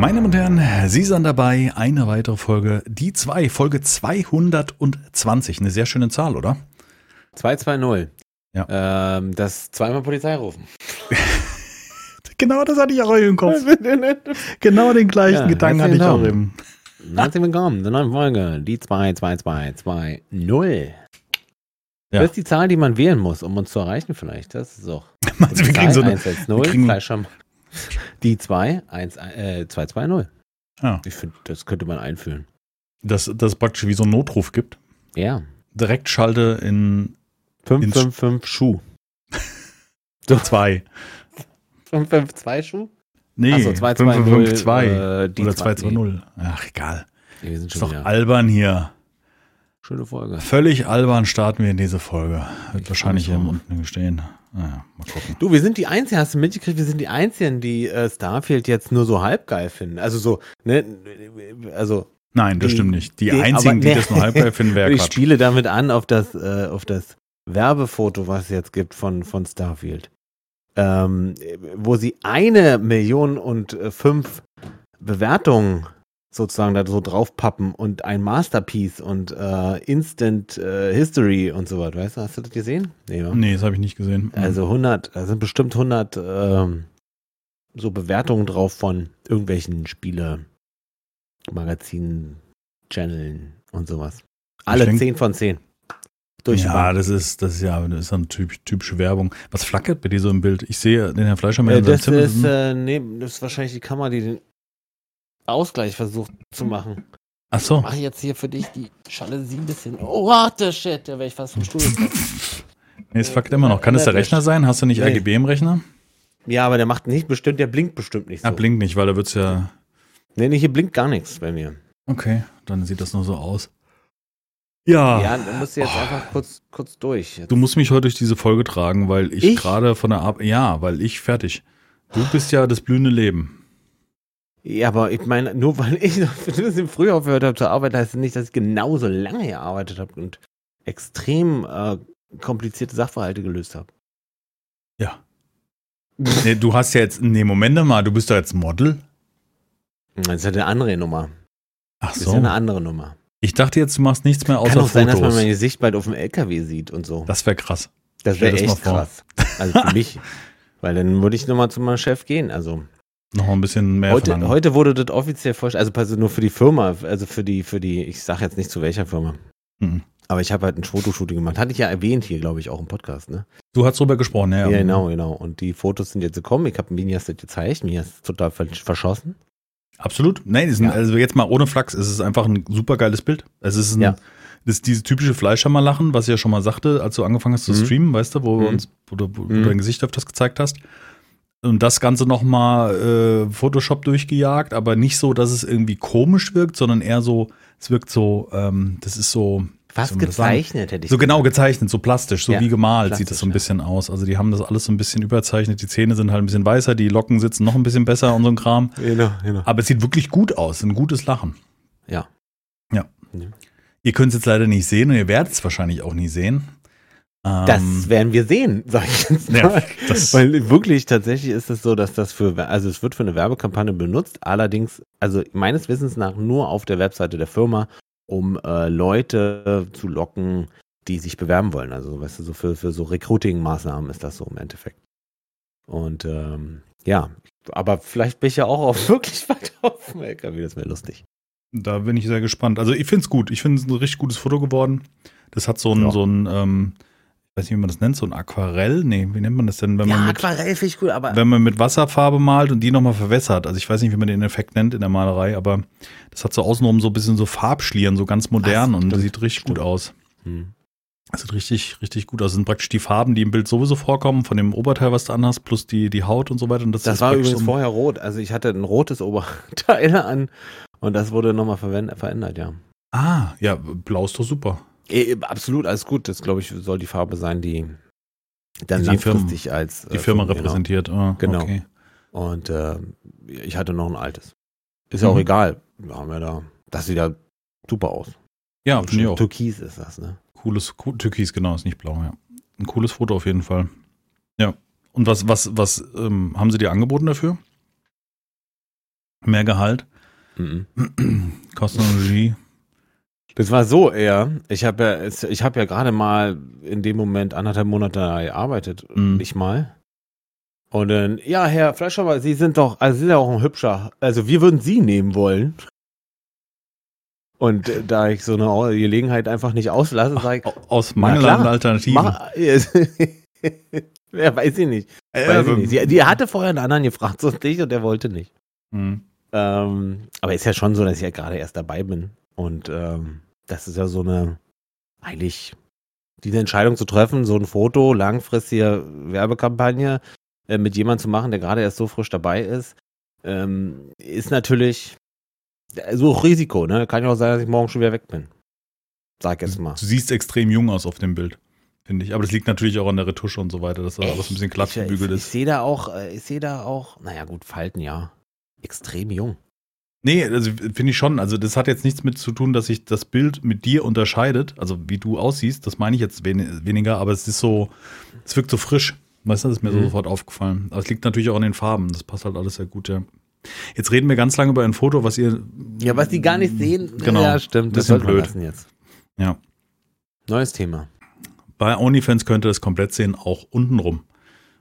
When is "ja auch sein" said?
347.24-347.54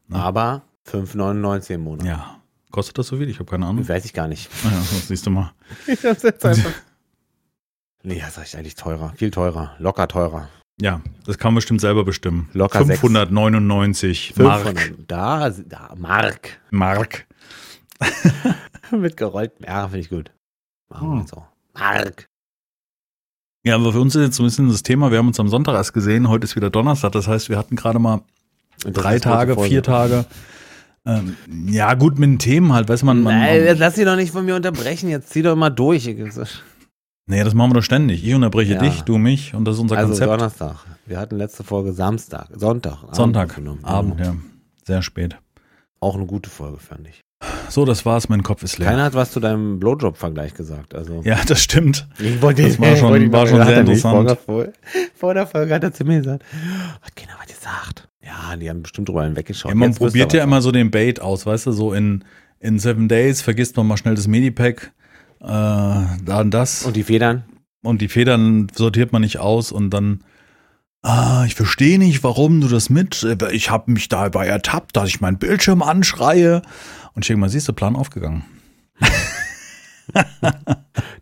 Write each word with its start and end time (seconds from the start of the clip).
Ja. 0.09 0.17
Aber 0.17 0.63
5,99 0.85 1.75
im 1.75 1.81
Monat. 1.81 2.05
Ja. 2.07 2.38
Kostet 2.71 2.97
das 2.97 3.07
so 3.07 3.17
viel? 3.17 3.29
Ich 3.29 3.39
habe 3.39 3.49
keine 3.49 3.65
Ahnung. 3.65 3.87
Weiß 3.87 4.05
ich 4.05 4.13
gar 4.13 4.27
nicht. 4.27 4.49
Ah 4.63 4.69
ja, 4.69 4.77
das 4.77 5.07
siehst 5.07 5.25
du 5.25 5.31
mal. 5.31 5.51
Ich 5.87 6.03
hab's 6.05 6.23
jetzt 6.23 6.45
einfach. 6.45 6.71
nee, 8.03 8.19
das 8.19 8.37
ist 8.37 8.55
eigentlich 8.55 8.75
teurer. 8.75 9.13
Viel 9.15 9.31
teurer. 9.31 9.75
Locker 9.79 10.07
teurer. 10.07 10.49
Ja, 10.81 11.01
das 11.25 11.37
kann 11.37 11.49
man 11.51 11.55
bestimmt 11.55 11.81
selber 11.81 12.05
bestimmen. 12.05 12.49
Locker 12.53 12.85
sechs. 12.85 13.01
599 13.01 14.35
Mark. 14.37 14.67
500. 14.67 14.93
Da, 15.07 15.49
da, 15.49 15.93
Mark. 15.97 16.59
Mark. 16.71 17.27
Mit 18.91 19.17
gerolltem 19.17 19.65
R, 19.65 19.83
finde 19.89 19.99
ich 19.99 20.09
gut. 20.09 20.31
Machen 20.89 21.09
wir 21.11 21.19
Hm. 21.21 21.27
so. 21.27 21.43
Mark. 21.73 22.27
Ja, 23.65 23.75
aber 23.75 23.91
für 23.91 23.99
uns 23.99 24.15
ist 24.15 24.21
jetzt 24.21 24.35
so 24.37 24.43
ein 24.43 24.45
bisschen 24.45 24.69
das 24.69 24.83
Thema, 24.83 25.11
wir 25.11 25.17
haben 25.17 25.27
uns 25.27 25.39
am 25.39 25.49
Sonntag 25.49 25.73
erst 25.73 25.93
gesehen, 25.93 26.29
heute 26.29 26.45
ist 26.45 26.55
wieder 26.55 26.69
Donnerstag, 26.69 27.11
das 27.11 27.27
heißt, 27.27 27.49
wir 27.49 27.57
hatten 27.57 27.75
gerade 27.75 27.99
mal 27.99 28.21
drei 28.85 29.19
Tage, 29.19 29.61
vier. 29.61 29.83
Tage. 29.83 30.25
Ähm, 31.17 31.35
ja, 31.71 31.93
gut, 31.93 32.19
mit 32.19 32.29
den 32.29 32.39
Themen 32.39 32.73
halt, 32.73 32.89
weiß 32.89 33.03
man, 33.03 33.21
man, 33.23 33.39
Nein, 33.39 33.65
man 33.65 33.77
lass 33.77 33.95
sie 33.95 34.05
doch 34.05 34.15
nicht 34.15 34.31
von 34.31 34.45
mir 34.45 34.55
unterbrechen. 34.55 35.09
Jetzt 35.09 35.29
zieh 35.29 35.41
doch 35.41 35.55
mal 35.55 35.69
durch. 35.69 36.05
Nee, 36.05 37.43
das 37.43 37.53
machen 37.53 37.71
wir 37.71 37.75
doch 37.75 37.83
ständig. 37.83 38.25
Ich 38.25 38.33
unterbreche 38.33 38.73
Ja. 38.73 38.79
dich, 38.79 39.01
du 39.01 39.17
mich 39.17 39.53
und 39.53 39.65
das 39.65 39.75
ist 39.75 39.81
unser 39.81 39.97
Also 39.97 40.09
Konzept. 40.09 40.31
Donnerstag. 40.31 40.75
Wir 41.05 41.19
hatten 41.19 41.37
letzte 41.37 41.63
Folge 41.63 41.93
Samstag, 41.93 42.47
Sonntag. 42.55 43.03
Abend 43.03 43.15
Sonntag. 43.15 43.57
Abend, 43.83 44.17
Genau. 44.17 44.29
ja. 44.29 44.35
Sehr 44.85 45.01
spät. 45.01 45.37
Auch 45.99 46.15
eine 46.15 46.25
gute 46.25 46.49
Folge, 46.49 46.79
fand 46.79 47.07
ich. 47.07 47.21
So, 47.69 47.85
das 47.85 48.05
war's, 48.05 48.27
mein 48.29 48.43
Kopf 48.43 48.63
ist 48.63 48.77
leer. 48.79 48.87
Keiner 48.89 49.03
hat 49.03 49.13
was 49.13 49.31
zu 49.31 49.39
deinem 49.39 49.79
Blowjob-Vergleich 49.79 50.53
gesagt. 50.55 50.93
Also 50.95 51.21
Ja, 51.23 51.37
das 51.47 51.61
stimmt. 51.63 52.07
Ich 52.19 52.41
wollte 52.41 52.63
Das 52.63 52.79
war 52.79 52.95
schon- 52.97 53.21
ihn 53.21 53.31
war 53.31 53.47
schon 53.47 53.63
sehr 53.63 53.75
er 53.75 53.79
interessant. 53.81 54.15
Vor 54.15 54.23
der, 54.25 54.35
Folge, 54.35 54.73
vor 55.15 55.33
der 55.33 55.47
Folge 55.47 55.73
hat 55.75 55.83
er 55.83 55.93
zu 55.93 56.03
mir 56.03 56.17
gesagt, 56.17 56.43
hat 57.01 57.15
keiner 57.15 57.33
was 57.39 57.47
gesagt. 57.55 58.09
Ja, 58.21 58.55
die 58.57 58.69
haben 58.69 58.81
bestimmt 58.83 59.07
drüber 59.07 59.23
hinweggeschaut. 59.23 59.69
Ja, 59.71 59.75
man 59.75 59.89
Jetzt 59.89 59.99
probiert 59.99 60.33
ja 60.33 60.43
immer 60.43 60.61
so 60.61 60.71
den 60.71 60.91
Bait 60.91 61.21
aus, 61.21 61.45
weißt 61.45 61.67
du, 61.67 61.71
so 61.71 61.93
in, 61.93 62.25
in 62.59 62.77
Seven 62.79 63.07
Days 63.07 63.41
vergisst 63.41 63.77
man 63.77 63.87
mal 63.87 63.97
schnell 63.97 64.15
das 64.15 64.27
Medipack, 64.27 64.91
äh, 65.41 65.45
da 65.45 66.39
und 66.41 66.51
das. 66.51 66.83
Und 66.83 66.95
die 66.95 67.03
Federn? 67.03 67.43
und 67.81 68.01
die 68.01 68.09
Federn 68.09 68.67
sortiert 68.75 69.13
man 69.13 69.21
nicht 69.21 69.39
aus 69.39 69.71
und 69.71 69.91
dann, 69.91 70.19
ah, 71.01 71.45
ich 71.45 71.55
verstehe 71.55 71.97
nicht, 71.97 72.25
warum 72.25 72.59
du 72.59 72.67
das 72.67 72.89
mit, 72.89 73.25
ich 73.51 73.69
habe 73.71 73.91
mich 73.93 74.09
dabei 74.09 74.47
ertappt, 74.47 74.97
dass 74.97 75.07
ich 75.07 75.21
meinen 75.21 75.37
Bildschirm 75.37 75.81
anschreie. 75.81 76.61
Und 77.19 77.27
denke 77.27 77.41
mal, 77.41 77.49
siehst 77.49 77.67
du, 77.67 77.73
Plan 77.73 77.97
aufgegangen. 77.97 78.43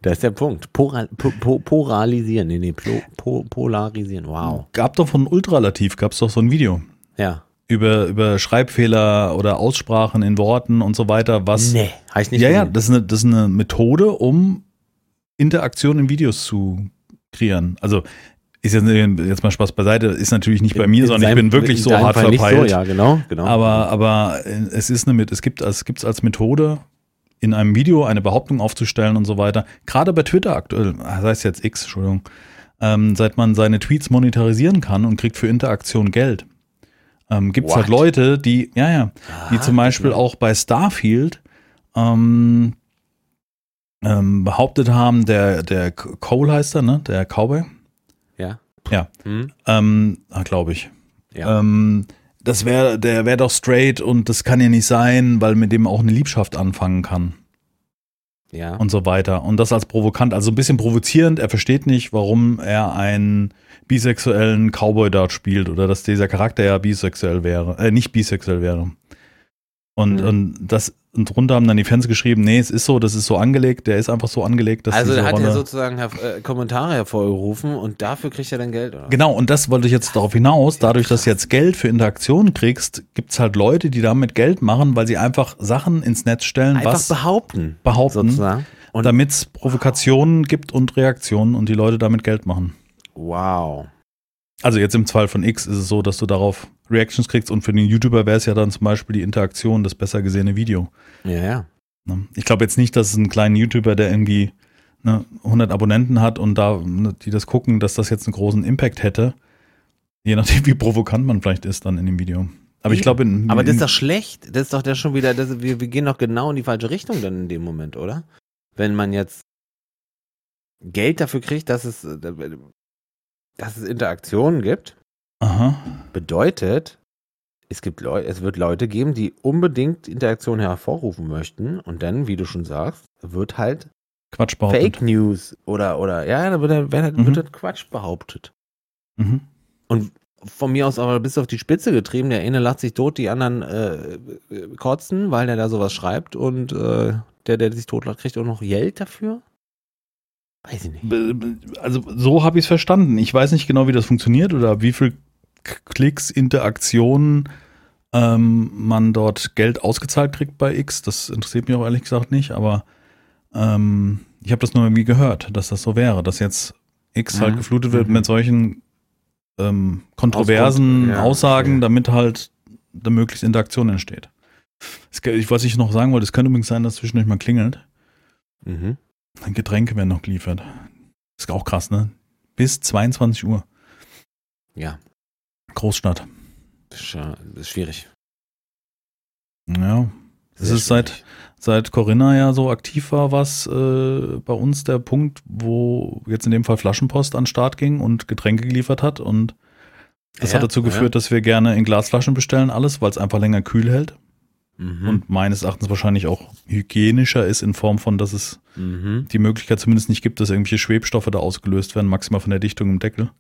Da 0.04 0.12
ist 0.12 0.22
der 0.22 0.30
Punkt. 0.30 0.72
Poral, 0.74 1.10
po, 1.18 1.34
po, 1.40 1.58
poralisieren. 1.58 2.50
Nee, 2.50 2.60
nee, 2.60 2.72
po, 2.72 3.02
po, 3.18 3.44
polarisieren. 3.50 4.28
Wow. 4.28 4.66
Gab 4.74 4.96
doch 4.96 5.08
von 5.08 5.26
Ultralativ, 5.26 5.96
gab 5.96 6.12
es 6.12 6.20
doch 6.20 6.30
so 6.30 6.40
ein 6.40 6.52
Video 6.52 6.82
Ja. 7.18 7.42
über, 7.68 8.06
über 8.06 8.38
Schreibfehler 8.38 9.36
oder 9.36 9.58
Aussprachen 9.58 10.22
in 10.22 10.38
Worten 10.38 10.84
und 10.84 10.96
so 10.96 11.10
weiter, 11.10 11.48
was. 11.48 11.74
Nee, 11.74 11.90
ich 12.16 12.30
nicht 12.30 12.42
ja, 12.42 12.50
ja, 12.52 12.66
das 12.66 12.84
ist, 12.86 12.90
eine, 12.92 13.02
das 13.02 13.20
ist 13.20 13.26
eine 13.26 13.48
Methode, 13.48 14.12
um 14.12 14.64
Interaktion 15.36 15.98
in 15.98 16.10
Videos 16.10 16.46
zu 16.46 16.88
kreieren. 17.32 17.76
Also, 17.82 18.04
ist 18.74 18.86
jetzt, 18.86 19.20
jetzt 19.20 19.44
mal 19.44 19.52
Spaß 19.52 19.72
beiseite, 19.74 20.08
ist 20.08 20.32
natürlich 20.32 20.62
nicht 20.62 20.76
bei 20.78 20.88
mir, 20.88 21.02
in 21.04 21.08
sondern 21.08 21.24
ich 21.24 21.28
seinem- 21.36 21.50
bin 21.50 21.52
wirklich 21.52 21.82
so 21.84 21.92
hart 21.98 22.16
Fall 22.16 22.30
verpeilt. 22.34 22.70
So, 22.70 22.76
ja, 22.76 22.84
genau, 22.84 23.20
genau. 23.30 23.46
Aber, 23.46 23.90
aber 23.90 24.40
äh, 24.46 24.50
es 24.72 24.90
ist 24.90 25.08
eine, 25.08 25.26
es 25.30 25.42
gibt, 25.42 25.62
es 25.62 25.86
gibt 25.86 26.04
als 26.06 26.24
Methode, 26.24 26.80
in 27.40 27.54
einem 27.54 27.76
Video 27.76 28.04
eine 28.04 28.22
Behauptung 28.22 28.60
aufzustellen 28.62 29.16
und 29.16 29.26
so 29.26 29.38
weiter. 29.38 29.66
Gerade 29.86 30.12
bei 30.14 30.24
Twitter 30.24 30.56
aktuell, 30.56 30.94
das 30.94 31.22
heißt 31.24 31.44
jetzt 31.44 31.64
X, 31.64 31.84
Entschuldigung, 31.84 32.22
ähm, 32.82 33.16
seit 33.16 33.38
man 33.38 33.54
seine 33.54 33.78
Tweets 33.80 34.10
monetarisieren 34.10 34.82
kann 34.82 35.06
und 35.06 35.18
kriegt 35.18 35.38
für 35.38 35.48
Interaktion 35.48 36.10
Geld, 36.12 36.46
ähm, 37.30 37.52
gibt 37.54 37.70
es 37.70 37.76
halt? 37.76 37.90
Leute, 37.90 38.40
die, 38.40 38.72
ja, 38.74 38.90
ja, 38.90 39.12
die 39.52 39.58
Ah, 39.58 39.62
zum 39.62 39.76
Beispiel 39.76 40.14
auch 40.14 40.34
bei 40.36 40.56
Starfield 40.56 41.42
ähm, 41.96 42.74
ähm, 44.04 44.44
behauptet 44.44 44.90
haben, 44.90 45.26
der, 45.26 45.64
der 45.64 45.92
Cole 45.92 46.52
heißt 46.52 46.76
er, 46.76 46.82
ne? 46.82 47.02
Der 47.08 47.26
Cowboy, 47.26 47.64
Ja. 48.92 49.08
Hm? 49.24 49.52
ähm, 49.66 50.18
glaube 50.44 50.72
ich. 50.72 50.90
Ja. 51.34 51.60
Ähm, 51.60 52.06
das 52.42 52.64
wäre, 52.66 52.98
der 52.98 53.26
wäre 53.26 53.38
doch 53.38 53.52
straight 53.52 54.00
und 54.00 54.30
das 54.30 54.44
kann 54.44 54.62
ja 54.62 54.70
nicht 54.70 54.86
sein, 54.86 55.42
weil 55.42 55.56
mit 55.56 55.72
dem 55.72 55.86
auch 55.86 56.00
eine 56.00 56.12
Liebschaft 56.12 56.56
anfangen 56.56 57.02
kann 57.02 57.34
ja. 58.52 58.76
und 58.76 58.90
so 58.90 59.06
weiter. 59.06 59.44
Und 59.44 59.58
das 59.58 59.74
als 59.74 59.86
provokant, 59.86 60.34
also 60.34 60.52
ein 60.52 60.56
bisschen 60.56 60.78
provozierend. 60.78 61.40
Er 61.40 61.50
versteht 61.50 61.86
nicht, 61.86 62.14
warum 62.14 62.60
er 62.60 62.96
einen 62.96 63.54
bisexuellen 63.88 64.72
Cowboy 64.72 65.10
dort 65.12 65.32
spielt 65.32 65.70
oder 65.70 65.88
dass 65.88 66.04
dieser 66.04 66.28
Charakter 66.28 66.64
ja 66.64 66.78
bisexuell 66.78 67.44
wäre, 67.44 67.78
äh, 67.80 67.92
nicht 67.92 68.12
bisexuell 68.12 68.62
wäre. 68.62 68.92
Und, 69.96 70.22
Mhm. 70.22 70.28
und 70.28 70.56
das, 70.62 70.94
und 71.18 71.26
drunter 71.36 71.56
haben 71.56 71.68
dann 71.68 71.78
die 71.78 71.84
Fans 71.84 72.08
geschrieben, 72.08 72.42
nee, 72.42 72.60
es 72.60 72.70
ist 72.72 72.86
so, 72.86 73.00
das 73.00 73.16
ist 73.16 73.26
so 73.26 73.38
angelegt, 73.38 73.88
der 73.88 73.98
ist 73.98 74.10
einfach 74.10 74.28
so 74.28 74.44
angelegt, 74.44 74.88
dass 74.88 74.96
also 74.96 75.16
da 75.16 75.24
hat 75.24 75.34
Rolle 75.34 75.46
er 75.46 75.52
sozusagen 75.54 75.98
äh, 75.98 76.42
Kommentare 76.42 76.94
hervorgerufen 76.94 77.76
und 77.76 78.02
dafür 78.02 78.30
kriegt 78.30 78.52
er 78.52 78.58
dann 78.60 78.72
Geld, 78.72 78.96
oder? 78.96 79.08
Genau, 79.10 79.32
und 79.34 79.50
das 79.50 79.70
wollte 79.70 79.88
ich 79.88 79.94
jetzt 79.94 80.16
darauf 80.16 80.34
hinaus. 80.34 80.80
Dadurch, 80.80 81.08
dass 81.08 81.24
du 81.24 81.30
jetzt 81.30 81.50
Geld 81.50 81.76
für 81.76 81.88
Interaktion 81.88 82.54
kriegst, 82.54 83.04
gibt's 83.16 83.40
halt 83.40 83.56
Leute, 83.56 83.90
die 83.90 84.02
damit 84.02 84.36
Geld 84.36 84.62
machen, 84.62 84.96
weil 84.96 85.08
sie 85.08 85.18
einfach 85.18 85.56
Sachen 85.60 86.04
ins 86.04 86.26
Netz 86.26 86.44
stellen, 86.46 86.78
Einfach 86.78 86.94
was 86.94 87.08
behaupten. 87.08 87.78
behaupten, 87.84 88.30
Sozusagen. 88.30 88.66
Und 88.94 89.06
damit 89.06 89.30
es 89.32 89.46
Provokationen 89.46 90.44
gibt 90.44 90.72
und 90.72 90.96
Reaktionen 90.98 91.56
und 91.56 91.70
die 91.70 91.74
Leute 91.74 91.98
damit 91.98 92.24
Geld 92.24 92.46
machen. 92.46 92.74
wow. 93.16 93.88
Also 94.64 94.80
jetzt 94.80 94.96
im 94.96 95.06
Fall 95.06 95.28
von 95.28 95.44
X 95.44 95.68
ist 95.68 95.78
es 95.78 95.88
so, 95.88 96.02
dass 96.02 96.18
du 96.18 96.26
darauf 96.26 96.68
Reactions 96.90 97.28
kriegst 97.28 97.52
und 97.52 97.62
für 97.62 97.74
den 97.74 97.86
YouTuber 97.86 98.26
wäre 98.26 98.38
es 98.38 98.46
ja 98.46 98.54
dann 98.54 98.72
zum 98.72 98.86
Beispiel 98.86 99.14
die 99.14 99.22
Interaktion, 99.22 99.84
das 99.84 99.94
besser 99.94 100.22
gesehene 100.22 100.56
Video. 100.56 100.90
Ja, 101.24 101.44
ja. 101.44 101.66
Ne? 102.06 102.28
Ich 102.36 102.46
glaube 102.46 102.64
jetzt 102.64 102.78
nicht, 102.78 102.96
dass 102.96 103.10
es 103.10 103.18
einen 103.18 103.30
kleinen 103.30 103.56
YouTuber, 103.56 103.96
der 103.96 104.10
irgendwie 104.10 104.52
ne, 105.04 105.26
100 105.44 105.72
Abonnenten 105.72 106.22
hat 106.22 106.40
und 106.40 106.56
da, 106.56 106.82
ne, 106.84 107.14
die 107.22 107.30
das 107.30 107.46
gucken, 107.46 107.80
dass 107.80 107.94
das 107.94 108.10
jetzt 108.10 108.26
einen 108.26 108.34
großen 108.34 108.64
Impact 108.64 109.04
hätte. 109.04 109.36
Je 110.24 110.36
nachdem, 110.36 110.66
wie 110.66 110.74
provokant 110.74 111.26
man 111.26 111.42
vielleicht 111.42 111.66
ist 111.66 111.86
dann 111.86 111.98
in 111.98 112.06
dem 112.06 112.20
Video. 112.20 112.50
Aber 112.82 112.94
ich 112.94 113.02
glaube, 113.02 113.24
in, 113.24 113.50
Aber 113.50 113.64
das 113.64 113.76
ist 113.76 113.82
doch 113.82 113.90
schlecht. 113.90 114.56
Das 114.56 114.64
ist 114.64 114.74
doch 114.74 114.82
der 114.82 114.96
schon 114.96 115.14
wieder, 115.14 115.34
das, 115.34 115.62
wir, 115.62 115.80
wir 115.80 115.88
gehen 115.88 116.06
doch 116.06 116.18
genau 116.18 116.50
in 116.50 116.56
die 116.56 116.64
falsche 116.64 116.90
Richtung 116.90 117.22
dann 117.22 117.42
in 117.42 117.48
dem 117.50 117.64
Moment, 117.64 117.98
oder? 117.98 118.24
Wenn 118.76 118.96
man 118.96 119.14
jetzt 119.14 119.42
Geld 120.82 121.20
dafür 121.20 121.42
kriegt, 121.42 121.70
dass 121.70 121.86
es, 121.86 122.04
äh, 122.04 122.18
dass 123.58 123.78
es 123.78 123.84
Interaktionen 123.88 124.62
gibt, 124.62 124.96
Aha. 125.40 125.76
bedeutet, 126.14 126.98
es 127.70 127.82
gibt 127.82 128.02
es 128.02 128.42
wird 128.42 128.58
Leute 128.58 128.88
geben, 128.88 129.14
die 129.14 129.34
unbedingt 129.42 130.08
Interaktion 130.08 130.60
hervorrufen 130.60 131.28
möchten 131.28 131.80
und 131.80 132.02
dann, 132.02 132.28
wie 132.28 132.36
du 132.38 132.46
schon 132.46 132.66
sagst, 132.66 133.06
wird 133.22 133.58
halt 133.58 133.90
Quatsch 134.32 134.58
behauptet. 134.58 134.82
Fake 134.82 135.02
News 135.02 135.58
oder 135.66 136.00
oder 136.00 136.26
ja, 136.26 136.50
da 136.50 136.62
wird, 136.62 136.72
halt- 136.72 136.92
wird, 136.92 137.04
halt- 137.04 137.18
Mhm. 137.18 137.26
wird 137.28 137.38
halt 137.38 137.54
Quatsch 137.54 137.90
behauptet. 137.90 138.52
Mhm. 139.18 139.42
Und 139.88 140.12
von 140.46 140.72
mir 140.72 140.86
aus 140.88 141.00
aber 141.00 141.20
bis 141.20 141.38
auf 141.38 141.48
die 141.48 141.58
Spitze 141.58 141.92
getrieben, 141.92 142.30
der 142.30 142.42
eine 142.42 142.60
lacht 142.60 142.80
sich 142.80 142.94
tot, 142.94 143.18
die 143.18 143.30
anderen 143.30 143.64
äh, 143.64 144.20
kotzen, 144.78 145.32
weil 145.32 145.48
der 145.48 145.56
da 145.56 145.68
sowas 145.68 145.92
schreibt 145.94 146.36
und 146.36 146.72
äh, 146.74 147.14
der, 147.48 147.58
der 147.58 147.74
sich 147.74 147.86
totlacht, 147.86 148.20
kriegt 148.20 148.38
auch 148.38 148.44
noch 148.46 148.60
Geld 148.62 149.00
dafür? 149.00 149.42
Weiß 150.70 150.86
ich 150.86 150.92
nicht. 151.04 151.80
Also 151.82 152.04
so 152.16 152.44
habe 152.44 152.60
ich 152.60 152.64
es 152.66 152.68
verstanden. 152.68 153.18
Ich 153.18 153.34
weiß 153.34 153.52
nicht 153.52 153.68
genau, 153.68 153.88
wie 153.88 153.92
das 153.94 154.06
funktioniert 154.06 154.54
oder 154.54 154.82
wie 154.82 154.92
viel 154.94 155.14
Klicks, 155.86 156.30
Interaktionen 156.30 157.50
ähm, 158.14 158.72
man 158.74 159.14
dort 159.14 159.56
Geld 159.56 159.82
ausgezahlt 159.84 160.34
kriegt 160.34 160.58
bei 160.58 160.76
X. 160.76 161.02
Das 161.02 161.30
interessiert 161.30 161.68
mich 161.68 161.78
auch 161.78 161.84
ehrlich 161.84 162.04
gesagt 162.04 162.32
nicht, 162.32 162.52
aber 162.52 162.84
ähm, 163.54 164.22
ich 164.44 164.52
habe 164.52 164.60
das 164.60 164.74
nur 164.74 164.84
irgendwie 164.86 165.04
gehört, 165.06 165.50
dass 165.56 165.70
das 165.70 165.82
so 165.82 165.96
wäre, 165.96 166.24
dass 166.24 166.40
jetzt 166.40 166.74
X 167.14 167.40
halt 167.42 167.54
Mhm. 167.54 167.58
geflutet 167.58 167.92
wird 167.92 168.08
Mhm. 168.08 168.14
mit 168.14 168.26
solchen 168.26 168.82
ähm, 169.60 170.04
kontroversen 170.16 171.10
ja, 171.10 171.24
Aussagen, 171.24 171.74
okay. 171.74 171.82
damit 171.82 172.10
halt 172.10 172.52
da 172.94 173.10
möglichst 173.10 173.44
Interaktion 173.44 173.90
entsteht. 173.90 174.30
Ich, 175.26 175.50
was 175.50 175.64
ich 175.64 175.78
noch 175.78 175.92
sagen 175.92 176.12
wollte, 176.14 176.26
es 176.26 176.32
könnte 176.32 176.50
übrigens 176.50 176.68
sein, 176.68 176.84
dass 176.84 176.96
zwischendurch 176.96 177.28
mal 177.28 177.38
klingelt. 177.38 177.84
Mhm. 178.64 178.98
Getränke 179.54 179.96
werden 179.96 180.10
noch 180.10 180.22
geliefert. 180.22 180.62
Ist 181.40 181.50
auch 181.52 181.64
krass, 181.66 181.90
ne? 181.92 182.10
Bis 182.56 182.80
22 182.80 183.46
Uhr. 183.46 183.64
Ja, 184.76 185.00
Großstadt. 185.74 186.26
das 186.90 187.02
ist, 187.02 187.14
ja- 187.14 187.36
das 187.54 187.62
ist 187.62 187.70
schwierig. 187.70 188.08
Ja. 189.68 190.10
Es 190.56 190.70
ist 190.72 190.88
seit, 190.88 191.10
schwierig. 191.10 191.26
seit 191.60 191.92
Corinna 191.92 192.36
ja 192.36 192.54
so 192.54 192.72
aktiv 192.72 193.12
war, 193.12 193.32
was 193.32 193.68
äh, 193.68 194.40
bei 194.44 194.54
uns 194.54 194.84
der 194.84 194.98
Punkt, 195.00 195.42
wo 195.46 196.22
jetzt 196.26 196.46
in 196.46 196.52
dem 196.52 196.64
Fall 196.64 196.78
Flaschenpost 196.78 197.36
an 197.36 197.44
den 197.44 197.48
Start 197.48 197.78
ging 197.78 198.00
und 198.00 198.28
Getränke 198.28 198.68
geliefert 198.68 199.04
hat. 199.04 199.20
Und 199.20 199.56
das 200.40 200.52
Ja, 200.52 200.56
hat 200.56 200.64
dazu 200.64 200.80
ja. 200.80 200.86
geführt, 200.88 201.14
dass 201.16 201.30
wir 201.30 201.42
gerne 201.42 201.76
in 201.76 201.84
Glasflaschen 201.84 202.34
bestellen, 202.34 202.70
alles, 202.72 203.02
weil 203.02 203.10
es 203.12 203.18
einfach 203.18 203.40
länger 203.40 203.62
kühl 203.62 203.90
hält. 203.92 204.18
Mhm. 204.78 205.08
Und 205.08 205.30
meines 205.30 205.64
Erachtens 205.64 205.90
wahrscheinlich 205.90 206.28
auch 206.28 206.54
hygienischer 206.68 207.46
ist 207.46 207.64
in 207.64 207.74
Form 207.74 207.98
von, 207.98 208.18
dass 208.18 208.34
es 208.34 208.60
mhm. 208.76 209.28
die 209.32 209.40
Möglichkeit 209.40 209.80
zumindest 209.80 210.10
nicht 210.10 210.22
gibt, 210.22 210.40
dass 210.40 210.50
irgendwelche 210.50 210.78
Schwebstoffe 210.78 211.30
da 211.32 211.40
ausgelöst 211.40 211.96
werden, 211.96 212.08
maximal 212.08 212.40
von 212.40 212.52
der 212.52 212.60
Dichtung 212.60 212.90
im 212.90 213.00
Deckel. 213.00 213.32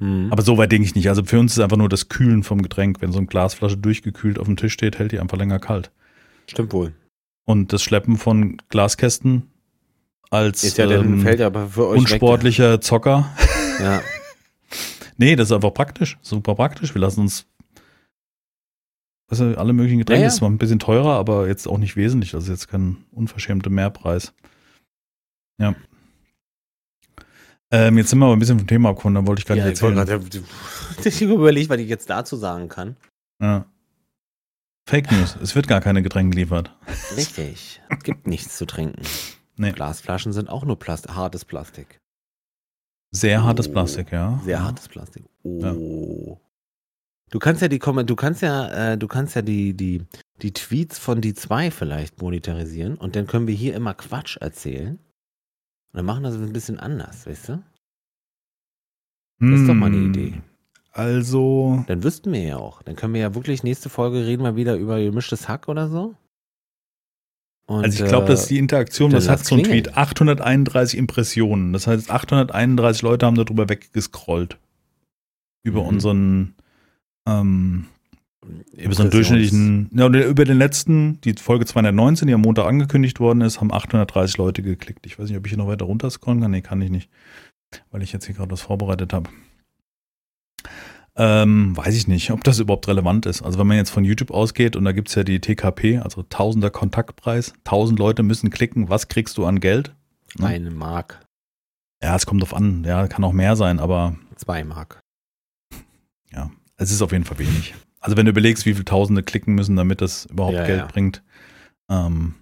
Mhm. 0.00 0.28
Aber 0.30 0.42
so 0.42 0.58
weit 0.58 0.72
denke 0.72 0.86
ich 0.86 0.94
nicht. 0.94 1.08
Also 1.08 1.24
für 1.24 1.38
uns 1.38 1.52
ist 1.52 1.60
einfach 1.60 1.76
nur 1.76 1.88
das 1.88 2.08
Kühlen 2.08 2.42
vom 2.42 2.62
Getränk. 2.62 3.00
Wenn 3.00 3.12
so 3.12 3.18
eine 3.18 3.28
Glasflasche 3.28 3.76
durchgekühlt 3.76 4.38
auf 4.38 4.46
dem 4.46 4.56
Tisch 4.56 4.72
steht, 4.72 4.98
hält 4.98 5.12
die 5.12 5.20
einfach 5.20 5.38
länger 5.38 5.60
kalt. 5.60 5.92
Stimmt 6.48 6.72
wohl. 6.72 6.92
Und 7.44 7.72
das 7.72 7.82
Schleppen 7.82 8.16
von 8.16 8.56
Glaskästen 8.68 9.44
als 10.30 10.62
Ist 10.64 10.78
ja 10.78 10.88
ähm, 10.90 11.22
fällt 11.22 11.40
ja 11.40 11.46
aber 11.46 11.68
für 11.68 11.88
euch 11.88 11.98
unsportlicher 12.00 12.80
Zocker. 12.80 13.28
Weg. 13.36 13.80
Ja. 13.86 14.02
Nee, 15.16 15.36
das 15.36 15.48
ist 15.48 15.52
einfach 15.52 15.74
praktisch. 15.74 16.16
Super 16.22 16.54
praktisch. 16.54 16.94
Wir 16.94 17.02
lassen 17.02 17.20
uns 17.20 17.46
also 19.30 19.56
alle 19.56 19.72
möglichen 19.72 19.98
Getränke. 19.98 20.20
Ja, 20.20 20.24
ja. 20.24 20.28
Das 20.28 20.36
zwar 20.36 20.50
ein 20.50 20.58
bisschen 20.58 20.78
teurer, 20.78 21.14
aber 21.16 21.46
jetzt 21.48 21.66
auch 21.66 21.78
nicht 21.78 21.96
wesentlich. 21.96 22.32
Das 22.32 22.44
ist 22.44 22.50
jetzt 22.50 22.68
kein 22.68 23.04
unverschämter 23.12 23.70
Mehrpreis. 23.70 24.32
Ja. 25.58 25.74
Ähm, 27.72 27.98
jetzt 27.98 28.10
sind 28.10 28.18
wir 28.18 28.26
aber 28.26 28.34
ein 28.36 28.40
bisschen 28.40 28.58
vom 28.58 28.66
Thema 28.66 28.88
abgekommen, 28.90 29.22
da 29.22 29.28
wollte 29.28 29.40
ich 29.40 29.46
gar 29.46 29.54
nicht 29.54 29.64
ja, 29.64 29.70
ich 29.70 29.80
wollte 29.82 30.00
erzählen. 30.00 30.22
gerade 30.24 31.08
ich 31.08 31.22
überlegt, 31.22 31.70
was 31.70 31.78
ich 31.78 31.88
jetzt 31.88 32.10
dazu 32.10 32.36
sagen 32.36 32.68
kann. 32.68 32.96
Ja. 33.40 33.66
Fake 34.88 35.12
News. 35.12 35.36
Es 35.40 35.54
wird 35.54 35.68
gar 35.68 35.80
keine 35.80 36.02
Getränke 36.02 36.34
geliefert. 36.34 36.76
Richtig. 37.16 37.80
Es 37.88 38.02
gibt 38.02 38.26
nichts 38.26 38.56
zu 38.56 38.66
trinken. 38.66 39.02
Nee. 39.56 39.70
Glasflaschen 39.70 40.32
sind 40.32 40.48
auch 40.48 40.64
nur 40.64 40.78
Plast 40.78 41.14
hartes 41.14 41.44
Plastik. 41.44 42.00
Sehr 43.12 43.44
hartes 43.44 43.68
Oh. 43.68 43.72
Plastik, 43.72 44.10
ja. 44.10 44.40
Sehr 44.44 44.64
hartes 44.64 44.88
Plastik. 44.88 45.24
Oh. 45.44 46.40
Du 47.30 47.38
kannst 47.38 47.62
ja 47.62 47.68
die 47.68 47.78
du 47.78 48.16
kannst 48.16 48.42
ja, 48.42 48.92
äh, 48.92 48.98
du 48.98 49.06
kannst 49.08 49.36
ja 49.36 49.42
die, 49.42 49.74
die, 49.74 50.02
die 50.42 50.52
Tweets 50.52 50.98
von 50.98 51.20
die 51.20 51.34
zwei 51.34 51.70
vielleicht 51.70 52.20
monetarisieren 52.20 52.96
und 52.96 53.14
dann 53.16 53.26
können 53.26 53.46
wir 53.46 53.54
hier 53.54 53.74
immer 53.74 53.94
Quatsch 53.94 54.36
erzählen. 54.36 54.94
Und 55.92 55.96
dann 55.96 56.04
machen 56.06 56.22
wir 56.22 56.30
das 56.30 56.38
ein 56.40 56.52
bisschen 56.52 56.78
anders, 56.78 57.26
weißt 57.26 57.48
du? 57.50 57.62
Das 59.40 59.60
ist 59.60 59.68
doch 59.68 59.74
mal 59.74 59.86
eine 59.86 59.96
Hm. 59.96 60.10
Idee. 60.10 60.42
Also, 60.92 61.84
Dann 61.86 62.02
wüssten 62.02 62.32
wir 62.32 62.42
ja 62.42 62.56
auch. 62.56 62.82
Dann 62.82 62.96
können 62.96 63.14
wir 63.14 63.20
ja 63.20 63.34
wirklich 63.34 63.62
nächste 63.62 63.88
Folge 63.88 64.26
reden 64.26 64.42
wir 64.42 64.56
wieder 64.56 64.74
über 64.76 65.00
gemischtes 65.00 65.48
Hack 65.48 65.68
oder 65.68 65.88
so. 65.88 66.14
Und, 67.66 67.84
also 67.84 68.02
ich 68.02 68.08
glaube, 68.08 68.26
dass 68.26 68.48
die 68.48 68.58
Interaktion, 68.58 69.10
dann 69.10 69.18
was 69.18 69.28
hat 69.28 69.44
so 69.44 69.54
ein. 69.54 69.62
Tweet? 69.62 69.96
831 69.96 70.98
Impressionen. 70.98 71.72
Das 71.72 71.86
heißt, 71.86 72.10
831 72.10 73.02
Leute 73.02 73.26
haben 73.26 73.36
darüber 73.36 73.68
weggescrollt. 73.68 74.58
Über 75.62 75.82
Mhm. 75.82 75.88
unseren, 75.88 76.54
ähm, 77.26 77.86
äh, 78.76 78.84
über 78.84 78.94
so 78.94 79.02
einen 79.02 79.10
durchschnittlichen, 79.10 79.90
ja, 79.92 80.06
über 80.06 80.44
den 80.44 80.58
letzten, 80.58 81.20
die 81.22 81.34
Folge 81.34 81.66
219, 81.66 82.28
die 82.28 82.34
am 82.34 82.40
Montag 82.40 82.66
angekündigt 82.66 83.20
worden 83.20 83.40
ist, 83.42 83.60
haben 83.60 83.72
830 83.72 84.36
Leute 84.38 84.62
geklickt. 84.62 85.06
Ich 85.06 85.18
weiß 85.18 85.28
nicht, 85.28 85.38
ob 85.38 85.46
ich 85.46 85.50
hier 85.50 85.58
noch 85.58 85.68
weiter 85.68 85.84
runterscrollen 85.84 86.40
kann. 86.40 86.50
Nee, 86.50 86.62
kann 86.62 86.80
ich 86.82 86.90
nicht, 86.90 87.10
weil 87.90 88.02
ich 88.02 88.12
jetzt 88.12 88.26
hier 88.26 88.34
gerade 88.34 88.50
was 88.50 88.62
vorbereitet 88.62 89.12
habe. 89.12 89.30
Ähm, 91.16 91.76
weiß 91.76 91.96
ich 91.96 92.06
nicht, 92.06 92.30
ob 92.30 92.44
das 92.44 92.60
überhaupt 92.60 92.86
relevant 92.88 93.26
ist. 93.26 93.42
Also 93.42 93.58
wenn 93.58 93.66
man 93.66 93.76
jetzt 93.76 93.90
von 93.90 94.04
YouTube 94.04 94.30
ausgeht 94.30 94.76
und 94.76 94.84
da 94.84 94.92
gibt's 94.92 95.14
ja 95.16 95.24
die 95.24 95.40
TKP, 95.40 95.98
also 95.98 96.22
Tausender 96.22 96.70
Kontaktpreis, 96.70 97.52
1000 97.64 97.98
Leute 97.98 98.22
müssen 98.22 98.48
klicken, 98.50 98.88
was 98.88 99.08
kriegst 99.08 99.36
du 99.36 99.44
an 99.44 99.60
Geld? 99.60 99.94
Ne? 100.38 100.46
Eine 100.46 100.70
Mark, 100.70 101.20
Ja, 102.02 102.14
es 102.14 102.24
kommt 102.26 102.40
drauf 102.40 102.54
an, 102.54 102.84
ja, 102.84 103.06
kann 103.08 103.24
auch 103.24 103.32
mehr 103.32 103.56
sein, 103.56 103.80
aber 103.80 104.16
zwei 104.36 104.62
Mark. 104.64 105.00
ja, 106.32 106.50
es 106.80 106.90
ist 106.90 107.02
auf 107.02 107.12
jeden 107.12 107.24
Fall 107.24 107.38
wenig. 107.38 107.74
Also 108.00 108.16
wenn 108.16 108.24
du 108.26 108.30
überlegst, 108.30 108.64
wie 108.66 108.72
viele 108.72 108.84
Tausende 108.84 109.22
klicken 109.22 109.54
müssen, 109.54 109.76
damit 109.76 110.00
das 110.00 110.26
überhaupt 110.26 110.54
Ja, 110.56 110.66
Geld 110.66 110.78
ja. 110.80 110.86
bringt. 110.86 111.22
Ähm, 111.88 112.34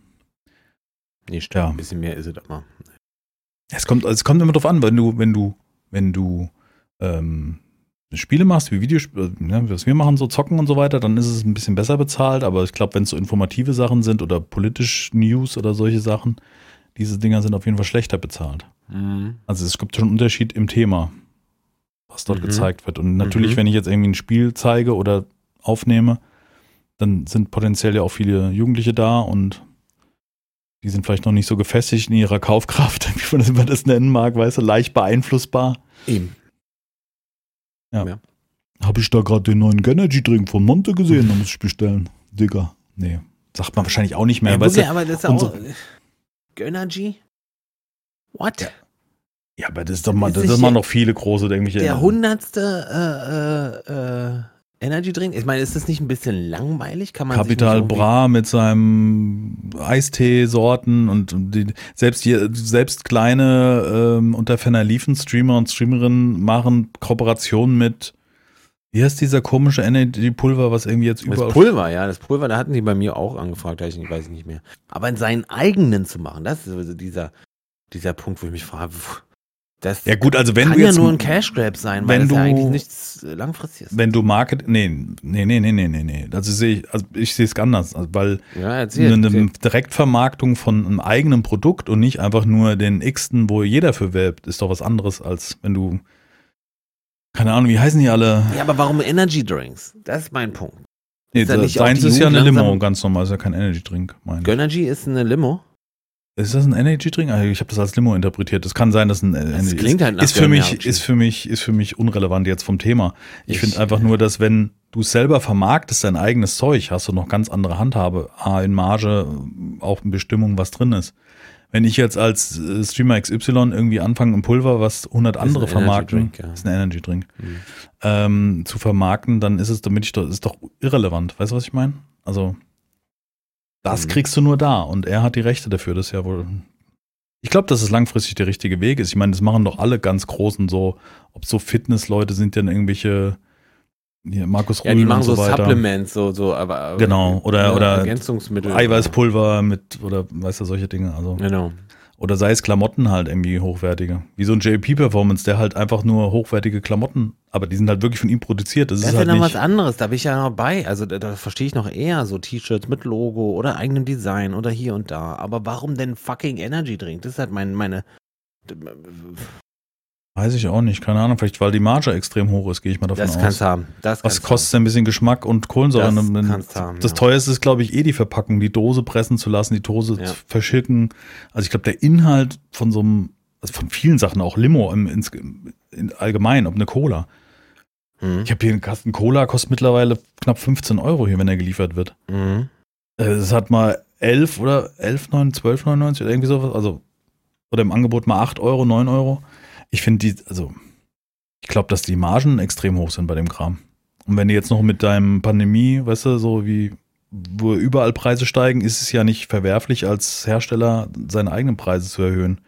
Nee, 1.30 1.40
stimmt. 1.40 1.62
Ja. 1.62 1.68
Ein 1.70 1.76
bisschen 1.76 2.00
mehr 2.00 2.16
ist 2.16 2.26
es 2.26 2.36
aber. 2.38 2.64
es 3.70 3.86
kommt, 3.86 4.04
es 4.04 4.24
kommt 4.24 4.40
immer 4.40 4.52
drauf 4.52 4.64
an, 4.66 4.82
wenn 4.82 4.96
du, 4.96 5.18
wenn 5.18 5.32
du, 5.34 5.54
wenn 5.90 6.12
du 6.12 6.48
ähm, 7.00 7.58
Spiele 8.14 8.46
machst, 8.46 8.72
wie 8.72 8.80
Videospiele, 8.80 9.32
ne, 9.38 9.68
was 9.68 9.84
wir 9.84 9.94
machen, 9.94 10.16
so 10.16 10.26
zocken 10.26 10.58
und 10.58 10.66
so 10.66 10.76
weiter, 10.76 11.00
dann 11.00 11.18
ist 11.18 11.26
es 11.26 11.44
ein 11.44 11.52
bisschen 11.52 11.74
besser 11.74 11.98
bezahlt, 11.98 12.44
aber 12.44 12.64
ich 12.64 12.72
glaube, 12.72 12.94
wenn 12.94 13.02
es 13.02 13.10
so 13.10 13.16
informative 13.18 13.74
Sachen 13.74 14.02
sind 14.02 14.22
oder 14.22 14.40
politisch 14.40 15.10
News 15.12 15.58
oder 15.58 15.74
solche 15.74 16.00
Sachen, 16.00 16.36
diese 16.96 17.18
Dinger 17.18 17.42
sind 17.42 17.54
auf 17.54 17.66
jeden 17.66 17.76
Fall 17.76 17.84
schlechter 17.84 18.16
bezahlt. 18.16 18.64
Mhm. 18.88 19.34
Also 19.46 19.66
es 19.66 19.76
gibt 19.76 19.94
schon 19.96 20.04
einen 20.04 20.12
Unterschied 20.12 20.54
im 20.54 20.66
Thema, 20.66 21.12
was 22.18 22.24
dort 22.24 22.40
Mhm. 22.40 22.46
gezeigt 22.46 22.86
wird. 22.86 22.98
Und 22.98 23.16
natürlich, 23.16 23.52
Mhm. 23.52 23.56
wenn 23.58 23.66
ich 23.68 23.74
jetzt 23.74 23.86
irgendwie 23.88 24.10
ein 24.10 24.14
Spiel 24.14 24.52
zeige 24.54 24.94
oder 24.96 25.24
aufnehme, 25.62 26.18
dann 26.98 27.26
sind 27.28 27.50
potenziell 27.52 27.94
ja 27.94 28.02
auch 28.02 28.08
viele 28.10 28.50
Jugendliche 28.50 28.92
da 28.92 29.20
und 29.20 29.62
die 30.82 30.88
sind 30.90 31.04
vielleicht 31.06 31.24
noch 31.24 31.32
nicht 31.32 31.46
so 31.46 31.56
gefestigt 31.56 32.08
in 32.10 32.16
ihrer 32.16 32.40
Kaufkraft, 32.40 33.08
wie 33.32 33.52
man 33.52 33.66
das, 33.66 33.86
nennen 33.86 34.10
mag, 34.10 34.34
weißt 34.34 34.58
du, 34.58 34.62
leicht 34.62 34.94
beeinflussbar. 34.94 35.78
Eben. 36.06 36.34
Habe 37.92 39.00
ich 39.00 39.10
da 39.10 39.22
gerade 39.22 39.42
den 39.42 39.58
neuen 39.58 39.82
Energy-Drink 39.84 40.48
von 40.48 40.64
Monte 40.64 40.92
gesehen, 40.92 41.28
da 41.28 41.34
muss 41.34 41.48
ich 41.48 41.58
bestellen. 41.58 42.08
Digga. 42.30 42.74
Nee, 42.96 43.18
sagt 43.56 43.74
man 43.76 43.84
wahrscheinlich 43.84 44.14
auch 44.14 44.26
nicht 44.26 44.42
mehr. 44.42 44.52
Ja, 44.52 44.60
weißt 44.60 44.76
du? 44.76 44.88
aber 44.88 45.04
das 45.04 45.24
ist 45.24 45.26
auch. 45.26 45.52
Gönnergy? 46.54 47.16
What? 48.32 48.60
Ja, 48.60 48.68
aber 49.66 49.84
das 49.84 49.96
ist 49.96 50.06
doch 50.06 50.12
mal, 50.12 50.30
das 50.32 50.44
ist 50.44 50.58
mal 50.58 50.68
der- 50.68 50.70
noch 50.74 50.84
viele 50.84 51.12
große, 51.12 51.46
irgendwelche. 51.46 51.80
Der 51.80 52.00
hundertste 52.00 53.82
äh, 53.88 53.92
äh, 53.92 54.36
äh, 54.36 54.42
Energy 54.80 55.12
Drink? 55.12 55.34
Ich 55.34 55.44
meine, 55.44 55.60
ist 55.60 55.74
das 55.74 55.88
nicht 55.88 56.00
ein 56.00 56.06
bisschen 56.06 56.48
langweilig? 56.48 57.12
Kann 57.12 57.26
man 57.28 57.36
Capital 57.36 57.82
Bra 57.82 58.28
mit 58.28 58.46
seinem 58.46 59.56
Eistee-Sorten 59.78 61.08
und 61.08 61.34
die, 61.36 61.66
selbst 61.96 62.22
hier, 62.22 62.48
selbst 62.52 63.04
kleine 63.04 64.16
ähm, 64.18 64.34
unter 64.34 64.58
ferner 64.58 64.84
liefen 64.84 65.16
Streamer 65.16 65.56
und 65.58 65.70
Streamerinnen 65.70 66.40
machen 66.40 66.90
Kooperationen 67.00 67.76
mit 67.76 68.14
wie 68.90 69.04
heißt 69.04 69.20
dieser 69.20 69.42
komische 69.42 69.82
Energy-Pulver, 69.82 70.70
was 70.70 70.86
irgendwie 70.86 71.08
jetzt 71.08 71.20
Das 71.26 71.34
überall 71.34 71.52
Pulver, 71.52 71.90
ja, 71.90 72.06
das 72.06 72.18
Pulver, 72.18 72.48
da 72.48 72.56
hatten 72.56 72.72
die 72.72 72.80
bei 72.80 72.94
mir 72.94 73.16
auch 73.18 73.36
angefragt, 73.36 73.82
ich 73.82 73.98
weiß 73.98 74.24
ich 74.26 74.30
nicht 74.30 74.46
mehr. 74.46 74.62
Aber 74.88 75.10
in 75.10 75.16
seinen 75.16 75.44
eigenen 75.50 76.06
zu 76.06 76.18
machen, 76.18 76.42
das 76.44 76.66
ist 76.66 76.74
also 76.74 76.94
dieser, 76.94 77.32
dieser 77.92 78.14
Punkt, 78.14 78.42
wo 78.42 78.46
ich 78.46 78.52
mich 78.52 78.64
frage, 78.64 78.92
das 79.80 80.04
Ja 80.04 80.16
gut, 80.16 80.34
also 80.34 80.56
wenn 80.56 80.64
kann 80.68 80.72
du 80.74 80.80
ja 80.80 80.86
jetzt 80.86 80.96
nur 80.96 81.08
ein 81.08 81.18
Cash 81.18 81.54
Grab 81.54 81.76
sein, 81.76 82.08
weil 82.08 82.20
wenn 82.20 82.28
das 82.28 82.36
ja 82.36 82.42
du- 82.44 82.50
eigentlich 82.50 82.66
nichts 82.68 83.22
äh, 83.22 83.34
langfristiges 83.34 83.92
ist. 83.92 83.98
wenn 83.98 84.10
du 84.10 84.22
Market 84.22 84.66
nee, 84.68 84.88
nee, 85.22 85.44
nee, 85.44 85.60
nee, 85.60 85.72
nee, 85.72 85.88
nee. 85.88 86.28
Also 86.32 86.50
sehe 86.52 86.78
ich 86.78 86.92
also 86.92 87.06
ich 87.14 87.34
sehe 87.34 87.44
es 87.46 87.54
anders, 87.56 87.94
also 87.94 88.08
weil 88.12 88.40
Ja, 88.60 88.74
erzähl. 88.78 89.12
eine 89.12 89.26
erzähl. 89.26 89.48
Direktvermarktung 89.62 90.56
von 90.56 90.84
einem 90.84 91.00
eigenen 91.00 91.42
Produkt 91.42 91.88
und 91.88 92.00
nicht 92.00 92.18
einfach 92.20 92.44
nur 92.44 92.74
den 92.76 93.00
Xten, 93.00 93.48
wo 93.48 93.62
jeder 93.62 93.92
für 93.92 94.12
werbt, 94.12 94.46
ist 94.46 94.62
doch 94.62 94.70
was 94.70 94.82
anderes 94.82 95.22
als 95.22 95.58
wenn 95.62 95.74
du 95.74 96.00
keine 97.34 97.52
Ahnung, 97.52 97.70
wie 97.70 97.78
heißen 97.78 98.00
die 98.00 98.08
alle? 98.08 98.42
Ja, 98.56 98.62
aber 98.62 98.78
warum 98.78 99.00
Energy 99.00 99.44
Drinks? 99.44 99.94
Das 100.02 100.22
ist 100.24 100.32
mein 100.32 100.52
Punkt. 100.52 100.78
Nee, 101.34 101.42
Ist 101.42 101.50
da 101.50 101.56
die 101.56 101.64
ist 101.66 102.18
ja 102.18 102.26
eine 102.26 102.40
Limo, 102.40 102.76
ganz 102.78 103.02
normal, 103.02 103.24
ist 103.24 103.30
ja 103.30 103.36
kein 103.36 103.52
Energy 103.52 103.82
Drink, 103.82 104.16
meine. 104.24 104.42
Gönnergy 104.42 104.84
ist 104.88 105.06
eine 105.06 105.22
Limo. 105.22 105.62
Ist 106.38 106.54
das 106.54 106.64
ein 106.66 106.72
Energy 106.72 107.10
Drink? 107.10 107.30
Ah, 107.30 107.42
Ich 107.42 107.60
habe 107.60 107.68
das 107.68 107.78
als 107.78 107.96
Limo 107.96 108.14
interpretiert. 108.14 108.64
Das 108.64 108.72
kann 108.74 108.92
sein, 108.92 109.08
dass 109.08 109.22
ein 109.22 109.34
Energy 109.34 109.74
klingt 109.76 110.00
ist. 110.00 110.04
halt 110.04 110.16
nach 110.16 110.22
ist 110.24 110.38
für 110.38 110.46
mich 110.48 110.86
ist 110.86 111.00
für 111.00 111.16
mich 111.16 111.48
ist 111.48 111.60
für 111.60 111.72
mich 111.72 111.98
unrelevant 111.98 112.46
jetzt 112.46 112.62
vom 112.62 112.78
Thema. 112.78 113.14
Ich, 113.46 113.54
Ich- 113.54 113.60
finde 113.60 113.78
einfach 113.80 113.98
nur, 114.00 114.18
dass 114.18 114.38
wenn 114.38 114.70
du 114.92 115.02
selber 115.02 115.40
vermarktest, 115.40 116.04
dein 116.04 116.16
eigenes 116.16 116.56
Zeug, 116.56 116.90
hast 116.90 117.08
du 117.08 117.12
noch 117.12 117.28
ganz 117.28 117.48
andere 117.48 117.78
Handhabe. 117.78 118.30
A 118.38 118.62
in 118.62 118.72
Marge, 118.72 119.26
auch 119.80 120.02
in 120.04 120.10
Bestimmung, 120.10 120.56
was 120.56 120.70
drin 120.70 120.92
ist. 120.92 121.12
Wenn 121.70 121.84
ich 121.84 121.98
jetzt 121.98 122.16
als 122.16 122.58
äh, 122.58 122.82
Streamer 122.84 123.20
XY 123.20 123.72
irgendwie 123.72 124.00
anfange, 124.00 124.34
ein 124.34 124.42
Pulver, 124.42 124.80
was 124.80 125.06
100 125.06 125.36
ein 125.36 125.48
andere 125.48 125.66
vermarkten, 125.68 126.32
ja. 126.38 126.52
ist 126.52 126.64
ein 126.66 126.72
Energy 126.72 127.02
Drink, 127.02 127.26
Mhm. 127.38 127.56
ähm, 128.02 128.62
zu 128.64 128.78
vermarkten, 128.78 129.40
dann 129.40 129.58
ist 129.58 129.68
es 129.68 129.82
damit 129.82 130.06
ich 130.06 130.12
doch, 130.12 130.26
ist 130.30 130.46
doch 130.46 130.56
irrelevant. 130.80 131.38
Weißt 131.38 131.52
du, 131.52 131.56
was 131.56 131.64
ich 131.64 131.72
meine? 131.74 131.92
Also 132.24 132.56
das 133.90 134.06
Mhm. 134.06 134.10
kriegst 134.10 134.36
du 134.36 134.40
nur 134.40 134.56
da 134.56 134.80
und 134.82 135.06
er 135.06 135.22
hat 135.22 135.36
die 135.36 135.40
Rechte 135.40 135.68
dafür. 135.70 135.94
Das 135.94 136.06
ist 136.06 136.12
ja 136.12 136.24
wohl. 136.24 136.46
Ich 137.42 137.50
glaube, 137.50 137.66
dass 137.68 137.82
es 137.82 137.90
langfristig 137.90 138.34
der 138.34 138.46
richtige 138.48 138.80
Weg 138.80 138.98
ist. 138.98 139.08
Ich 139.10 139.16
meine, 139.16 139.30
das 139.32 139.40
machen 139.40 139.64
doch 139.64 139.78
alle 139.78 139.98
ganz 140.00 140.26
großen 140.26 140.68
so, 140.68 140.98
ob 141.32 141.44
so 141.44 141.58
Fitnessleute 141.58 142.34
sind 142.34 142.56
dann 142.56 142.66
irgendwelche 142.68 143.38
hier, 144.28 144.46
Markus 144.46 144.82
Ja, 144.84 144.92
die 144.92 145.00
Rühl 145.02 145.06
machen 145.06 145.18
und 145.20 145.24
so, 145.24 145.34
so. 145.36 145.44
Supplements, 145.44 146.12
so, 146.12 146.32
so, 146.32 146.52
aber. 146.54 146.78
aber 146.80 146.96
Genau, 146.98 147.38
oder- 147.44 147.62
ja, 147.66 147.74
oder 147.74 147.96
Ergänzungsmittel. 147.98 148.72
Eiweißpulver 148.72 149.62
mit 149.62 150.00
oder 150.02 150.26
weißt 150.30 150.60
du 150.60 150.64
solche 150.64 150.88
Dinge. 150.88 151.14
Also 151.14 151.36
Genau. 151.36 151.72
Oder 152.18 152.36
sei 152.36 152.50
es 152.50 152.62
Klamotten 152.62 153.10
halt 153.10 153.28
irgendwie 153.28 153.60
hochwertige, 153.60 154.22
wie 154.36 154.44
so 154.44 154.52
ein 154.52 154.60
JP 154.60 154.96
Performance, 154.96 155.44
der 155.44 155.56
halt 155.56 155.76
einfach 155.76 156.02
nur 156.04 156.32
hochwertige 156.32 156.80
Klamotten, 156.80 157.34
aber 157.50 157.66
die 157.66 157.76
sind 157.76 157.88
halt 157.88 158.02
wirklich 158.02 158.20
von 158.20 158.28
ihm 158.28 158.40
produziert. 158.40 158.90
Das 158.90 159.00
Das 159.00 159.10
ist 159.10 159.14
ja 159.14 159.18
halt 159.20 159.28
noch 159.28 159.40
was 159.40 159.56
anderes, 159.56 159.96
da 159.96 160.08
bin 160.08 160.16
ich 160.16 160.24
ja 160.24 160.42
noch 160.42 160.54
bei. 160.54 160.86
Also 160.86 161.06
da, 161.06 161.18
da 161.18 161.36
verstehe 161.36 161.68
ich 161.68 161.74
noch 161.74 161.90
eher 161.90 162.26
so 162.26 162.38
T-Shirts 162.38 162.88
mit 162.88 163.04
Logo 163.04 163.52
oder 163.52 163.76
eigenem 163.76 164.04
Design 164.04 164.52
oder 164.54 164.70
hier 164.70 164.94
und 164.94 165.10
da. 165.10 165.36
Aber 165.36 165.64
warum 165.64 165.96
denn 165.96 166.16
fucking 166.16 166.58
Energy 166.58 166.98
Drink? 166.98 167.22
Das 167.22 167.32
ist 167.32 167.38
halt 167.38 167.52
mein, 167.52 167.74
meine. 167.74 168.04
Weiß 170.38 170.54
ich 170.54 170.68
auch 170.68 170.82
nicht, 170.82 171.02
keine 171.02 171.20
Ahnung. 171.20 171.36
Vielleicht 171.36 171.60
weil 171.60 171.72
die 171.72 171.80
Marge 171.80 172.12
extrem 172.12 172.50
hoch 172.50 172.70
ist, 172.70 172.80
gehe 172.82 172.92
ich 172.92 173.00
mal 173.00 173.08
davon 173.08 173.26
Das 173.26 173.34
aus. 173.36 173.42
kannst 173.42 173.60
haben. 173.60 173.86
Das 174.02 174.22
Was 174.22 174.40
kostet 174.40 174.78
ein 174.80 174.84
bisschen 174.84 175.04
Geschmack 175.04 175.44
und 175.44 175.66
Kohlensäure? 175.66 176.12
Das 176.14 176.24
Und 176.28 176.46
kannst 176.46 176.76
haben, 176.76 177.00
das 177.00 177.10
ja. 177.10 177.16
teuerste 177.16 177.50
ist, 177.50 177.60
glaube 177.60 177.82
ich, 177.82 177.92
eh 177.92 178.04
die 178.04 178.12
Verpackung, 178.12 178.60
die 178.60 178.70
Dose 178.70 179.02
pressen 179.02 179.36
zu 179.36 179.50
lassen, 179.50 179.74
die 179.74 179.82
Dose 179.82 180.14
Ja. 180.20 180.26
zu 180.26 180.34
verschicken. 180.46 181.08
Also 181.52 181.64
ich 181.66 181.70
glaube, 181.70 181.82
der 181.84 182.02
Inhalt 182.02 182.60
von 182.70 182.92
so 182.92 183.00
einem, 183.00 183.30
also 183.60 183.74
von 183.74 183.90
vielen 183.90 184.18
Sachen, 184.18 184.40
auch 184.40 184.56
Limo 184.56 184.92
im, 184.92 185.08
ins, 185.08 185.30
in 185.90 186.12
allgemein, 186.18 186.66
ob 186.68 186.76
eine 186.76 186.86
Cola. 186.86 187.26
Mhm. 188.20 188.42
Ich 188.44 188.50
habe 188.50 188.58
hier 188.64 188.72
einen 188.72 188.80
Kasten 188.80 189.10
Cola, 189.12 189.46
kostet 189.46 189.70
mittlerweile 189.70 190.18
knapp 190.40 190.58
15 190.58 190.98
Euro 191.00 191.26
hier, 191.26 191.38
wenn 191.38 191.48
er 191.48 191.56
geliefert 191.56 191.96
wird. 191.96 192.14
Mhm. 192.30 192.68
Äh, 193.16 193.24
Es 193.24 193.52
hat 193.52 193.70
mal 193.70 194.02
11 194.20 194.60
oder 194.60 194.90
11, 194.98 195.30
9, 195.30 195.52
12, 195.52 195.84
99 195.86 196.22
oder 196.22 196.30
irgendwie 196.30 196.48
sowas. 196.48 196.74
Also, 196.74 197.00
oder 197.72 197.82
im 197.82 197.92
Angebot 197.92 198.26
mal 198.26 198.40
8 198.40 198.60
Euro, 198.60 198.84
9 198.84 199.08
Euro. 199.08 199.42
Ich 199.90 200.02
finde 200.02 200.18
die, 200.26 200.46
also, 200.46 200.72
ich 201.62 201.68
glaube, 201.68 201.88
dass 201.88 202.02
die 202.02 202.16
Margen 202.16 202.58
extrem 202.58 202.98
hoch 202.98 203.10
sind 203.10 203.26
bei 203.26 203.34
dem 203.34 203.48
Kram. 203.48 203.78
Und 204.26 204.36
wenn 204.36 204.48
du 204.48 204.54
jetzt 204.54 204.70
noch 204.70 204.82
mit 204.82 205.02
deinem 205.02 205.40
Pandemie, 205.40 206.04
weißt 206.04 206.26
du, 206.26 206.38
so 206.38 206.66
wie, 206.66 206.92
wo 207.30 207.74
überall 207.74 208.12
Preise 208.12 208.46
steigen, 208.46 208.80
ist 208.82 209.02
es 209.02 209.12
ja 209.12 209.24
nicht 209.24 209.48
verwerflich, 209.48 210.06
als 210.06 210.46
Hersteller 210.46 211.08
seine 211.28 211.50
eigenen 211.52 211.76
Preise 211.76 212.08
zu 212.08 212.22
erhöhen. 212.22 212.60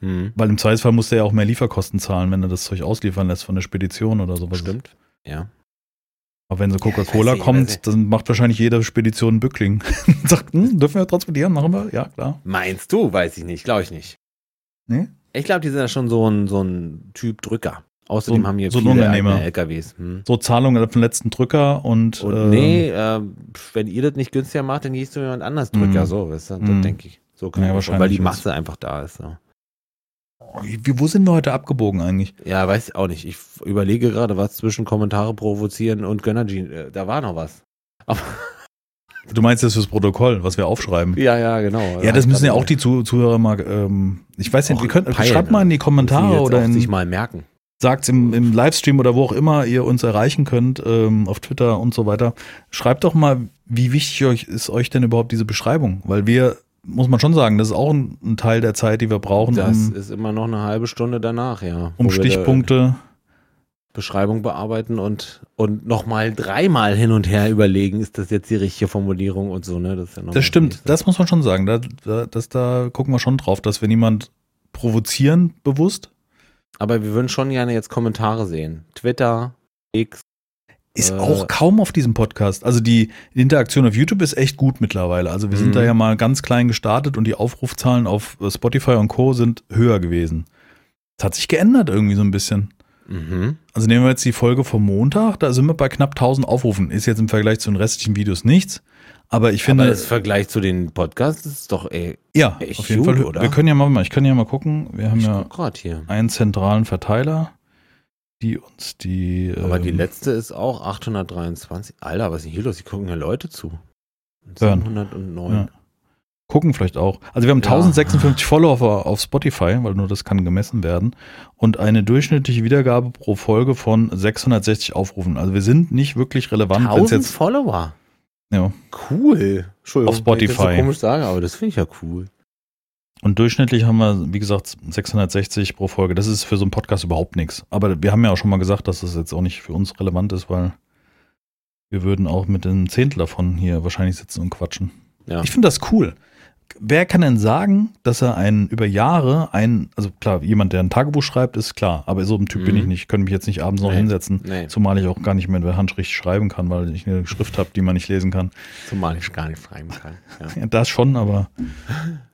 Mhm. 0.00 0.32
Weil 0.34 0.50
im 0.50 0.58
Zweifelsfall 0.58 0.92
musst 0.92 1.12
du 1.12 1.16
ja 1.16 1.22
auch 1.24 1.32
mehr 1.32 1.44
Lieferkosten 1.46 1.98
zahlen, 1.98 2.30
wenn 2.30 2.42
du 2.42 2.48
das 2.48 2.64
Zeug 2.64 2.82
ausliefern 2.82 3.28
lässt 3.28 3.44
von 3.44 3.54
der 3.54 3.62
Spedition 3.62 4.20
oder 4.20 4.36
sowas. 4.36 4.58
Stimmt. 4.58 4.94
Ja. 5.24 5.48
Aber 6.48 6.60
wenn 6.60 6.70
so 6.70 6.76
Ja, 6.76 6.82
Coca-Cola 6.82 7.32
nicht, 7.32 7.42
kommt, 7.42 7.86
dann 7.86 8.06
macht 8.06 8.28
wahrscheinlich 8.28 8.58
jede 8.58 8.82
Spedition 8.84 9.34
einen 9.34 9.40
Bückling. 9.40 9.82
Sagt, 10.24 10.52
hm, 10.52 10.78
dürfen 10.78 11.00
wir 11.00 11.06
transportieren? 11.06 11.52
Machen 11.52 11.72
wir? 11.72 11.88
Ja, 11.92 12.04
klar. 12.08 12.40
Meinst 12.44 12.92
du? 12.92 13.12
Weiß 13.12 13.36
ich 13.36 13.44
nicht. 13.44 13.64
Glaube 13.64 13.82
ich 13.82 13.90
nicht. 13.90 14.18
Nee? 14.86 15.08
Ich 15.36 15.44
glaube, 15.44 15.60
die 15.60 15.68
sind 15.68 15.78
ja 15.78 15.88
schon 15.88 16.08
so 16.08 16.28
ein, 16.28 16.48
so 16.48 16.62
ein 16.62 17.10
Typ 17.14 17.42
Drücker. 17.42 17.82
Außerdem 18.08 18.42
So 18.42 18.48
haben 18.48 18.58
hier 18.58 18.70
so 18.70 18.78
viele 18.80 19.10
eigene 19.10 19.42
LKWs. 19.42 19.96
Hm. 19.98 20.22
So 20.26 20.36
Zahlung 20.36 20.78
auf 20.78 20.92
den 20.92 21.02
letzten 21.02 21.30
Drücker 21.30 21.84
und, 21.84 22.22
Und 22.22 22.36
äh, 22.36 22.46
nee, 22.46 22.90
äh, 22.90 23.20
wenn 23.72 23.88
ihr 23.88 24.02
das 24.02 24.14
nicht 24.14 24.30
günstiger 24.30 24.62
macht, 24.62 24.84
dann 24.84 24.92
gehst 24.92 25.16
du 25.16 25.20
jemand 25.20 25.42
anders 25.42 25.72
Drücker. 25.72 26.02
Mhm. 26.02 26.06
So, 26.06 26.30
weißt 26.30 26.50
du? 26.50 26.54
Mhm. 26.58 26.66
Das 26.66 26.80
denke 26.82 27.08
ich. 27.08 27.20
So 27.34 27.50
kann 27.50 27.64
Ja, 27.64 27.70
ich 27.70 27.74
wahrscheinlich 27.74 28.00
weil 28.00 28.08
die 28.08 28.20
Masse 28.20 28.52
einfach 28.52 28.76
da 28.76 29.02
ist. 29.02 29.16
So. 29.16 29.36
wie, 30.62 30.98
wo 31.00 31.06
sind 31.08 31.24
wir 31.24 31.32
heute 31.32 31.52
abgebogen 31.52 32.00
eigentlich? 32.00 32.34
Ja, 32.44 32.66
weiß 32.66 32.94
auch 32.94 33.08
nicht. 33.08 33.26
Ich 33.26 33.36
überlege 33.64 34.10
gerade, 34.10 34.36
was 34.36 34.56
zwischen 34.56 34.84
Kommentare 34.84 35.34
provozieren 35.34 36.04
und 36.04 36.22
Gönnergy. 36.22 36.60
Äh, 36.60 36.90
da 36.92 37.08
war 37.08 37.20
noch 37.20 37.34
was. 37.34 37.64
Aber, 38.06 38.20
Du 39.32 39.42
meinst 39.42 39.62
das 39.62 39.74
fürs 39.74 39.86
Protokoll, 39.86 40.42
was 40.42 40.56
wir 40.56 40.66
aufschreiben? 40.66 41.16
ja, 41.16 41.38
ja, 41.38 41.60
genau. 41.60 42.00
Ja, 42.02 42.12
das 42.12 42.26
müssen 42.26 42.44
ja 42.44 42.52
auch 42.52 42.64
die 42.64 42.76
Zu 42.76 43.02
Zuhörer 43.02 43.38
mal, 43.38 43.60
ähm, 43.60 44.20
ich 44.36 44.52
weiß 44.52 44.70
nicht, 44.70 44.82
ihr 44.82 44.88
könnt, 44.88 45.10
peilen, 45.10 45.32
schreibt 45.32 45.50
mal 45.50 45.62
in 45.62 45.70
die 45.70 45.74
die 45.74 45.78
Kommentare 45.78 46.40
oder 46.40 46.58
auch 46.58 46.66
sich 46.66 46.84
in, 46.84 46.90
mal 46.90 47.06
merken. 47.06 47.44
sagt's 47.80 48.08
im, 48.08 48.32
im 48.34 48.52
Livestream 48.52 48.98
oder 48.98 49.14
wo 49.14 49.24
auch 49.24 49.32
immer 49.32 49.66
ihr 49.66 49.84
uns 49.84 50.02
erreichen 50.02 50.44
könnt, 50.44 50.82
ähm, 50.86 51.28
auf 51.28 51.40
Twitter 51.40 51.78
und 51.80 51.92
so 51.94 52.06
weiter. 52.06 52.34
Schreibt 52.70 53.04
doch 53.04 53.14
mal, 53.14 53.48
wie 53.66 53.92
wichtig 53.92 54.24
euch 54.24 54.44
ist 54.44 54.70
euch 54.70 54.90
denn 54.90 55.02
überhaupt 55.02 55.32
diese 55.32 55.44
Beschreibung? 55.44 56.02
Weil 56.04 56.26
wir, 56.26 56.56
muss 56.84 57.08
man 57.08 57.18
schon 57.20 57.34
sagen, 57.34 57.58
das 57.58 57.68
ist 57.68 57.74
auch 57.74 57.92
ein, 57.92 58.18
ein 58.24 58.36
Teil 58.36 58.60
der 58.60 58.74
Zeit, 58.74 59.00
die 59.00 59.10
wir 59.10 59.18
brauchen, 59.18 59.56
Das 59.56 59.76
um, 59.76 59.94
ist 59.94 60.10
immer 60.10 60.32
noch 60.32 60.44
eine 60.44 60.62
halbe 60.62 60.86
Stunde 60.86 61.20
danach, 61.20 61.62
ja. 61.62 61.92
um 61.96 62.10
Stichpunkte. 62.10 62.94
Beschreibung 63.92 64.42
bearbeiten 64.42 64.98
und, 64.98 65.40
und 65.56 65.86
nochmal 65.86 66.32
dreimal 66.34 66.94
hin 66.94 67.10
und 67.12 67.26
her 67.28 67.50
überlegen, 67.50 68.00
ist 68.00 68.18
das 68.18 68.30
jetzt 68.30 68.50
die 68.50 68.56
richtige 68.56 68.88
Formulierung 68.88 69.50
und 69.50 69.64
so, 69.64 69.78
ne? 69.78 69.96
Das, 69.96 70.14
ja 70.16 70.22
Das 70.22 70.44
stimmt, 70.44 70.72
nächste. 70.74 70.88
das 70.88 71.06
muss 71.06 71.18
man 71.18 71.26
schon 71.26 71.42
sagen. 71.42 71.64
Da, 71.66 71.80
da, 72.04 72.26
das, 72.26 72.48
da 72.50 72.90
gucken 72.92 73.12
wir 73.14 73.18
schon 73.18 73.38
drauf, 73.38 73.60
dass 73.60 73.80
wir 73.80 73.88
niemand 73.88 74.30
provozieren 74.72 75.54
bewusst. 75.64 76.10
Aber 76.78 77.02
wir 77.02 77.12
würden 77.14 77.30
schon 77.30 77.48
gerne 77.48 77.72
jetzt 77.72 77.88
Kommentare 77.88 78.46
sehen. 78.46 78.84
Twitter, 78.94 79.54
X. 79.92 80.20
Ist 80.94 81.10
Äh, 81.10 81.14
auch 81.14 81.46
kaum 81.48 81.80
auf 81.80 81.92
diesem 81.92 82.12
Podcast. 82.14 82.64
Also 82.64 82.80
die 82.80 83.10
Interaktion 83.34 83.86
auf 83.86 83.94
YouTube 83.96 84.20
ist 84.22 84.36
echt 84.36 84.56
gut 84.58 84.80
mittlerweile. 84.82 85.30
Also 85.30 85.50
wir 85.50 85.56
sind 85.58 85.68
Mhm. 85.68 85.72
da 85.72 85.84
ja 85.84 85.94
mal 85.94 86.16
ganz 86.18 86.42
klein 86.42 86.68
gestartet 86.68 87.16
und 87.16 87.24
die 87.24 87.34
Aufrufzahlen 87.34 88.06
auf 88.06 88.36
Spotify 88.48 88.92
und 88.92 89.08
Co. 89.08 89.32
sind 89.32 89.64
höher 89.70 90.00
gewesen. 90.00 90.44
Das 91.16 91.24
hat 91.26 91.34
sich 91.34 91.48
geändert 91.48 91.88
irgendwie 91.88 92.14
so 92.14 92.22
ein 92.22 92.30
bisschen. 92.30 92.74
Mhm. 93.08 93.58
Also 93.72 93.88
nehmen 93.88 94.04
wir 94.04 94.10
jetzt 94.10 94.24
die 94.24 94.32
Folge 94.32 94.64
vom 94.64 94.84
Montag, 94.84 95.38
da 95.38 95.52
sind 95.52 95.66
wir 95.66 95.74
bei 95.74 95.88
knapp 95.88 96.10
1000 96.10 96.46
Aufrufen. 96.46 96.90
Ist 96.90 97.06
jetzt 97.06 97.18
im 97.18 97.28
Vergleich 97.28 97.60
zu 97.60 97.70
den 97.70 97.76
restlichen 97.76 98.16
Videos 98.16 98.44
nichts. 98.44 98.82
Aber 99.28 99.52
ich 99.52 99.64
finde, 99.64 99.84
Aber 99.84 99.90
das 99.90 100.04
Vergleich 100.04 100.48
zu 100.48 100.60
den 100.60 100.92
Podcasts 100.92 101.46
ist 101.46 101.72
doch, 101.72 101.90
ey, 101.90 102.16
ja, 102.34 102.56
echt 102.60 102.80
auf 102.80 102.88
jeden 102.88 103.04
gut, 103.04 103.16
Fall. 103.16 103.24
oder? 103.24 103.42
Wir 103.42 103.48
können 103.48 103.68
ja 103.68 103.74
mal, 103.74 104.02
ich 104.02 104.10
kann 104.10 104.24
ja 104.24 104.34
mal 104.34 104.46
gucken. 104.46 104.88
Wir 104.92 105.10
haben 105.10 105.18
ich 105.18 105.26
ja 105.26 105.46
hier. 105.74 106.04
einen 106.06 106.28
zentralen 106.28 106.84
Verteiler, 106.84 107.50
die 108.42 108.58
uns 108.58 108.98
die. 108.98 109.52
Aber 109.56 109.78
die 109.78 109.88
ähm, 109.88 109.96
letzte 109.96 110.30
ist 110.30 110.52
auch 110.52 110.80
823. 110.80 111.96
Alter, 112.00 112.30
was 112.30 112.38
ist 112.38 112.44
denn 112.44 112.52
hier 112.52 112.62
los? 112.62 112.76
Die 112.76 112.84
gucken 112.84 113.08
ja 113.08 113.14
Leute 113.14 113.48
zu. 113.48 113.72
Hören. 114.60 114.82
709. 114.82 115.52
Ja. 115.52 115.68
Gucken 116.48 116.74
vielleicht 116.74 116.96
auch. 116.96 117.18
Also 117.32 117.46
wir 117.48 117.50
haben 117.50 117.62
Ja. 117.62 117.70
1056 117.72 118.44
Follower 118.46 119.04
auf 119.06 119.20
Spotify, 119.20 119.78
weil 119.82 119.94
nur 119.94 120.06
das 120.06 120.24
kann 120.24 120.44
gemessen 120.44 120.84
werden. 120.84 121.16
Und 121.56 121.78
eine 121.78 122.04
durchschnittliche 122.04 122.62
Wiedergabe 122.62 123.10
pro 123.10 123.34
Folge 123.34 123.74
von 123.74 124.10
660 124.16 124.94
Aufrufen. 124.94 125.36
Also 125.38 125.54
wir 125.54 125.62
sind 125.62 125.90
nicht 125.90 126.16
wirklich 126.16 126.52
relevant, 126.52 126.84
wenn 126.84 126.90
es 126.90 127.10
1000 127.12 127.22
jetzt. 127.22 127.30
Follower. 127.34 127.94
Ja. 128.52 128.70
Cool. 129.10 129.66
Entschuldigung, 129.80 130.14
Auf 130.14 130.18
Spotify. 130.18 130.44
ich 130.52 130.56
das 130.56 130.66
so 130.76 130.76
komisch 130.82 130.98
sage, 130.98 131.24
aber 131.24 131.40
das 131.40 131.56
finde 131.56 131.70
ich 131.70 131.76
ja 131.76 131.86
cool. 132.02 132.26
Und 133.22 133.38
durchschnittlich 133.40 133.84
haben 133.84 133.96
wir, 133.96 134.32
wie 134.32 134.38
gesagt, 134.38 134.76
660 134.88 135.74
pro 135.74 135.88
Folge. 135.88 136.14
Das 136.14 136.26
ist 136.28 136.44
für 136.44 136.56
so 136.56 136.64
einen 136.64 136.70
Podcast 136.70 137.02
überhaupt 137.02 137.34
nichts. 137.34 137.64
Aber 137.70 138.00
wir 138.00 138.12
haben 138.12 138.22
ja 138.24 138.30
auch 138.30 138.36
schon 138.36 138.50
mal 138.50 138.58
gesagt, 138.58 138.86
dass 138.86 139.00
das 139.00 139.16
jetzt 139.16 139.32
auch 139.32 139.40
nicht 139.40 139.62
für 139.62 139.72
uns 139.72 139.98
relevant 139.98 140.32
ist, 140.32 140.48
weil 140.48 140.74
wir 141.90 142.02
würden 142.02 142.26
auch 142.28 142.46
mit 142.46 142.66
einem 142.66 142.88
Zehntel 142.88 143.18
davon 143.18 143.56
hier 143.56 143.82
wahrscheinlich 143.82 144.16
sitzen 144.16 144.42
und 144.42 144.50
quatschen. 144.50 144.90
Ja. 145.26 145.42
Ich 145.42 145.50
finde 145.50 145.66
das 145.66 145.80
cool. 145.90 146.14
Wer 146.78 147.06
kann 147.06 147.22
denn 147.22 147.38
sagen, 147.38 147.90
dass 148.02 148.20
er 148.20 148.36
einen 148.36 148.68
über 148.68 148.84
Jahre 148.84 149.54
ein, 149.54 149.88
also 149.96 150.10
klar, 150.20 150.42
jemand, 150.42 150.74
der 150.74 150.80
ein 150.80 150.90
Tagebuch 150.90 151.22
schreibt, 151.22 151.56
ist 151.56 151.74
klar, 151.74 152.02
aber 152.06 152.24
so 152.26 152.36
ein 152.36 152.44
Typ 152.46 152.66
bin 152.66 152.74
Mhm. 152.74 152.80
ich 152.82 152.86
nicht. 152.86 153.00
Ich 153.02 153.08
könnte 153.08 153.24
mich 153.24 153.32
jetzt 153.32 153.46
nicht 153.46 153.62
abends 153.62 153.80
noch 153.82 153.90
Nee. 153.90 153.96
hinsetzen, 153.96 154.42
Nee, 154.44 154.66
zumal 154.68 154.98
ich 154.98 155.06
auch 155.06 155.22
gar 155.22 155.32
nicht 155.32 155.48
mehr 155.48 155.56
in 155.58 155.64
der 155.64 155.76
Hand 155.78 155.96
richtig 155.96 156.14
schreiben 156.16 156.50
kann, 156.50 156.68
weil 156.68 156.94
ich 156.94 157.06
eine 157.06 157.26
Schrift 157.26 157.56
habe, 157.56 157.70
die 157.74 157.80
man 157.80 157.94
nicht 157.94 158.08
lesen 158.08 158.30
kann. 158.30 158.50
zumal 158.90 159.16
ich 159.16 159.32
gar 159.32 159.48
nicht 159.48 159.62
schreiben 159.62 159.88
kann. 159.88 160.14
Ja. 160.38 160.60
Ja, 160.60 160.66
das 160.70 160.88
schon, 160.88 161.16
aber 161.16 161.48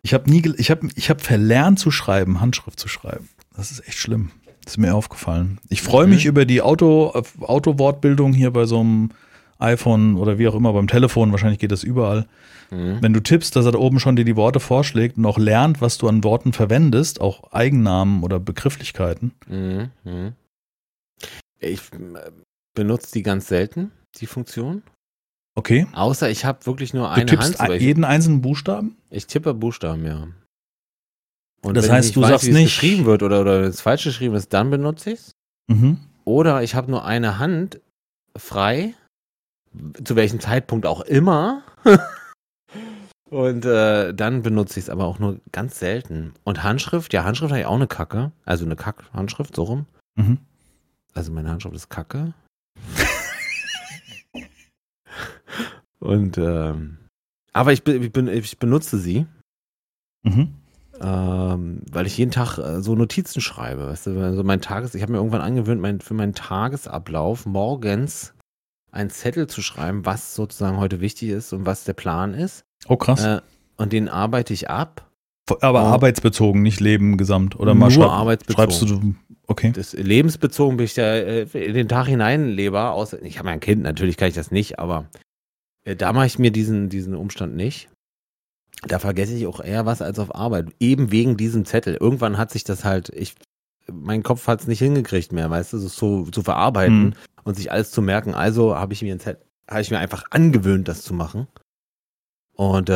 ich 0.02 0.12
habe 0.12 0.28
nie, 0.28 0.42
ich 0.56 0.72
habe, 0.72 0.88
ich 0.96 1.08
habe 1.08 1.20
verlernt 1.20 1.78
zu 1.78 1.92
schreiben, 1.92 2.40
Handschrift 2.40 2.80
zu 2.80 2.88
schreiben. 2.88 3.28
Das 3.56 3.70
ist 3.70 3.86
echt 3.86 3.98
schlimm. 3.98 4.30
Das 4.64 4.74
ist 4.74 4.78
mir 4.78 4.94
aufgefallen. 4.94 5.58
Ich 5.68 5.82
freue 5.82 6.08
mich 6.08 6.24
Mhm. 6.24 6.30
über 6.30 6.44
die 6.46 6.62
Auto, 6.62 7.12
Autowortbildung 7.40 8.32
hier 8.32 8.50
bei 8.50 8.64
so 8.64 8.80
einem 8.80 9.10
iPhone 9.58 10.16
oder 10.16 10.38
wie 10.38 10.48
auch 10.48 10.54
immer 10.56 10.72
beim 10.72 10.88
Telefon. 10.88 11.30
Wahrscheinlich 11.30 11.60
geht 11.60 11.70
das 11.70 11.84
überall. 11.84 12.26
Mhm. 12.72 13.02
Wenn 13.02 13.12
du 13.12 13.20
tippst, 13.20 13.54
dass 13.54 13.66
er 13.66 13.72
da 13.72 13.78
oben 13.78 14.00
schon 14.00 14.16
dir 14.16 14.24
die 14.24 14.36
Worte 14.36 14.58
vorschlägt 14.58 15.18
und 15.18 15.26
auch 15.26 15.36
lernt, 15.38 15.80
was 15.82 15.98
du 15.98 16.08
an 16.08 16.24
Worten 16.24 16.52
verwendest, 16.54 17.20
auch 17.20 17.52
Eigennamen 17.52 18.22
oder 18.22 18.40
Begrifflichkeiten. 18.40 19.32
Mhm. 19.46 19.90
Mhm. 20.04 20.32
Ich 21.60 21.80
äh, 21.92 22.30
benutze 22.74 23.12
die 23.12 23.22
ganz 23.22 23.46
selten, 23.48 23.92
die 24.16 24.26
Funktion. 24.26 24.82
Okay. 25.54 25.86
Außer 25.92 26.30
ich 26.30 26.46
habe 26.46 26.64
wirklich 26.64 26.94
nur 26.94 27.04
Du 27.08 27.10
eine 27.10 27.26
tippst 27.26 27.60
Hand. 27.60 27.72
ich, 27.74 27.82
jeden 27.82 28.04
einzelnen 28.04 28.40
Buchstaben? 28.40 28.96
ich 29.10 29.26
tippe 29.26 29.52
Buchstaben, 29.52 30.06
ja. 30.06 30.28
Und 31.62 31.76
Das 31.76 31.84
wenn 31.86 31.92
heißt, 31.92 32.16
du 32.16 32.22
weiß, 32.22 32.28
sagst 32.30 32.48
nicht- 32.48 32.64
geschrieben 32.64 33.04
wird 33.04 33.22
oder, 33.22 33.42
oder 33.42 33.60
es 33.60 33.82
falsch 33.82 34.04
geschrieben 34.04 34.34
ist, 34.34 34.52
dann 34.54 34.70
benutze 34.70 35.10
ich 35.12 35.18
es. 35.20 35.32
Mhm. 35.68 35.98
Oder 36.24 36.62
ich 36.62 36.74
habe 36.74 36.90
nur 36.90 37.04
eine 37.04 37.38
Hand 37.38 37.80
frei, 38.36 38.94
zu 40.02 40.16
welchem 40.16 40.40
Zeitpunkt 40.40 40.86
auch 40.86 41.02
immer. 41.02 41.62
Und 43.32 43.64
äh, 43.64 44.12
dann 44.12 44.42
benutze 44.42 44.78
ich 44.78 44.84
es 44.84 44.90
aber 44.90 45.06
auch 45.06 45.18
nur 45.18 45.40
ganz 45.52 45.78
selten. 45.78 46.34
Und 46.44 46.62
Handschrift, 46.62 47.14
ja, 47.14 47.24
Handschrift 47.24 47.50
habe 47.50 47.60
ich 47.60 47.66
auch 47.66 47.76
eine 47.76 47.86
Kacke. 47.86 48.30
Also 48.44 48.66
eine 48.66 48.76
Kack-Handschrift, 48.76 49.56
so 49.56 49.62
rum. 49.62 49.86
Mhm. 50.16 50.36
Also 51.14 51.32
meine 51.32 51.48
Handschrift 51.48 51.74
ist 51.74 51.88
Kacke. 51.88 52.34
Und 55.98 56.36
ähm, 56.36 56.98
aber 57.54 57.72
ich, 57.72 57.86
ich, 57.86 58.12
ben- 58.12 58.28
ich 58.28 58.58
benutze 58.58 58.98
sie, 58.98 59.26
Mhm. 60.24 60.54
ähm, 61.00 61.82
weil 61.90 62.06
ich 62.06 62.18
jeden 62.18 62.30
Tag 62.32 62.58
äh, 62.58 62.82
so 62.82 62.94
Notizen 62.94 63.40
schreibe. 63.40 63.86
Weißt 63.86 64.08
du, 64.08 64.20
also 64.22 64.44
mein 64.44 64.60
Tages, 64.60 64.94
ich 64.94 65.00
habe 65.02 65.12
mir 65.12 65.18
irgendwann 65.18 65.40
angewöhnt, 65.40 65.80
mein, 65.80 66.00
für 66.00 66.12
meinen 66.14 66.34
Tagesablauf 66.34 67.46
morgens 67.46 68.34
einen 68.90 69.08
Zettel 69.10 69.46
zu 69.46 69.62
schreiben, 69.62 70.04
was 70.04 70.34
sozusagen 70.34 70.76
heute 70.76 71.00
wichtig 71.00 71.30
ist 71.30 71.52
und 71.54 71.64
was 71.66 71.84
der 71.84 71.94
Plan 71.94 72.34
ist. 72.34 72.62
Oh, 72.88 72.96
krass. 72.96 73.24
Äh, 73.24 73.40
und 73.76 73.92
den 73.92 74.08
arbeite 74.08 74.52
ich 74.52 74.70
ab. 74.70 75.08
Aber 75.60 75.82
oh. 75.82 75.86
arbeitsbezogen, 75.86 76.62
nicht 76.62 76.80
Leben 76.80 77.16
gesamt. 77.16 77.58
Oder 77.58 77.74
Nur 77.74 77.80
mal 77.86 77.90
schreib, 77.90 78.08
arbeitsbezogen. 78.10 78.70
schreibst 78.70 78.82
du, 78.82 79.14
okay. 79.48 79.72
Das 79.74 79.92
lebensbezogen 79.92 80.76
bin 80.76 80.84
ich 80.86 80.94
da 80.94 81.14
äh, 81.16 81.42
in 81.52 81.74
den 81.74 81.88
Tag 81.88 82.06
hineinleber. 82.06 82.92
Außer, 82.92 83.20
ich 83.22 83.38
habe 83.38 83.48
ja 83.48 83.54
ein 83.54 83.60
Kind, 83.60 83.82
natürlich 83.82 84.16
kann 84.16 84.28
ich 84.28 84.34
das 84.34 84.50
nicht, 84.50 84.78
aber 84.78 85.06
äh, 85.84 85.96
da 85.96 86.12
mache 86.12 86.26
ich 86.26 86.38
mir 86.38 86.52
diesen, 86.52 86.88
diesen 86.88 87.14
Umstand 87.16 87.56
nicht. 87.56 87.88
Da 88.86 88.98
vergesse 88.98 89.34
ich 89.34 89.46
auch 89.46 89.60
eher 89.60 89.84
was 89.86 90.00
als 90.02 90.18
auf 90.18 90.34
Arbeit. 90.34 90.68
Eben 90.80 91.10
wegen 91.12 91.36
diesem 91.36 91.64
Zettel. 91.64 91.96
Irgendwann 92.00 92.38
hat 92.38 92.50
sich 92.50 92.64
das 92.64 92.84
halt, 92.84 93.10
ich, 93.10 93.34
mein 93.92 94.22
Kopf 94.22 94.46
hat 94.46 94.60
es 94.60 94.66
nicht 94.68 94.78
hingekriegt 94.78 95.32
mehr, 95.32 95.50
weißt 95.50 95.72
du, 95.72 95.78
so 95.78 96.24
zu 96.24 96.42
verarbeiten 96.42 97.04
Mhm. 97.06 97.14
und 97.44 97.56
sich 97.56 97.70
alles 97.70 97.90
zu 97.90 98.00
merken. 98.00 98.34
Also 98.34 98.76
habe 98.76 98.92
ich 98.92 99.02
mir 99.02 99.14
ein 99.14 99.20
Zettel, 99.20 99.44
habe 99.68 99.82
ich 99.82 99.90
mir 99.90 99.98
einfach 99.98 100.24
angewöhnt, 100.30 100.88
das 100.88 101.02
zu 101.02 101.14
machen. 101.14 101.46
Und 102.54 102.90
äh, 102.90 102.92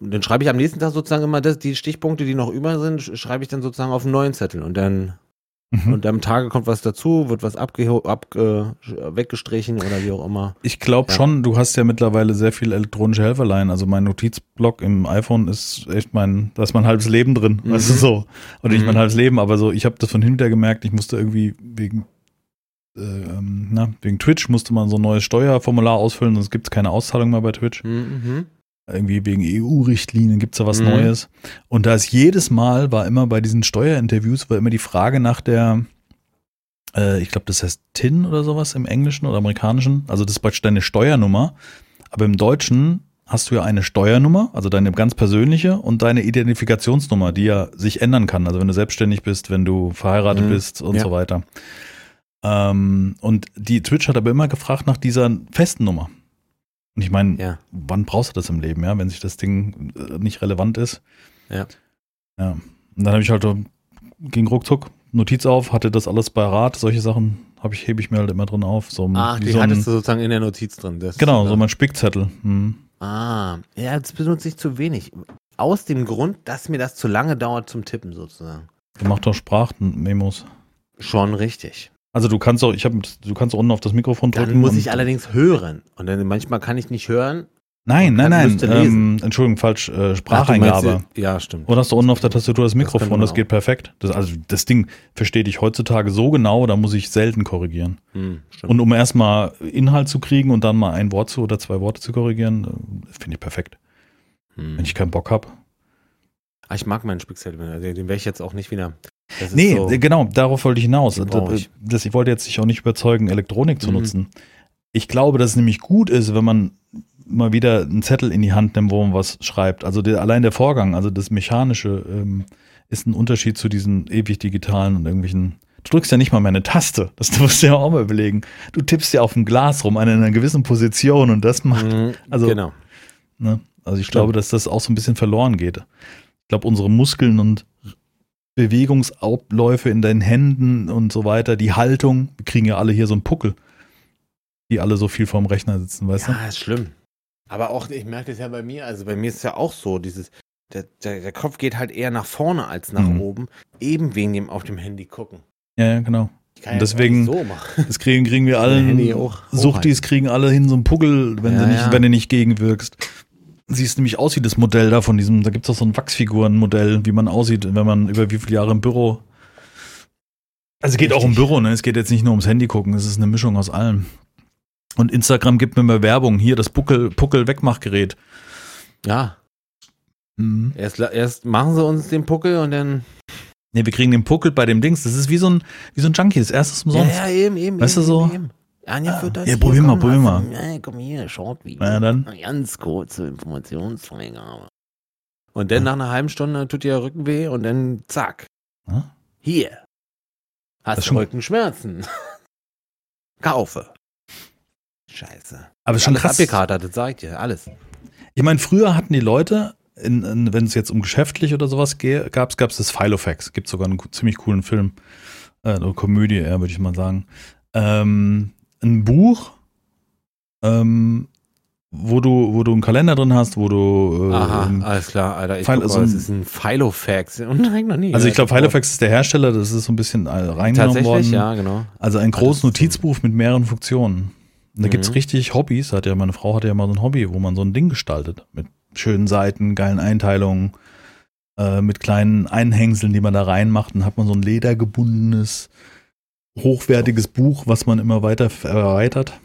dann 0.00 0.22
schreibe 0.22 0.44
ich 0.44 0.50
am 0.50 0.56
nächsten 0.56 0.78
Tag 0.78 0.92
sozusagen 0.92 1.24
immer 1.24 1.40
das, 1.40 1.58
die 1.58 1.74
Stichpunkte, 1.76 2.24
die 2.24 2.34
noch 2.34 2.50
über 2.50 2.78
sind, 2.78 3.00
sch- 3.00 3.16
schreibe 3.16 3.42
ich 3.44 3.48
dann 3.48 3.62
sozusagen 3.62 3.90
auf 3.92 4.04
einen 4.04 4.12
neuen 4.12 4.34
Zettel. 4.34 4.62
Und 4.62 4.76
dann 4.76 5.14
Mhm. 5.74 5.94
und 5.94 6.04
am 6.04 6.20
Tage 6.20 6.50
kommt 6.50 6.66
was 6.66 6.82
dazu, 6.82 7.30
wird 7.30 7.42
was 7.42 7.56
abgeho 7.56 8.02
abge 8.02 8.76
weggestrichen 8.86 9.76
oder 9.78 10.04
wie 10.04 10.10
auch 10.10 10.26
immer. 10.26 10.54
Ich 10.60 10.78
glaube 10.80 11.10
Ja. 11.10 11.16
schon, 11.16 11.42
du 11.42 11.56
hast 11.56 11.76
ja 11.76 11.84
mittlerweile 11.84 12.34
sehr 12.34 12.52
viel 12.52 12.72
elektronische 12.72 13.22
Helferlein. 13.22 13.70
Also 13.70 13.86
mein 13.86 14.04
Notizblock 14.04 14.82
im 14.82 15.06
iPhone 15.06 15.48
ist 15.48 15.86
echt 15.88 16.12
mein, 16.12 16.50
da 16.56 16.62
ist 16.62 16.74
mein 16.74 16.84
halbes 16.86 17.08
Leben 17.08 17.34
drin, 17.34 17.62
Mhm. 17.64 17.70
du 17.72 17.78
so. 17.78 18.26
Oder 18.62 18.74
nicht 18.74 18.84
mein 18.84 18.96
Mhm. 18.96 18.98
halbes 18.98 19.14
Leben, 19.14 19.38
aber 19.38 19.56
so, 19.56 19.72
ich 19.72 19.86
habe 19.86 19.94
das 19.98 20.10
von 20.10 20.20
hinterher 20.20 20.50
gemerkt, 20.50 20.84
ich 20.84 20.92
musste 20.92 21.16
irgendwie 21.16 21.54
wegen, 21.58 22.04
äh, 22.94 23.00
ähm, 23.00 23.68
na, 23.70 23.88
wegen 24.02 24.18
Twitch 24.18 24.50
musste 24.50 24.74
man 24.74 24.90
so 24.90 24.96
ein 24.96 25.02
neues 25.02 25.24
Steuerformular 25.24 25.94
ausfüllen, 25.94 26.34
sonst 26.34 26.50
gibt 26.50 26.66
es 26.66 26.70
keine 26.70 26.90
Auszahlung 26.90 27.30
mehr 27.30 27.40
bei 27.40 27.52
Twitch. 27.52 27.82
Mhm. 27.82 28.44
Irgendwie 28.86 29.24
wegen 29.24 29.42
EU-Richtlinien 29.44 30.38
gibt 30.38 30.54
es 30.54 30.58
da 30.58 30.66
was 30.66 30.80
Mhm. 30.80 30.86
Neues. 30.86 31.28
Und 31.68 31.86
da 31.86 31.94
ist 31.94 32.10
jedes 32.10 32.50
Mal, 32.50 32.90
war 32.90 33.06
immer 33.06 33.26
bei 33.26 33.40
diesen 33.40 33.62
Steuerinterviews, 33.62 34.50
war 34.50 34.58
immer 34.58 34.70
die 34.70 34.78
Frage 34.78 35.20
nach 35.20 35.40
der, 35.40 35.84
äh, 36.96 37.22
ich 37.22 37.30
glaube, 37.30 37.44
das 37.46 37.62
heißt 37.62 37.80
TIN 37.94 38.26
oder 38.26 38.42
sowas 38.42 38.74
im 38.74 38.84
Englischen 38.86 39.26
oder 39.26 39.38
Amerikanischen. 39.38 40.04
Also 40.08 40.24
das 40.24 40.34
ist 40.36 40.40
praktisch 40.40 40.62
deine 40.62 40.82
Steuernummer. 40.82 41.54
Aber 42.10 42.24
im 42.24 42.36
Deutschen 42.36 43.00
hast 43.24 43.50
du 43.50 43.54
ja 43.54 43.62
eine 43.62 43.82
Steuernummer, 43.84 44.50
also 44.52 44.68
deine 44.68 44.90
ganz 44.92 45.14
persönliche 45.14 45.78
und 45.78 46.02
deine 46.02 46.22
Identifikationsnummer, 46.22 47.32
die 47.32 47.44
ja 47.44 47.68
sich 47.74 48.02
ändern 48.02 48.26
kann. 48.26 48.46
Also 48.48 48.58
wenn 48.60 48.66
du 48.66 48.74
selbstständig 48.74 49.22
bist, 49.22 49.48
wenn 49.48 49.64
du 49.64 49.92
verheiratet 49.92 50.44
Mhm. 50.46 50.50
bist 50.50 50.82
und 50.82 50.96
Ja. 50.96 51.02
so 51.04 51.10
weiter. 51.12 51.42
Ähm, 52.42 53.14
und 53.20 53.46
die 53.56 53.82
Twitch 53.82 54.08
hat 54.08 54.16
aber 54.16 54.30
immer 54.32 54.48
gefragt 54.48 54.86
nach 54.88 54.96
dieser 54.96 55.30
festen 55.52 55.84
Nummer. 55.84 56.10
Und 56.94 57.02
ich 57.02 57.10
meine, 57.10 57.36
Ja. 57.40 57.58
wann 57.70 58.04
brauchst 58.04 58.30
du 58.30 58.34
das 58.34 58.48
im 58.50 58.60
Leben, 58.60 58.84
ja, 58.84 58.96
wenn 58.98 59.08
sich 59.08 59.20
das 59.20 59.36
Ding 59.36 59.92
äh, 59.96 60.18
nicht 60.18 60.42
relevant 60.42 60.76
ist? 60.78 61.02
Ja. 61.48 61.66
Ja. 62.38 62.52
Und 62.52 62.62
dann 63.04 63.12
habe 63.14 63.22
ich 63.22 63.30
halt, 63.30 63.42
so- 63.42 63.58
ging 64.20 64.46
ruckzuck, 64.46 64.90
Notiz 65.12 65.46
auf, 65.46 65.72
hatte 65.72 65.90
das 65.90 66.06
alles 66.08 66.30
bei 66.30 66.44
Rat, 66.44 66.76
solche 66.76 67.00
Sachen 67.00 67.38
habe 67.60 67.74
ich, 67.74 67.86
hebe 67.86 68.00
ich 68.00 68.10
mir 68.10 68.18
halt 68.18 68.30
immer 68.30 68.46
drin 68.46 68.64
auf. 68.64 68.90
So, 68.90 69.10
Ach, 69.14 69.38
die 69.38 69.52
so 69.52 69.58
ein, 69.60 69.70
hattest 69.70 69.86
du 69.86 69.92
sozusagen 69.92 70.20
in 70.20 70.30
der 70.30 70.40
Notiz 70.40 70.76
drin. 70.76 70.98
Das, 71.00 71.16
Genau, 71.18 71.46
so 71.46 71.56
mein 71.56 71.68
Spickzettel. 71.68 72.28
Hm. 72.42 72.74
Ah, 73.00 73.58
ja, 73.76 73.98
das 73.98 74.12
benutze 74.12 74.48
ich 74.48 74.56
zu 74.56 74.78
wenig. 74.78 75.12
Aus 75.56 75.84
dem 75.84 76.04
Grund, 76.04 76.38
dass 76.44 76.68
mir 76.68 76.78
das 76.78 76.94
zu 76.96 77.08
lange 77.08 77.36
dauert 77.36 77.68
zum 77.68 77.84
Tippen 77.84 78.12
sozusagen. 78.14 78.68
Gemacht 78.98 79.26
doch 79.26 79.34
Sprachmemos. 79.34 80.44
Schon 80.98 81.34
richtig. 81.34 81.90
Also 82.12 82.28
du 82.28 82.38
kannst 82.38 82.62
auch, 82.62 82.72
ich 82.74 82.84
habe, 82.84 82.98
du 83.24 83.34
kannst 83.34 83.54
unten 83.54 83.70
auf 83.72 83.80
das 83.80 83.92
Mikrofon 83.92 84.30
drücken. 84.32 84.50
Dann 84.50 84.60
muss 84.60 84.72
und- 84.72 84.78
ich 84.78 84.90
allerdings 84.90 85.32
hören. 85.32 85.82
Und 85.96 86.06
dann 86.06 86.26
manchmal 86.26 86.60
kann 86.60 86.76
ich 86.78 86.90
nicht 86.90 87.08
hören. 87.08 87.46
Nein, 87.84 88.14
nein, 88.14 88.30
nein. 88.30 88.58
Ähm, 88.62 89.18
Entschuldigung, 89.24 89.56
falsch. 89.56 89.88
Äh, 89.88 90.12
Ach, 90.12 90.16
Spracheingabe. 90.16 90.86
meinst, 90.86 91.06
Ja, 91.16 91.40
stimmt. 91.40 91.68
Oder 91.68 91.78
hast 91.80 91.90
du 91.90 91.96
unten 91.96 92.10
auf 92.10 92.20
der 92.20 92.30
Tastatur 92.30 92.64
das 92.64 92.72
Das 92.72 92.76
Mikrofon, 92.76 93.08
man 93.08 93.20
das, 93.20 93.34
geht 93.34 93.48
perfekt. 93.48 93.92
Das, 93.98 94.12
also 94.12 94.34
das 94.46 94.66
Ding 94.66 94.86
verstehe 95.16 95.42
ich 95.42 95.60
heutzutage 95.60 96.12
so 96.12 96.30
genau, 96.30 96.64
da 96.66 96.76
muss 96.76 96.94
ich 96.94 97.10
selten 97.10 97.42
korrigieren. 97.42 97.98
Hm. 98.12 98.42
Und 98.68 98.78
um 98.78 98.92
erstmal 98.92 99.52
Inhalt 99.72 100.08
zu 100.08 100.20
kriegen 100.20 100.52
und 100.52 100.62
dann 100.62 100.76
mal 100.76 100.92
ein 100.92 101.10
Wort 101.10 101.28
zu 101.30 101.42
oder 101.42 101.58
zwei 101.58 101.80
Worte 101.80 102.00
zu 102.00 102.12
korrigieren, 102.12 102.64
äh, 102.64 103.12
finde 103.20 103.34
ich 103.34 103.40
perfekt. 103.40 103.78
Hm. 104.54 104.76
Wenn 104.76 104.84
ich 104.84 104.94
keinen 104.94 105.10
Bock 105.10 105.32
habe. 105.32 105.48
Ah, 106.68 106.76
ich 106.76 106.86
mag 106.86 107.02
meinen 107.02 107.18
Spickzettel. 107.18 107.60
Also 107.60 107.80
den 107.92 107.96
werde 108.06 108.14
ich 108.14 108.24
jetzt 108.24 108.40
auch 108.40 108.52
nicht 108.52 108.70
wieder. 108.70 108.92
Nee, 109.54 109.76
so, 109.76 109.86
genau, 109.88 110.24
darauf 110.24 110.64
wollte 110.64 110.78
ich 110.78 110.84
hinaus. 110.84 111.18
Ich. 111.18 111.70
Das, 111.80 112.04
ich 112.04 112.14
wollte 112.14 112.30
jetzt 112.30 112.44
sich 112.44 112.58
auch 112.60 112.66
nicht 112.66 112.80
überzeugen, 112.80 113.28
Elektronik 113.28 113.80
zu 113.80 113.88
Mhm. 113.88 113.94
nutzen. 113.94 114.26
Ich 114.92 115.08
glaube, 115.08 115.38
dass 115.38 115.50
es 115.50 115.56
nämlich 115.56 115.78
gut 115.80 116.10
ist, 116.10 116.34
wenn 116.34 116.44
man 116.44 116.72
mal 117.24 117.52
wieder 117.52 117.82
einen 117.82 118.02
Zettel 118.02 118.30
in 118.30 118.42
die 118.42 118.52
Hand 118.52 118.76
nimmt, 118.76 118.90
wo 118.90 119.02
man 119.02 119.14
was 119.14 119.38
schreibt. 119.40 119.84
Also 119.84 120.02
der, 120.02 120.20
allein 120.20 120.42
der 120.42 120.52
Vorgang, 120.52 120.94
also 120.94 121.08
das 121.10 121.30
Mechanische, 121.30 122.04
ähm, 122.08 122.44
ist 122.90 123.06
ein 123.06 123.14
Unterschied 123.14 123.56
zu 123.56 123.68
diesen 123.70 124.06
ewig 124.08 124.38
digitalen 124.38 124.96
und 124.96 125.06
irgendwelchen. 125.06 125.54
Du 125.84 125.90
drückst 125.92 126.12
ja 126.12 126.18
nicht 126.18 126.30
mal 126.30 126.40
mehr 126.40 126.50
eine 126.50 126.62
Taste. 126.62 127.10
Das 127.16 127.30
musst 127.40 127.62
du 127.62 127.68
ja 127.68 127.74
auch 127.74 127.90
mal 127.90 128.02
überlegen. 128.02 128.42
Du 128.72 128.82
tippst 128.82 129.14
ja 129.14 129.22
auf 129.22 129.34
ein 129.34 129.44
Glas 129.46 129.82
rum, 129.84 129.94
in 129.96 130.08
einer 130.08 130.30
gewissen 130.30 130.62
Position 130.62 131.30
und 131.30 131.42
das 131.44 131.64
macht. 131.64 131.86
Mhm, 131.86 132.12
also- 132.28 132.46
genau. 132.46 132.72
Ne? 133.38 133.60
Also 133.84 133.98
ich 133.98 134.06
Stimmt. 134.06 134.12
glaube, 134.12 134.32
dass 134.32 134.50
das 134.50 134.68
auch 134.68 134.80
so 134.80 134.92
ein 134.92 134.94
bisschen 134.94 135.16
verloren 135.16 135.56
geht. 135.56 135.78
Ich 135.78 136.48
glaube, 136.48 136.68
unsere 136.68 136.90
Muskeln 136.90 137.40
und 137.40 137.64
Bewegungsabläufe 138.54 139.88
in 139.90 140.02
den 140.02 140.20
Händen 140.20 140.88
und 140.90 141.12
so 141.12 141.24
weiter, 141.24 141.56
die 141.56 141.72
Haltung, 141.72 142.28
wir 142.36 142.44
kriegen 142.44 142.66
ja 142.66 142.76
alle 142.76 142.92
hier 142.92 143.06
so 143.06 143.14
einen 143.14 143.22
Puckel, 143.22 143.54
die 144.70 144.80
alle 144.80 144.96
so 144.96 145.08
viel 145.08 145.26
vorm 145.26 145.46
Rechner 145.46 145.78
sitzen, 145.78 146.08
weißt 146.08 146.28
Ja, 146.28 146.46
ist 146.46 146.58
schlimm. 146.58 146.88
Aber 147.48 147.70
auch, 147.70 147.90
ich 147.90 148.04
merke 148.04 148.30
das 148.30 148.38
ja 148.38 148.48
bei 148.48 148.62
mir, 148.62 148.86
also 148.86 149.04
bei 149.04 149.16
mir 149.16 149.28
ist 149.28 149.36
es 149.36 149.42
ja 149.42 149.54
auch 149.54 149.72
so, 149.72 149.98
dieses, 149.98 150.30
der, 150.72 150.84
der, 151.04 151.20
der 151.20 151.32
Kopf 151.32 151.58
geht 151.58 151.76
halt 151.78 151.90
eher 151.90 152.10
nach 152.10 152.24
vorne 152.26 152.66
als 152.66 152.92
nach 152.92 153.06
Mhm. 153.08 153.20
oben, 153.20 153.46
eben 153.80 154.14
wegen 154.14 154.32
dem 154.32 154.48
auf 154.50 154.64
dem 154.64 154.78
Handy 154.78 155.04
gucken. 155.06 155.40
du? 155.76 155.82
Ja, 155.82 155.92
ja, 155.94 156.00
genau. 156.00 156.30
Und 156.58 156.64
ja 156.66 156.78
deswegen- 156.78 157.24
so 157.26 157.44
machen. 157.44 157.84
Das 157.88 157.98
kriegen, 157.98 158.24
kriegen 158.24 158.46
wir 158.46 158.60
alle. 158.60 158.82
Suchtis 159.50 160.02
kriegen 160.02 160.28
alle 160.28 160.50
hin 160.50 160.68
so 160.68 160.74
einen 160.74 160.84
Puckel, 160.84 161.42
wenn, 161.42 161.54
Ja, 161.54 161.60
du 161.62 161.66
nicht, 161.68 161.80
ja. 161.80 161.92
wenn 161.92 162.02
du 162.02 162.08
nicht 162.10 162.28
gegenwirkst. 162.28 162.96
Siehst 163.72 163.98
nämlich 163.98 164.18
aus 164.18 164.36
wie 164.36 164.40
das 164.40 164.56
Modell 164.56 164.90
da 164.90 165.00
von 165.00 165.16
diesem, 165.16 165.42
da 165.42 165.50
gibt 165.50 165.64
es 165.66 165.70
auch 165.70 165.78
so 165.78 165.84
ein 165.84 165.96
Wachsfigurenmodell, 165.96 167.04
wie 167.04 167.12
man 167.12 167.28
aussieht, 167.28 167.74
wenn 167.74 167.86
man 167.86 168.08
über 168.08 168.30
wie 168.30 168.38
viele 168.38 168.54
Jahre 168.56 168.70
im 168.72 168.80
Büro. 168.80 169.22
Also 170.82 170.94
es 170.94 170.98
geht 170.98 171.12
auch 171.12 171.22
um 171.24 171.30
Richtig. 171.30 171.46
Büro, 171.46 171.60
ne? 171.60 171.70
Es 171.70 171.82
geht 171.82 171.96
jetzt 171.96 172.10
nicht 172.10 172.24
nur 172.24 172.32
ums 172.32 172.46
Handy 172.46 172.66
gucken, 172.66 172.94
es 172.94 173.06
ist 173.06 173.16
eine 173.16 173.26
Mischung 173.26 173.56
aus 173.56 173.70
allem. 173.70 174.06
Und 174.96 175.12
Instagram 175.12 175.58
gibt 175.58 175.76
mir 175.76 175.84
mehr 175.84 176.02
Werbung. 176.02 176.38
Hier 176.38 176.56
das 176.56 176.68
Puckel, 176.68 177.10
Puckel-Wegmachgerät. 177.10 178.16
Ja, 179.06 179.36
Mhm. 180.36 180.72
erst, 180.76 180.98
erst 180.98 181.44
machen 181.44 181.74
sie 181.74 181.84
uns 181.84 182.08
den 182.08 182.24
Puckel 182.24 182.56
und 182.58 182.70
dann. 182.70 183.04
Ne, 183.74 183.86
wir 183.86 183.92
kriegen 183.92 184.12
den 184.12 184.24
Puckel 184.24 184.50
bei 184.50 184.66
dem 184.66 184.80
Dings. 184.80 185.02
Das 185.04 185.14
ist 185.14 185.28
wie 185.28 185.38
so 185.38 185.48
ein, 185.48 185.62
wie 185.94 186.00
so 186.00 186.08
ein 186.08 186.12
Junkie, 186.12 186.40
das 186.40 186.50
erste 186.50 186.84
umsonst. 186.84 187.14
Ja, 187.14 187.28
ja, 187.28 187.32
eben, 187.32 187.56
eben. 187.56 187.80
Weißt 187.80 187.96
eben, 187.96 188.02
du 188.02 188.06
so? 188.06 188.30
Eben. 188.32 188.50
Anja 188.86 189.18
führt 189.18 189.36
das 189.36 189.48
Ja, 189.48 189.56
probier 189.56 189.82
mal, 189.82 189.90
komm, 189.90 190.00
probier 190.00 190.16
du- 190.16 190.22
mal. 190.22 190.52
Ja, 190.52 190.78
komm 190.80 190.98
hier, 190.98 191.28
Short-Video. 191.28 191.78
Na 191.80 191.92
ja, 191.94 192.00
dann. 192.00 192.24
Ganz 192.40 192.78
kurze 192.78 193.28
Informationsfreigabe. 193.28 194.68
Und 195.52 195.70
dann 195.70 195.84
nach 195.84 195.92
einer 195.92 196.10
halben 196.10 196.28
Stunde 196.28 196.66
tut 196.66 196.82
dir 196.82 196.92
der 196.94 197.02
Rücken 197.02 197.26
weh 197.26 197.46
und 197.48 197.62
dann 197.62 198.02
zack. 198.08 198.46
Ja. 198.88 199.14
Hier. 199.38 199.84
Hast 200.84 200.98
ist 200.98 201.04
du 201.04 201.08
schon- 201.08 201.16
Rückenschmerzen. 201.18 202.04
Kaufe. 203.40 203.92
Scheiße. 205.10 205.66
Aber 205.84 205.96
ist 205.96 206.04
schon 206.04 206.14
alles 206.14 206.22
krass. 206.22 206.32
abgekatert, 206.40 206.84
das 206.84 206.94
sag 206.94 207.10
ich 207.10 207.16
dir, 207.16 207.38
alles. 207.38 207.68
Ich 208.34 208.42
meine, 208.42 208.58
früher 208.58 208.94
hatten 208.96 209.12
die 209.12 209.20
Leute, 209.20 209.74
in, 209.94 210.24
in, 210.24 210.52
wenn 210.52 210.64
es 210.64 210.74
jetzt 210.74 210.90
um 210.90 211.02
geschäftlich 211.02 211.52
oder 211.52 211.68
sowas 211.68 211.98
gab, 211.98 212.56
gab 212.56 212.70
es 212.70 212.76
das 212.78 212.90
Filofax. 212.90 213.52
Gibt 213.52 213.68
sogar 213.68 213.86
einen 213.86 214.00
ziemlich 214.12 214.38
coolen 214.38 214.62
Film, 214.62 214.94
äh, 215.64 215.74
eine 215.74 215.92
Komödie, 215.92 216.38
eher, 216.38 216.60
würde 216.60 216.72
ich 216.72 216.78
mal 216.78 216.94
sagen. 216.94 217.26
Ähm, 217.74 218.54
ein 218.82 219.04
Buch, 219.04 219.52
ähm, 220.62 221.28
wo 221.90 222.20
du, 222.20 222.54
wo 222.54 222.64
du 222.64 222.72
einen 222.72 222.80
Kalender 222.80 223.14
drin 223.14 223.34
hast, 223.34 223.56
wo 223.56 223.68
du. 223.68 224.30
Äh, 224.30 224.34
Aha, 224.34 224.70
alles 224.82 225.08
klar, 225.08 225.36
Alter. 225.36 225.60
Ich 225.60 225.66
guck 225.66 225.76
mal, 225.76 226.00
das 226.00 226.14
ist 226.14 226.28
ein 226.30 226.44
Filofax. 226.44 227.40
Und 227.40 227.60
noch 227.60 227.96
nie. 227.96 228.14
Also 228.14 228.28
ich 228.28 228.34
glaube, 228.34 228.54
Filofax 228.54 228.92
ist 228.92 229.00
der 229.02 229.10
Hersteller, 229.10 229.52
das 229.52 229.72
ist 229.72 229.84
so 229.84 229.92
ein 229.92 229.96
bisschen 229.96 230.26
reingenommen 230.26 231.04
worden. 231.04 231.32
ja, 231.32 231.54
genau. 231.54 231.84
Also 231.98 232.18
ein 232.18 232.30
großes 232.30 232.62
Notizbuch 232.64 233.18
mit 233.22 233.34
mehreren 233.34 233.66
Funktionen. 233.66 234.32
Und 234.74 234.82
da 234.82 234.86
mhm. 234.86 234.90
gibt's 234.90 235.14
richtig 235.14 235.52
Hobbys. 235.52 235.92
Hat 235.92 236.06
ja, 236.06 236.14
meine 236.14 236.32
Frau 236.32 236.56
hatte 236.56 236.68
ja 236.68 236.74
mal 236.74 236.86
so 236.86 236.94
ein 236.94 237.02
Hobby, 237.02 237.28
wo 237.28 237.38
man 237.38 237.54
so 237.54 237.62
ein 237.62 237.74
Ding 237.74 237.90
gestaltet. 237.90 238.46
Mit 238.52 238.66
schönen 238.94 239.26
Seiten, 239.26 239.74
geilen 239.74 240.00
Einteilungen, 240.00 240.72
äh, 241.58 241.82
mit 241.82 242.00
kleinen 242.00 242.46
Einhängseln, 242.46 243.12
die 243.12 243.20
man 243.20 243.34
da 243.34 243.42
reinmacht. 243.42 243.94
Dann 243.94 244.06
hat 244.06 244.16
man 244.16 244.26
so 244.26 244.32
ein 244.32 244.40
ledergebundenes, 244.40 245.68
hochwertiges 246.58 247.28
Buch, 247.28 247.64
was 247.66 247.86
man 247.86 247.98
immer 247.98 248.22
weiter 248.22 248.50
erweitert. 248.62 249.40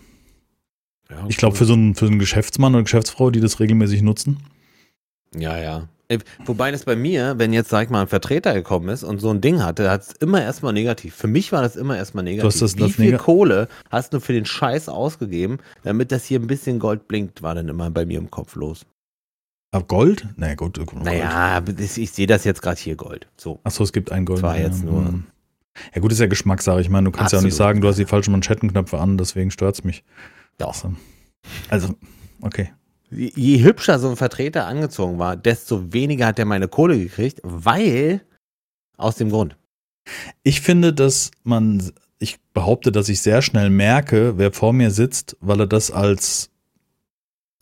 Ja, 1.09 1.25
ich 1.27 1.37
glaube, 1.37 1.55
für, 1.55 1.65
so 1.65 1.73
einen, 1.73 1.95
für 1.95 2.07
einen 2.07 2.19
Geschäftsmann 2.19 2.73
oder 2.75 2.83
Geschäftsfrau, 2.83 3.31
die 3.31 3.39
das 3.39 3.59
regelmäßig 3.59 4.01
nutzen. 4.01 4.39
Ja, 5.35 5.57
ja. 5.57 5.87
Äh, 6.09 6.19
wobei 6.45 6.71
das 6.71 6.85
bei 6.85 6.95
mir, 6.95 7.37
wenn 7.37 7.51
jetzt, 7.51 7.69
sag 7.69 7.85
ich 7.85 7.89
mal, 7.89 8.01
ein 8.01 8.07
Vertreter 8.07 8.53
gekommen 8.53 8.89
ist 8.89 9.03
und 9.03 9.19
so 9.19 9.29
ein 9.29 9.41
Ding 9.41 9.61
hatte, 9.61 9.89
hat 9.89 10.01
es 10.03 10.11
immer 10.13 10.41
erstmal 10.41 10.73
negativ. 10.73 11.15
Für 11.15 11.27
mich 11.27 11.51
war 11.51 11.61
das 11.61 11.75
immer 11.75 11.97
erstmal 11.97 12.23
negativ. 12.23 12.43
Du 12.43 12.47
hast 12.47 12.61
das, 12.61 12.75
Wie 12.77 12.81
das 12.81 12.91
viel 12.93 13.17
Kohle 13.17 13.67
hast 13.89 14.13
du 14.13 14.19
für 14.19 14.33
den 14.33 14.45
Scheiß 14.45 14.87
ausgegeben, 14.89 15.57
damit 15.83 16.11
das 16.11 16.25
hier 16.25 16.39
ein 16.39 16.47
bisschen 16.47 16.79
Gold 16.79 17.07
blinkt, 17.07 17.41
war 17.41 17.55
dann 17.55 17.67
immer 17.67 17.89
bei 17.89 18.05
mir 18.05 18.19
im 18.19 18.31
Kopf 18.31 18.55
los. 18.55 18.85
Aber 19.71 19.85
Gold? 19.85 20.27
Naja, 20.37 20.55
gut. 20.55 20.77
Gold. 20.77 21.03
Naja, 21.03 21.61
ich, 21.77 21.97
ich 21.97 22.11
sehe 22.11 22.27
das 22.27 22.45
jetzt 22.45 22.61
gerade 22.61 22.79
hier 22.79 22.95
Gold. 22.95 23.27
So. 23.35 23.59
Achso, 23.63 23.83
es 23.83 23.91
gibt 23.91 24.11
ein 24.11 24.25
Gold. 24.25 24.39
Das 24.39 24.43
war 24.43 24.57
jetzt 24.57 24.83
nur. 24.83 25.23
Ja, 25.93 26.01
gut, 26.01 26.11
ist 26.11 26.19
ja 26.19 26.27
Geschmackssache. 26.27 26.81
Ich 26.81 26.89
meine, 26.89 27.05
du 27.05 27.11
kannst 27.11 27.33
Absolut. 27.33 27.33
ja 27.33 27.39
auch 27.39 27.45
nicht 27.45 27.55
sagen, 27.55 27.81
du 27.81 27.87
hast 27.87 27.97
die 27.97 28.05
falschen 28.05 28.31
Manschettenknöpfe 28.31 28.97
an, 28.97 29.17
deswegen 29.17 29.51
stört 29.51 29.75
es 29.75 29.83
mich. 29.83 30.03
Doch. 30.57 30.75
Also, 31.69 31.95
okay. 32.41 32.71
Je 33.09 33.63
hübscher 33.63 33.99
so 33.99 34.09
ein 34.09 34.17
Vertreter 34.17 34.65
angezogen 34.67 35.17
war, 35.17 35.37
desto 35.37 35.93
weniger 35.93 36.25
hat 36.25 36.39
er 36.39 36.45
meine 36.45 36.67
Kohle 36.67 36.97
gekriegt, 36.97 37.39
weil 37.43 38.21
aus 38.97 39.15
dem 39.15 39.29
Grund. 39.29 39.55
Ich 40.43 40.61
finde, 40.61 40.93
dass 40.93 41.31
man, 41.43 41.91
ich 42.19 42.37
behaupte, 42.53 42.91
dass 42.91 43.07
ich 43.07 43.21
sehr 43.21 43.41
schnell 43.41 43.69
merke, 43.69 44.37
wer 44.37 44.51
vor 44.51 44.73
mir 44.73 44.91
sitzt, 44.91 45.37
weil 45.39 45.61
er 45.61 45.67
das 45.67 45.91
als 45.91 46.49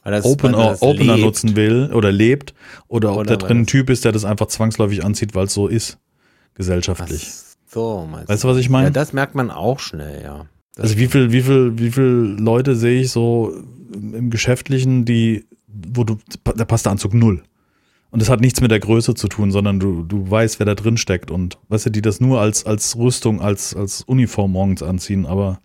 das, 0.03 0.25
Opener, 0.25 0.81
Opener 0.81 1.17
nutzen 1.17 1.55
will 1.55 1.91
oder 1.91 2.11
lebt 2.11 2.53
oder, 2.87 3.11
oder 3.11 3.21
ob 3.21 3.27
da 3.27 3.35
drin 3.35 3.61
ein 3.61 3.67
Typ 3.67 3.89
ist, 3.89 4.05
der 4.05 4.11
das 4.11 4.23
einfach 4.23 4.47
zwangsläufig 4.47 5.03
anzieht, 5.03 5.33
weil 5.33 5.45
es 5.45 5.53
so 5.53 5.67
ist, 5.67 5.97
gesellschaftlich. 6.53 7.27
Ach 7.31 7.44
so, 7.75 8.07
meinst 8.09 8.29
Weißt 8.29 8.45
du, 8.45 8.47
was 8.47 8.57
ich 8.57 8.69
meine? 8.69 8.85
Ja, 8.85 8.91
das 8.91 9.11
merkt 9.11 9.35
man 9.35 9.51
auch 9.51 9.79
schnell, 9.79 10.23
ja. 10.23 10.45
Das 10.75 10.85
also 10.85 10.97
wie 10.97 11.07
viel, 11.07 11.33
wie 11.33 11.41
viel, 11.41 11.77
wie 11.77 11.91
viel 11.91 12.37
Leute 12.39 12.75
sehe 12.77 13.01
ich 13.01 13.11
so 13.11 13.53
im 13.93 14.29
Geschäftlichen, 14.29 15.03
die, 15.03 15.45
wo 15.67 16.05
du, 16.05 16.17
da 16.43 16.63
passt 16.63 16.85
der 16.85 16.93
Anzug 16.93 17.13
null. 17.13 17.43
Und 18.11 18.21
das 18.21 18.29
hat 18.29 18.39
nichts 18.39 18.61
mit 18.61 18.71
der 18.71 18.79
Größe 18.79 19.13
zu 19.13 19.27
tun, 19.27 19.51
sondern 19.51 19.81
du, 19.81 20.03
du 20.03 20.29
weißt, 20.31 20.59
wer 20.59 20.65
da 20.65 20.73
drin 20.73 20.95
steckt 20.95 21.31
und 21.31 21.57
weißt 21.67 21.87
du, 21.87 21.89
die 21.89 22.01
das 22.01 22.21
nur 22.21 22.39
als, 22.39 22.65
als 22.65 22.95
Rüstung, 22.95 23.41
als, 23.41 23.75
als 23.75 24.03
Uniform 24.03 24.53
morgens 24.53 24.81
anziehen, 24.81 25.25
aber 25.25 25.59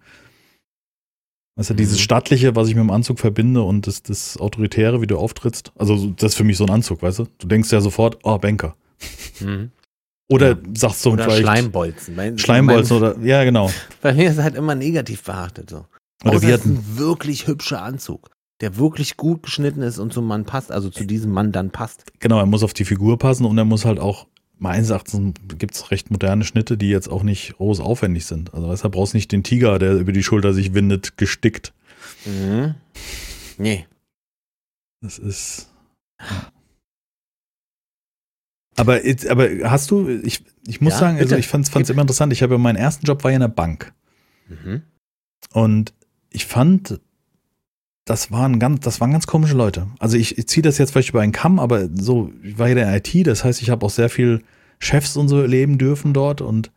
weißt 1.55 1.71
du, 1.71 1.75
mhm. 1.75 1.79
dieses 1.79 2.01
Stattliche, 2.01 2.57
was 2.57 2.67
ich 2.67 2.75
mit 2.75 2.83
dem 2.83 2.91
Anzug 2.91 3.21
verbinde 3.21 3.63
und 3.63 3.87
das, 3.87 4.03
das 4.03 4.37
Autoritäre, 4.37 5.01
wie 5.01 5.07
du 5.07 5.17
auftrittst, 5.17 5.71
also 5.79 6.13
das 6.17 6.33
ist 6.33 6.37
für 6.37 6.45
mich 6.45 6.57
so 6.57 6.65
ein 6.65 6.71
Anzug, 6.71 7.03
weißt 7.03 7.21
du? 7.21 7.27
Du 7.39 7.47
denkst 7.47 7.71
ja 7.71 7.81
sofort, 7.81 8.19
oh, 8.25 8.37
Banker. 8.37 8.75
Mhm. 9.39 9.71
Oder 10.31 10.51
ja. 10.51 10.57
sagst 10.75 11.05
du 11.05 11.11
oder 11.11 11.25
vielleicht 11.25 11.41
Schleimbolzen. 11.41 12.17
Bei, 12.17 12.37
Schleimbolzen 12.37 12.97
oder 12.97 13.19
ja 13.19 13.45
genau. 13.45 13.71
Bei 14.01 14.15
mir 14.15 14.31
ist 14.31 14.39
es 14.39 14.43
halt 14.43 14.55
immer 14.55 14.75
negativ 14.75 15.23
behaftet 15.25 15.69
so. 15.69 15.87
Oder 16.25 16.37
Außer 16.37 16.47
wir 16.47 16.55
hatten 16.55 16.77
ein 16.77 16.99
wirklich 16.99 17.47
hübscher 17.47 17.83
Anzug, 17.83 18.31
der 18.61 18.77
wirklich 18.77 19.17
gut 19.17 19.43
geschnitten 19.43 19.83
ist 19.83 19.99
und 19.99 20.13
zum 20.13 20.27
Mann 20.27 20.45
passt, 20.45 20.71
also 20.71 20.89
zu 20.89 21.05
diesem 21.05 21.33
Mann 21.33 21.51
dann 21.51 21.71
passt. 21.71 22.05
Genau, 22.21 22.39
er 22.39 22.47
muss 22.47 22.63
auf 22.63 22.75
die 22.75 22.85
Figur 22.85 23.19
passen 23.19 23.45
und 23.45 23.59
er 23.59 23.65
muss 23.65 23.85
halt 23.85 23.99
auch 23.99 24.27
meines 24.61 24.91
Erachtens 24.91 25.35
gibt 25.59 25.75
es 25.75 25.91
recht 25.91 26.11
moderne 26.11 26.45
Schnitte, 26.45 26.77
die 26.77 26.91
jetzt 26.91 27.09
auch 27.09 27.23
nicht 27.23 27.57
groß 27.57 27.81
aufwendig 27.81 28.27
sind. 28.27 28.55
Also 28.55 28.71
deshalb 28.71 28.93
brauchst 28.93 29.15
du 29.15 29.17
nicht 29.17 29.33
den 29.33 29.43
Tiger, 29.43 29.79
der 29.79 29.95
über 29.95 30.13
die 30.13 30.23
Schulter 30.23 30.53
sich 30.53 30.75
windet, 30.75 31.17
gestickt. 31.17 31.73
Mhm. 32.25 32.75
Nee. 33.59 33.87
Das 35.01 35.19
ist. 35.19 35.71
Aber, 38.77 39.01
aber 39.29 39.49
hast 39.71 39.91
du, 39.91 40.09
ich, 40.09 40.45
ich 40.67 40.81
muss 40.81 40.95
ja, 40.95 41.01
sagen, 41.01 41.19
also 41.19 41.37
ich 41.37 41.49
fand 41.49 41.69
es 41.69 41.91
immer 41.91 42.03
interessant. 42.03 42.33
Ich 42.33 42.43
habe 42.43 42.57
meinen 42.59 42.77
ersten 42.77 43.05
Job 43.05 43.25
war 43.25 43.31
ja 43.31 43.37
in 43.37 43.43
der 43.43 43.49
Bank. 43.49 43.93
Mhm. 44.49 44.83
Und 45.53 45.93
ich 46.31 46.47
fand, 46.47 47.01
das 48.05 48.31
waren 48.31 48.59
ganz, 48.59 48.81
das 48.81 49.01
waren 49.01 49.13
ganz 49.13 49.27
komische 49.27 49.55
Leute. 49.55 49.89
Also 49.99 50.17
ich, 50.17 50.39
ich 50.39 50.49
ziehe 50.49 50.63
das 50.63 50.79
jetzt 50.79 50.93
vielleicht 50.93 51.11
über 51.11 51.21
einen 51.21 51.33
Kamm, 51.33 51.59
aber 51.59 51.89
so, 51.93 52.33
ich 52.43 52.59
war 52.59 52.69
ja 52.69 52.75
der 52.75 52.97
IT, 52.97 53.27
das 53.27 53.45
heißt, 53.45 53.61
ich 53.63 53.71
habe 53.71 53.85
auch 53.85 53.91
sehr 53.91 54.09
viel 54.09 54.43
Chefs 54.79 55.17
und 55.17 55.29
so 55.29 55.45
leben 55.45 55.79
dürfen 55.79 56.15
dort 56.15 56.41
und 56.41 56.71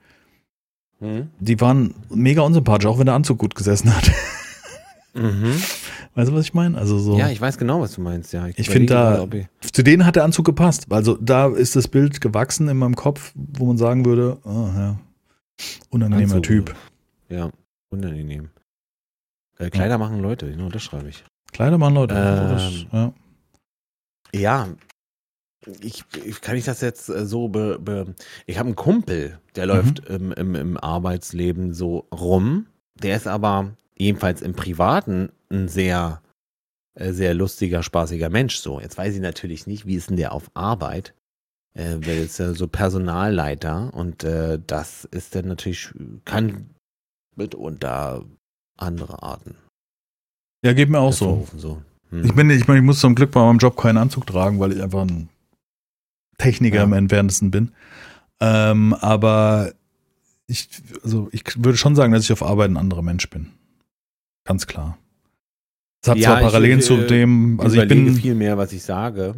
mhm. 1.00 1.30
die 1.40 1.60
waren 1.62 1.96
mega 2.10 2.42
unsympathisch, 2.42 2.88
auch 2.88 3.00
wenn 3.00 3.06
der 3.06 3.16
Anzug 3.16 3.40
gut 3.40 3.56
gesessen 3.56 3.96
hat. 3.96 4.12
Mhm. 5.14 5.62
Weißt 6.16 6.30
du, 6.30 6.36
was 6.36 6.46
ich 6.46 6.54
meine? 6.54 6.78
Also 6.78 6.98
so. 6.98 7.18
Ja, 7.18 7.30
ich 7.30 7.40
weiß 7.40 7.58
genau, 7.58 7.82
was 7.82 7.94
du 7.94 8.02
meinst. 8.02 8.34
Ja, 8.34 8.48
ich, 8.48 8.58
ich 8.58 8.70
finde 8.70 8.94
da, 8.94 9.28
zu 9.72 9.84
denen 9.84 10.06
hat 10.06 10.16
der 10.16 10.24
Anzug 10.24 10.46
gepasst. 10.46 10.88
Also 10.92 11.18
da 11.22 11.48
ist 11.48 11.76
das 11.76 11.88
Bild 11.88 12.20
gewachsen 12.20 12.68
in 12.68 12.78
meinem 12.78 12.96
Kopf, 12.96 13.32
wo 13.36 13.66
man 13.66 13.78
sagen 13.78 14.06
würde, 14.06 14.38
oh, 14.44 14.70
ja, 14.76 15.00
unangenehmer 15.90 16.36
Anzug, 16.36 16.44
Typ. 16.44 16.76
Ja, 17.30 17.52
unangenehm. 17.90 18.50
Äh, 19.60 19.70
Kleider 19.70 19.92
ja. 19.92 19.98
machen 19.98 20.20
Leute, 20.20 20.48
nur 20.58 20.70
das 20.70 20.84
schreibe 20.84 21.10
ich. 21.10 21.24
Kleider 21.52 21.78
machen 21.78 21.94
Leute. 21.94 22.16
Ähm, 22.16 22.88
ja. 22.92 23.14
ja, 24.34 24.68
ich, 25.82 26.04
ich, 26.26 26.42
kann 26.42 26.58
ich 26.58 26.66
das 26.66 26.82
jetzt 26.82 27.10
äh, 27.10 27.26
so 27.26 27.48
be, 27.48 27.78
be 27.80 28.16
ich 28.48 28.58
habe 28.58 28.68
einen 28.68 28.76
Kumpel, 28.76 29.40
der 29.56 29.66
mhm. 29.66 29.72
läuft 29.72 30.00
im, 30.10 30.32
im, 30.32 30.56
im 30.56 30.78
Arbeitsleben 30.78 31.74
so 31.74 32.08
rum. 32.12 32.66
Der 32.96 33.16
ist 33.16 33.28
aber 33.28 33.76
jedenfalls 33.96 34.42
im 34.42 34.54
Privaten 34.54 35.30
ein 35.50 35.68
sehr, 35.68 36.22
äh, 36.96 37.12
sehr 37.12 37.34
lustiger, 37.34 37.84
spaßiger 37.84 38.30
Mensch. 38.30 38.58
So, 38.58 38.80
jetzt 38.80 38.98
weiß 38.98 39.16
ich 39.16 39.22
natürlich 39.22 39.68
nicht, 39.68 39.86
wie 39.86 39.96
ist 39.96 40.10
denn 40.10 40.18
der 40.18 40.34
auf 40.34 40.52
Arbeit? 40.54 41.14
Äh, 41.74 41.98
der 42.00 42.22
ist 42.22 42.38
ja 42.40 42.54
so 42.54 42.68
Personalleiter 42.68 43.94
und 43.94 44.24
äh, 44.24 44.60
das 44.66 45.06
ist 45.06 45.36
dann 45.36 45.48
natürlich, 45.48 45.90
kann 46.26 46.70
mitunter 47.36 48.26
andere 48.78 49.24
Arten. 49.24 49.56
Ja, 50.64 50.74
geht 50.74 50.90
mir 50.90 51.00
auch 51.00 51.14
so. 51.14 51.48
so. 51.58 51.82
Hm. 52.10 52.26
Ich 52.26 52.36
bin, 52.36 52.50
ich 52.50 52.68
meine, 52.68 52.80
ich 52.80 52.86
muss 52.86 53.00
zum 53.00 53.16
Glück 53.16 53.32
bei 53.32 53.42
meinem 53.42 53.58
Job 53.58 53.76
keinen 53.76 53.98
Anzug 53.98 54.26
tragen, 54.28 54.60
weil 54.60 54.72
ich 54.72 54.82
einfach 54.82 55.02
ein 55.02 55.30
Techniker 56.38 56.78
ja. 56.78 56.84
im 56.84 56.94
entferntesten 56.94 57.52
bin. 57.52 57.72
Ähm, 58.40 58.94
aber 58.94 59.74
ich, 60.48 60.70
also 61.04 61.30
ich 61.32 61.44
würde 61.64 61.78
schon 61.78 61.96
sagen, 61.96 62.14
dass 62.14 62.24
ich 62.24 62.32
auf 62.32 62.44
Arbeit 62.44 62.70
ein 62.70 62.78
anderer 62.78 63.02
Mensch 63.02 63.30
bin. 63.30 63.52
Ganz 64.46 64.68
klar. 64.68 64.98
Es 66.02 66.10
hat 66.10 66.18
ja, 66.18 66.32
zwar 66.32 66.42
Parallelen 66.42 66.80
ich, 66.80 66.86
zu 66.86 66.96
äh, 66.96 67.08
dem, 67.08 67.60
also 67.60 67.82
ich 67.82 67.88
bin 67.88 68.14
viel 68.16 68.36
mehr, 68.36 68.58
was 68.58 68.74
ich 68.74 68.84
sage, 68.84 69.36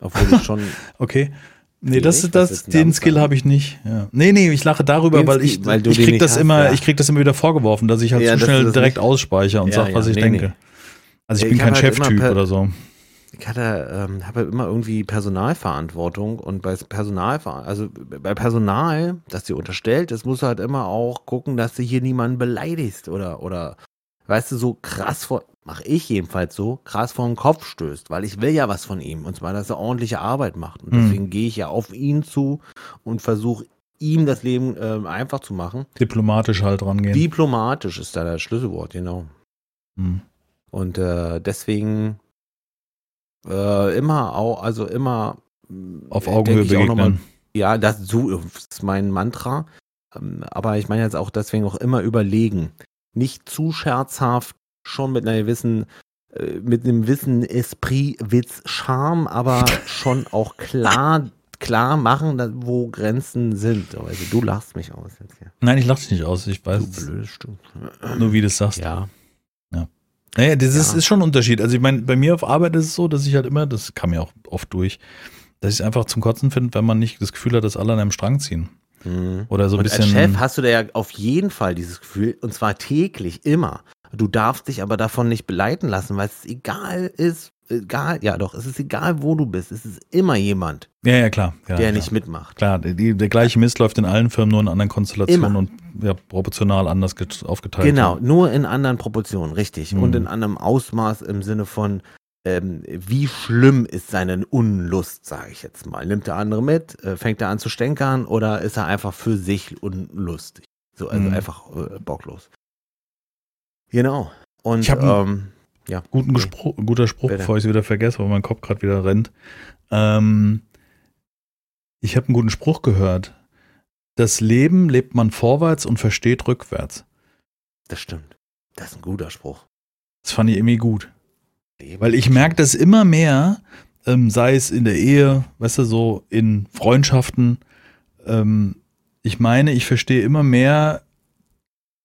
obwohl 0.00 0.38
ich 0.38 0.44
schon. 0.44 0.60
okay. 0.98 1.32
Nee, 1.80 2.00
das, 2.00 2.22
das, 2.30 2.48
das 2.50 2.64
den 2.64 2.92
Skill 2.92 3.20
habe 3.20 3.34
ich 3.34 3.44
nicht. 3.44 3.78
Ja. 3.84 4.08
Nee, 4.10 4.32
nee, 4.32 4.50
ich 4.50 4.64
lache 4.64 4.82
darüber, 4.82 5.18
den 5.18 5.26
weil 5.26 5.42
ich, 5.42 5.64
weil 5.64 5.86
ich 5.86 5.98
krieg 5.98 6.18
das 6.18 6.32
hast, 6.32 6.40
immer, 6.40 6.64
ja. 6.64 6.72
ich 6.72 6.82
krieg 6.82 6.96
das 6.96 7.08
immer 7.08 7.20
wieder 7.20 7.34
vorgeworfen, 7.34 7.86
dass 7.86 8.02
ich 8.02 8.12
halt 8.12 8.22
ja, 8.22 8.36
zu 8.36 8.44
schnell 8.44 8.72
direkt 8.72 8.96
nicht. 8.96 9.04
ausspeichere 9.04 9.62
und 9.62 9.68
ja, 9.68 9.84
sag, 9.84 9.94
was 9.94 10.06
ich 10.06 10.16
nee, 10.16 10.22
denke. 10.22 10.46
Nee. 10.46 10.52
Also 11.26 11.44
ich, 11.44 11.52
ich 11.52 11.58
bin 11.58 11.58
kein 11.58 11.74
halt 11.74 11.96
Cheftyp 11.96 12.22
oder 12.22 12.46
so. 12.46 12.68
Ich 13.38 13.46
hatte, 13.46 14.08
ähm, 14.08 14.26
habe 14.26 14.40
halt 14.40 14.52
immer 14.52 14.66
irgendwie 14.66 15.04
Personalverantwortung 15.04 16.38
und 16.38 16.62
bei 16.62 16.74
Personalver 16.76 17.66
also 17.66 17.88
bei 17.90 18.34
Personal, 18.34 19.16
das 19.28 19.44
dir 19.44 19.56
unterstellt, 19.56 20.10
das 20.10 20.24
musst 20.24 20.42
du 20.42 20.46
halt 20.46 20.60
immer 20.60 20.86
auch 20.86 21.26
gucken, 21.26 21.56
dass 21.56 21.74
du 21.74 21.82
hier 21.82 22.00
niemanden 22.00 22.38
beleidigst 22.38 23.08
oder 23.08 23.42
oder 23.42 23.76
weißt 24.26 24.52
du, 24.52 24.56
so 24.56 24.76
krass 24.80 25.24
vor, 25.24 25.44
mache 25.64 25.84
ich 25.84 26.08
jedenfalls 26.08 26.54
so, 26.54 26.76
krass 26.84 27.12
vor 27.12 27.26
den 27.26 27.36
Kopf 27.36 27.66
stößt, 27.66 28.10
weil 28.10 28.24
ich 28.24 28.40
will 28.40 28.50
ja 28.50 28.68
was 28.68 28.84
von 28.84 29.00
ihm. 29.00 29.24
Und 29.24 29.36
zwar, 29.36 29.52
dass 29.52 29.70
er 29.70 29.78
ordentliche 29.78 30.20
Arbeit 30.20 30.56
macht. 30.56 30.82
Und 30.82 30.94
deswegen 30.94 31.24
mhm. 31.24 31.30
gehe 31.30 31.48
ich 31.48 31.56
ja 31.56 31.68
auf 31.68 31.92
ihn 31.92 32.22
zu 32.22 32.60
und 33.02 33.20
versuche 33.20 33.66
ihm 33.98 34.26
das 34.26 34.42
Leben 34.42 34.76
äh, 34.76 35.06
einfach 35.06 35.40
zu 35.40 35.54
machen. 35.54 35.86
Diplomatisch 35.98 36.62
halt 36.62 36.82
rangehen. 36.82 37.14
Diplomatisch 37.14 37.98
ist 37.98 38.14
da 38.14 38.24
das 38.24 38.42
Schlüsselwort, 38.42 38.92
genau. 38.92 39.26
Mhm. 39.96 40.20
Und 40.70 40.98
äh, 40.98 41.40
deswegen 41.40 42.20
äh, 43.48 43.96
immer 43.96 44.36
auch, 44.36 44.62
also 44.62 44.86
immer 44.86 45.38
auf 46.10 46.28
Augenhöhe 46.28 46.62
begegnen. 46.62 46.96
Mal, 46.96 47.18
ja, 47.54 47.78
das, 47.78 48.06
das 48.06 48.66
ist 48.70 48.82
mein 48.82 49.10
Mantra. 49.10 49.66
Ähm, 50.14 50.44
aber 50.50 50.78
ich 50.78 50.88
meine 50.88 51.02
jetzt 51.02 51.16
auch 51.16 51.30
deswegen 51.30 51.64
auch 51.64 51.76
immer 51.76 52.02
überlegen 52.02 52.72
nicht 53.16 53.48
zu 53.48 53.72
scherzhaft, 53.72 54.56
schon 54.86 55.12
mit 55.12 55.26
einer 55.26 55.38
gewissen, 55.38 55.86
äh, 56.32 56.60
mit 56.62 56.84
einem 56.84 57.02
gewissen 57.02 57.44
Esprit, 57.44 58.18
Witz, 58.20 58.62
Charme, 58.64 59.26
aber 59.26 59.64
schon 59.86 60.26
auch 60.30 60.56
klar, 60.56 61.30
klar 61.58 61.96
machen, 61.96 62.40
wo 62.64 62.88
Grenzen 62.88 63.56
sind. 63.56 63.96
Also 63.96 64.24
du 64.30 64.42
lachst 64.42 64.76
mich 64.76 64.92
aus 64.92 65.12
jetzt 65.20 65.38
hier. 65.38 65.52
Nein, 65.60 65.78
ich 65.78 65.86
lach 65.86 65.98
dich 65.98 66.10
nicht 66.10 66.24
aus. 66.24 66.46
Ich 66.46 66.64
weiß. 66.64 66.90
Du 66.90 67.06
blödes 67.06 67.30
Stück. 67.30 67.56
Nur 68.18 68.32
wie 68.32 68.40
du 68.40 68.46
es 68.46 68.56
sagst. 68.56 68.78
Ja. 68.78 69.08
Ja. 69.72 69.88
Naja, 70.36 70.56
das 70.56 70.74
ist, 70.74 70.94
ist 70.94 71.06
schon 71.06 71.20
ein 71.20 71.24
Unterschied. 71.24 71.60
Also 71.60 71.74
ich 71.74 71.80
meine, 71.80 72.02
bei 72.02 72.16
mir 72.16 72.34
auf 72.34 72.44
Arbeit 72.44 72.76
ist 72.76 72.86
es 72.86 72.94
so, 72.94 73.08
dass 73.08 73.26
ich 73.26 73.34
halt 73.34 73.46
immer, 73.46 73.66
das 73.66 73.94
kam 73.94 74.12
ja 74.12 74.20
auch 74.20 74.32
oft 74.48 74.72
durch, 74.72 74.98
dass 75.60 75.72
ich 75.74 75.80
es 75.80 75.86
einfach 75.86 76.04
zum 76.04 76.22
Kotzen 76.22 76.50
finde, 76.50 76.74
wenn 76.74 76.84
man 76.84 76.98
nicht 76.98 77.20
das 77.20 77.32
Gefühl 77.32 77.56
hat, 77.56 77.64
dass 77.64 77.76
alle 77.76 77.94
an 77.94 77.98
einem 77.98 78.12
Strang 78.12 78.38
ziehen. 78.40 78.68
Mhm. 79.06 79.46
Oder 79.48 79.68
so 79.68 79.76
ein 79.76 79.78
Und 79.80 79.84
bisschen. 79.84 80.02
als 80.04 80.10
Chef 80.12 80.36
hast 80.38 80.58
du 80.58 80.62
da 80.62 80.68
ja 80.68 80.84
auf 80.92 81.10
jeden 81.12 81.50
Fall 81.50 81.74
dieses 81.74 82.00
Gefühl, 82.00 82.36
und 82.42 82.52
zwar 82.52 82.76
täglich, 82.76 83.44
immer. 83.46 83.80
Du 84.12 84.28
darfst 84.28 84.68
dich 84.68 84.82
aber 84.82 84.96
davon 84.96 85.28
nicht 85.28 85.46
beleiten 85.46 85.88
lassen, 85.88 86.16
weil 86.16 86.28
es 86.28 86.44
egal 86.48 87.10
ist, 87.16 87.52
egal, 87.68 88.18
ja 88.22 88.38
doch, 88.38 88.54
es 88.54 88.64
ist 88.66 88.78
egal, 88.78 89.22
wo 89.22 89.34
du 89.34 89.46
bist, 89.46 89.72
es 89.72 89.84
ist 89.84 90.00
immer 90.10 90.36
jemand, 90.36 90.88
ja, 91.04 91.14
ja, 91.16 91.30
klar. 91.30 91.54
Ja, 91.68 91.76
der 91.76 91.86
klar. 91.88 91.92
nicht 91.92 92.12
mitmacht. 92.12 92.56
Klar, 92.56 92.78
die, 92.78 93.14
der 93.16 93.28
gleiche 93.28 93.58
Mist 93.58 93.78
läuft 93.78 93.98
in 93.98 94.04
allen 94.04 94.30
Firmen, 94.30 94.52
nur 94.52 94.60
in 94.60 94.68
anderen 94.68 94.88
Konstellationen 94.88 95.44
Immer. 95.50 95.58
und 95.58 95.70
ja, 96.02 96.14
proportional 96.14 96.88
anders 96.88 97.16
get- 97.16 97.44
aufgeteilt. 97.44 97.86
Genau, 97.86 98.18
nur 98.20 98.52
in 98.52 98.64
anderen 98.64 98.96
Proportionen, 98.96 99.52
richtig. 99.52 99.92
Mhm. 99.92 100.02
Und 100.02 100.14
in 100.16 100.26
anderem 100.28 100.56
Ausmaß 100.56 101.22
im 101.22 101.42
Sinne 101.42 101.64
von, 101.66 102.00
ähm, 102.46 102.82
wie 102.86 103.26
schlimm 103.26 103.86
ist 103.86 104.08
seine 104.08 104.46
Unlust, 104.46 105.26
sage 105.26 105.50
ich 105.50 105.62
jetzt 105.62 105.84
mal. 105.86 106.06
Nimmt 106.06 106.26
der 106.28 106.36
andere 106.36 106.62
mit, 106.62 107.02
äh, 107.02 107.16
fängt 107.16 107.40
er 107.42 107.48
an 107.48 107.58
zu 107.58 107.68
stänkern 107.68 108.24
oder 108.24 108.60
ist 108.62 108.76
er 108.76 108.86
einfach 108.86 109.12
für 109.12 109.36
sich 109.36 109.82
unlustig? 109.82 110.64
So, 110.96 111.08
also 111.08 111.28
Mhm. 111.28 111.34
einfach 111.34 111.74
äh, 111.76 111.98
bocklos. 111.98 112.48
Genau. 113.90 114.30
Und 114.62 114.80
Ich 114.80 114.90
hab 114.90 115.00
einen 115.00 115.28
ähm, 115.28 115.52
ja. 115.88 116.02
Guten 116.10 116.30
Okay. 116.30 116.34
Gespro 116.34 116.72
guter 116.74 117.06
Spruch, 117.08 117.28
Bitte. 117.28 117.38
bevor 117.38 117.56
ich 117.56 117.64
es 117.64 117.68
wieder 117.68 117.82
vergesse, 117.82 118.18
weil 118.20 118.28
mein 118.28 118.42
Kopf 118.42 118.60
gerade 118.60 118.82
wieder 118.82 119.04
rennt. 119.04 119.32
Ähm, 119.90 120.62
ich 122.00 122.16
habe 122.16 122.26
einen 122.28 122.34
guten 122.34 122.50
Spruch 122.50 122.82
gehört. 122.82 123.34
Das 124.16 124.40
Leben 124.40 124.88
lebt 124.88 125.14
man 125.14 125.30
vorwärts 125.30 125.84
und 125.84 125.98
versteht 125.98 126.46
rückwärts. 126.48 127.04
Das 127.88 128.00
stimmt. 128.00 128.36
Das 128.76 128.92
ist 128.92 128.96
ein 128.96 129.02
guter 129.02 129.30
Spruch. 129.30 129.66
Das 130.22 130.32
fand 130.32 130.50
ich 130.50 130.56
irgendwie 130.56 130.76
gut. 130.78 131.12
Weil 131.98 132.14
ich 132.14 132.30
merke 132.30 132.56
das 132.56 132.74
immer 132.74 133.04
mehr, 133.04 133.60
ähm, 134.06 134.30
sei 134.30 134.54
es 134.54 134.70
in 134.70 134.84
der 134.84 134.96
Ehe, 134.96 135.44
weißt 135.58 135.78
du, 135.78 135.84
so 135.84 136.24
in 136.30 136.66
Freundschaften. 136.72 137.58
Ähm, 138.26 138.76
ich 139.22 139.40
meine, 139.40 139.72
ich 139.72 139.84
verstehe 139.86 140.22
immer 140.22 140.42
mehr, 140.42 141.02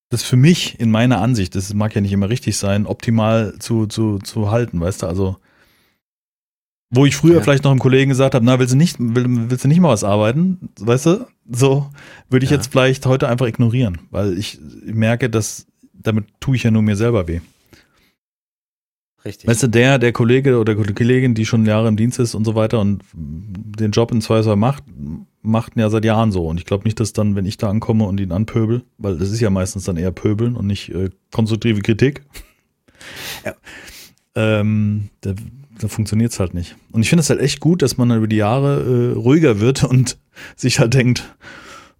das 0.09 0.23
für 0.23 0.35
mich 0.35 0.79
in 0.79 0.91
meiner 0.91 1.21
Ansicht, 1.21 1.55
das 1.55 1.73
mag 1.73 1.95
ja 1.95 2.01
nicht 2.01 2.11
immer 2.11 2.29
richtig 2.29 2.57
sein, 2.57 2.85
optimal 2.85 3.55
zu, 3.59 3.85
zu, 3.85 4.19
zu 4.19 4.51
halten, 4.51 4.79
weißt 4.81 5.03
du, 5.03 5.07
also 5.07 5.37
wo 6.93 7.05
ich 7.05 7.15
früher 7.15 7.35
Ja. 7.35 7.41
vielleicht 7.41 7.63
noch 7.63 7.71
einem 7.71 7.79
Kollegen 7.79 8.09
gesagt 8.09 8.35
habe, 8.35 8.43
na, 8.43 8.59
willst 8.59 8.73
du 8.73 8.77
nicht, 8.77 8.97
will, 8.99 9.25
willst 9.49 9.63
du 9.63 9.69
nicht 9.69 9.79
mal 9.79 9.87
was 9.89 10.03
arbeiten, 10.03 10.69
weißt 10.81 11.05
du, 11.05 11.27
so 11.49 11.89
würde 12.29 12.43
ich 12.43 12.49
Ja. 12.51 12.57
jetzt 12.57 12.69
vielleicht 12.69 13.05
heute 13.05 13.29
einfach 13.29 13.45
ignorieren, 13.47 13.99
weil 14.09 14.37
ich 14.37 14.59
merke, 14.83 15.29
dass 15.29 15.65
damit 15.93 16.25
tue 16.41 16.57
ich 16.57 16.63
ja 16.63 16.71
nur 16.71 16.81
mir 16.81 16.97
selber 16.97 17.29
weh. 17.29 17.39
Richtig. 19.23 19.47
Weißt 19.47 19.63
du, 19.63 19.67
der, 19.67 19.99
der 19.99 20.11
Kollege 20.13 20.57
oder 20.57 20.75
die 20.75 20.93
Kollegin, 20.93 21.35
die 21.35 21.45
schon 21.45 21.65
Jahre 21.65 21.87
im 21.87 21.95
Dienst 21.95 22.19
ist 22.19 22.33
und 22.33 22.45
so 22.45 22.55
weiter 22.55 22.79
und 22.79 23.03
den 23.13 23.91
Job 23.91 24.11
in 24.11 24.21
Zweifelsfall 24.21 24.55
macht, 24.55 24.83
macht 25.41 25.75
ihn 25.75 25.79
ja 25.79 25.89
seit 25.89 26.05
Jahren 26.05 26.31
so. 26.31 26.47
Und 26.47 26.57
ich 26.57 26.65
glaube 26.65 26.85
nicht, 26.85 26.99
dass 26.99 27.13
dann, 27.13 27.35
wenn 27.35 27.45
ich 27.45 27.57
da 27.57 27.69
ankomme 27.69 28.05
und 28.05 28.19
ihn 28.19 28.31
anpöbel, 28.31 28.83
weil 28.97 29.17
das 29.17 29.29
ist 29.31 29.39
ja 29.39 29.49
meistens 29.49 29.83
dann 29.83 29.97
eher 29.97 30.11
Pöbeln 30.11 30.55
und 30.55 30.67
nicht 30.67 30.89
äh, 30.89 31.09
konstruktive 31.31 31.81
Kritik. 31.81 32.23
Ja. 33.43 33.55
Ähm, 34.35 35.09
da 35.21 35.33
da 35.81 35.87
funktioniert 35.87 36.31
es 36.31 36.39
halt 36.39 36.53
nicht. 36.53 36.75
Und 36.91 37.01
ich 37.01 37.09
finde 37.09 37.21
es 37.21 37.29
halt 37.29 37.39
echt 37.39 37.59
gut, 37.59 37.81
dass 37.81 37.97
man 37.97 38.09
dann 38.09 38.19
über 38.19 38.27
die 38.27 38.37
Jahre 38.37 39.13
äh, 39.13 39.17
ruhiger 39.17 39.59
wird 39.59 39.83
und 39.83 40.17
sich 40.55 40.79
halt 40.79 40.93
denkt, 40.93 41.35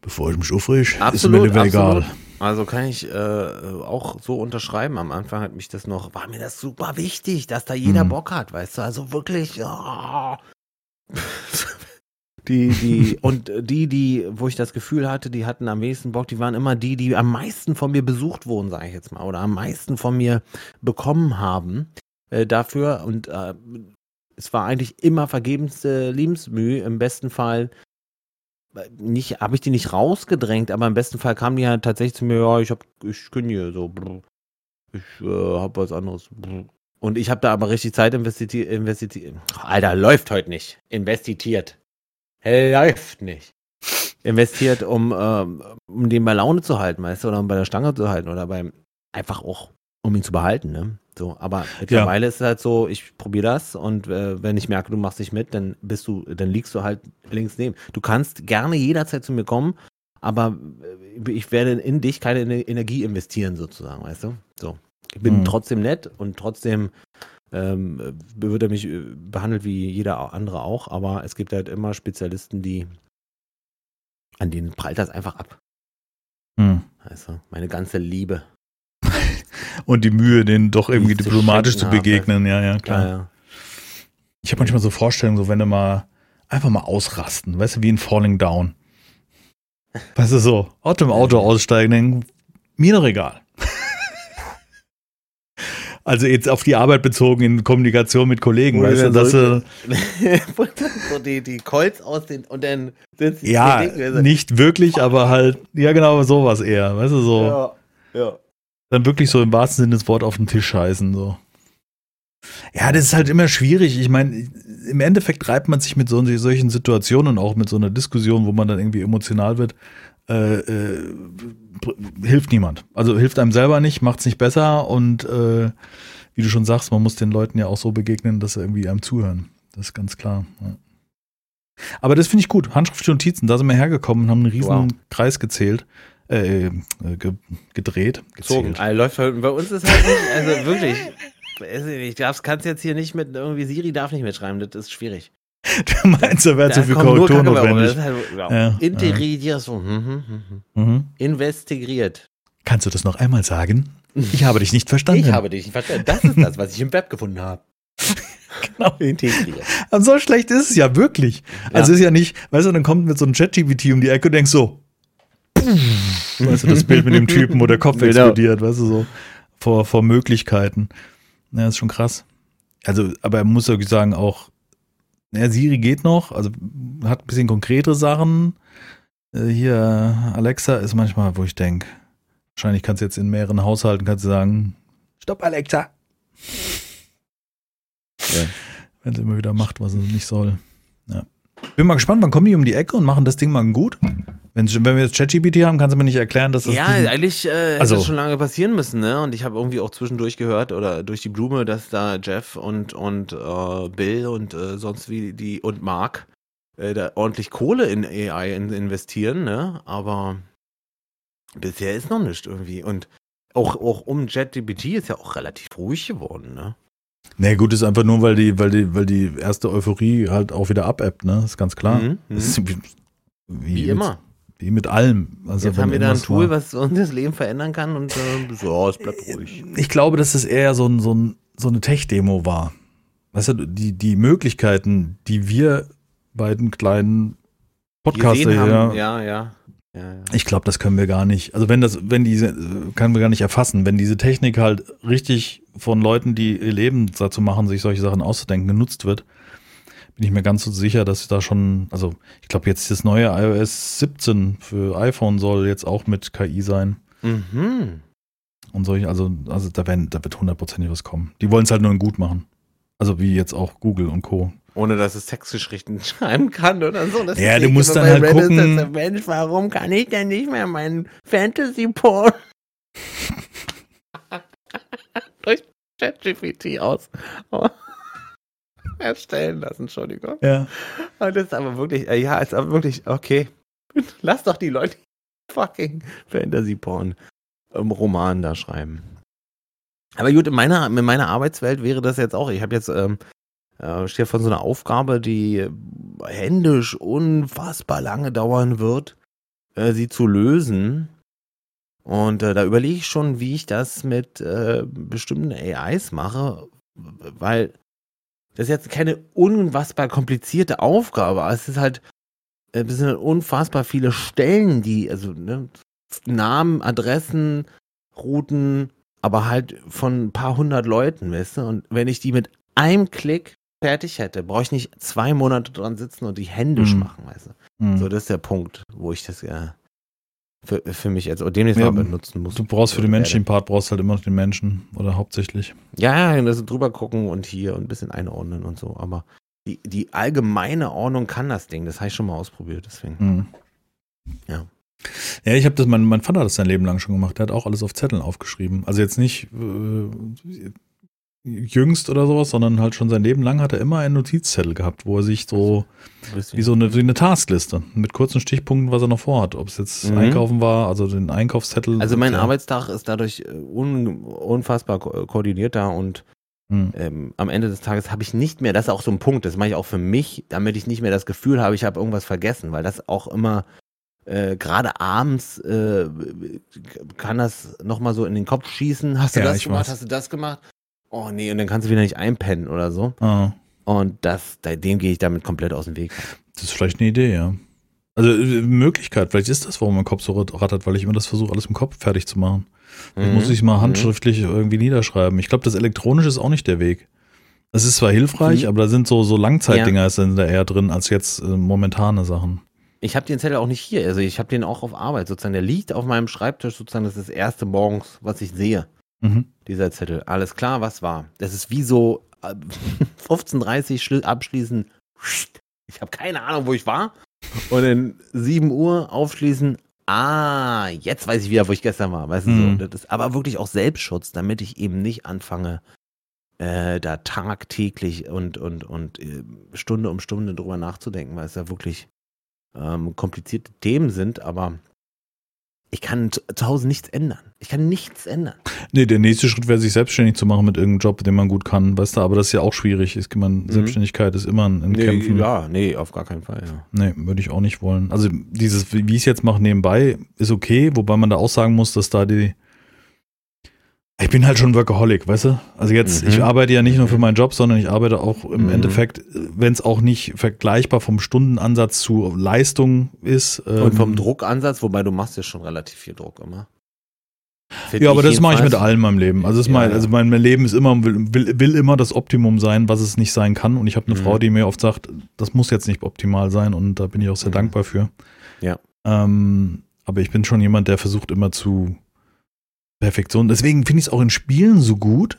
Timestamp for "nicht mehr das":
368.33-368.85, 370.87-371.25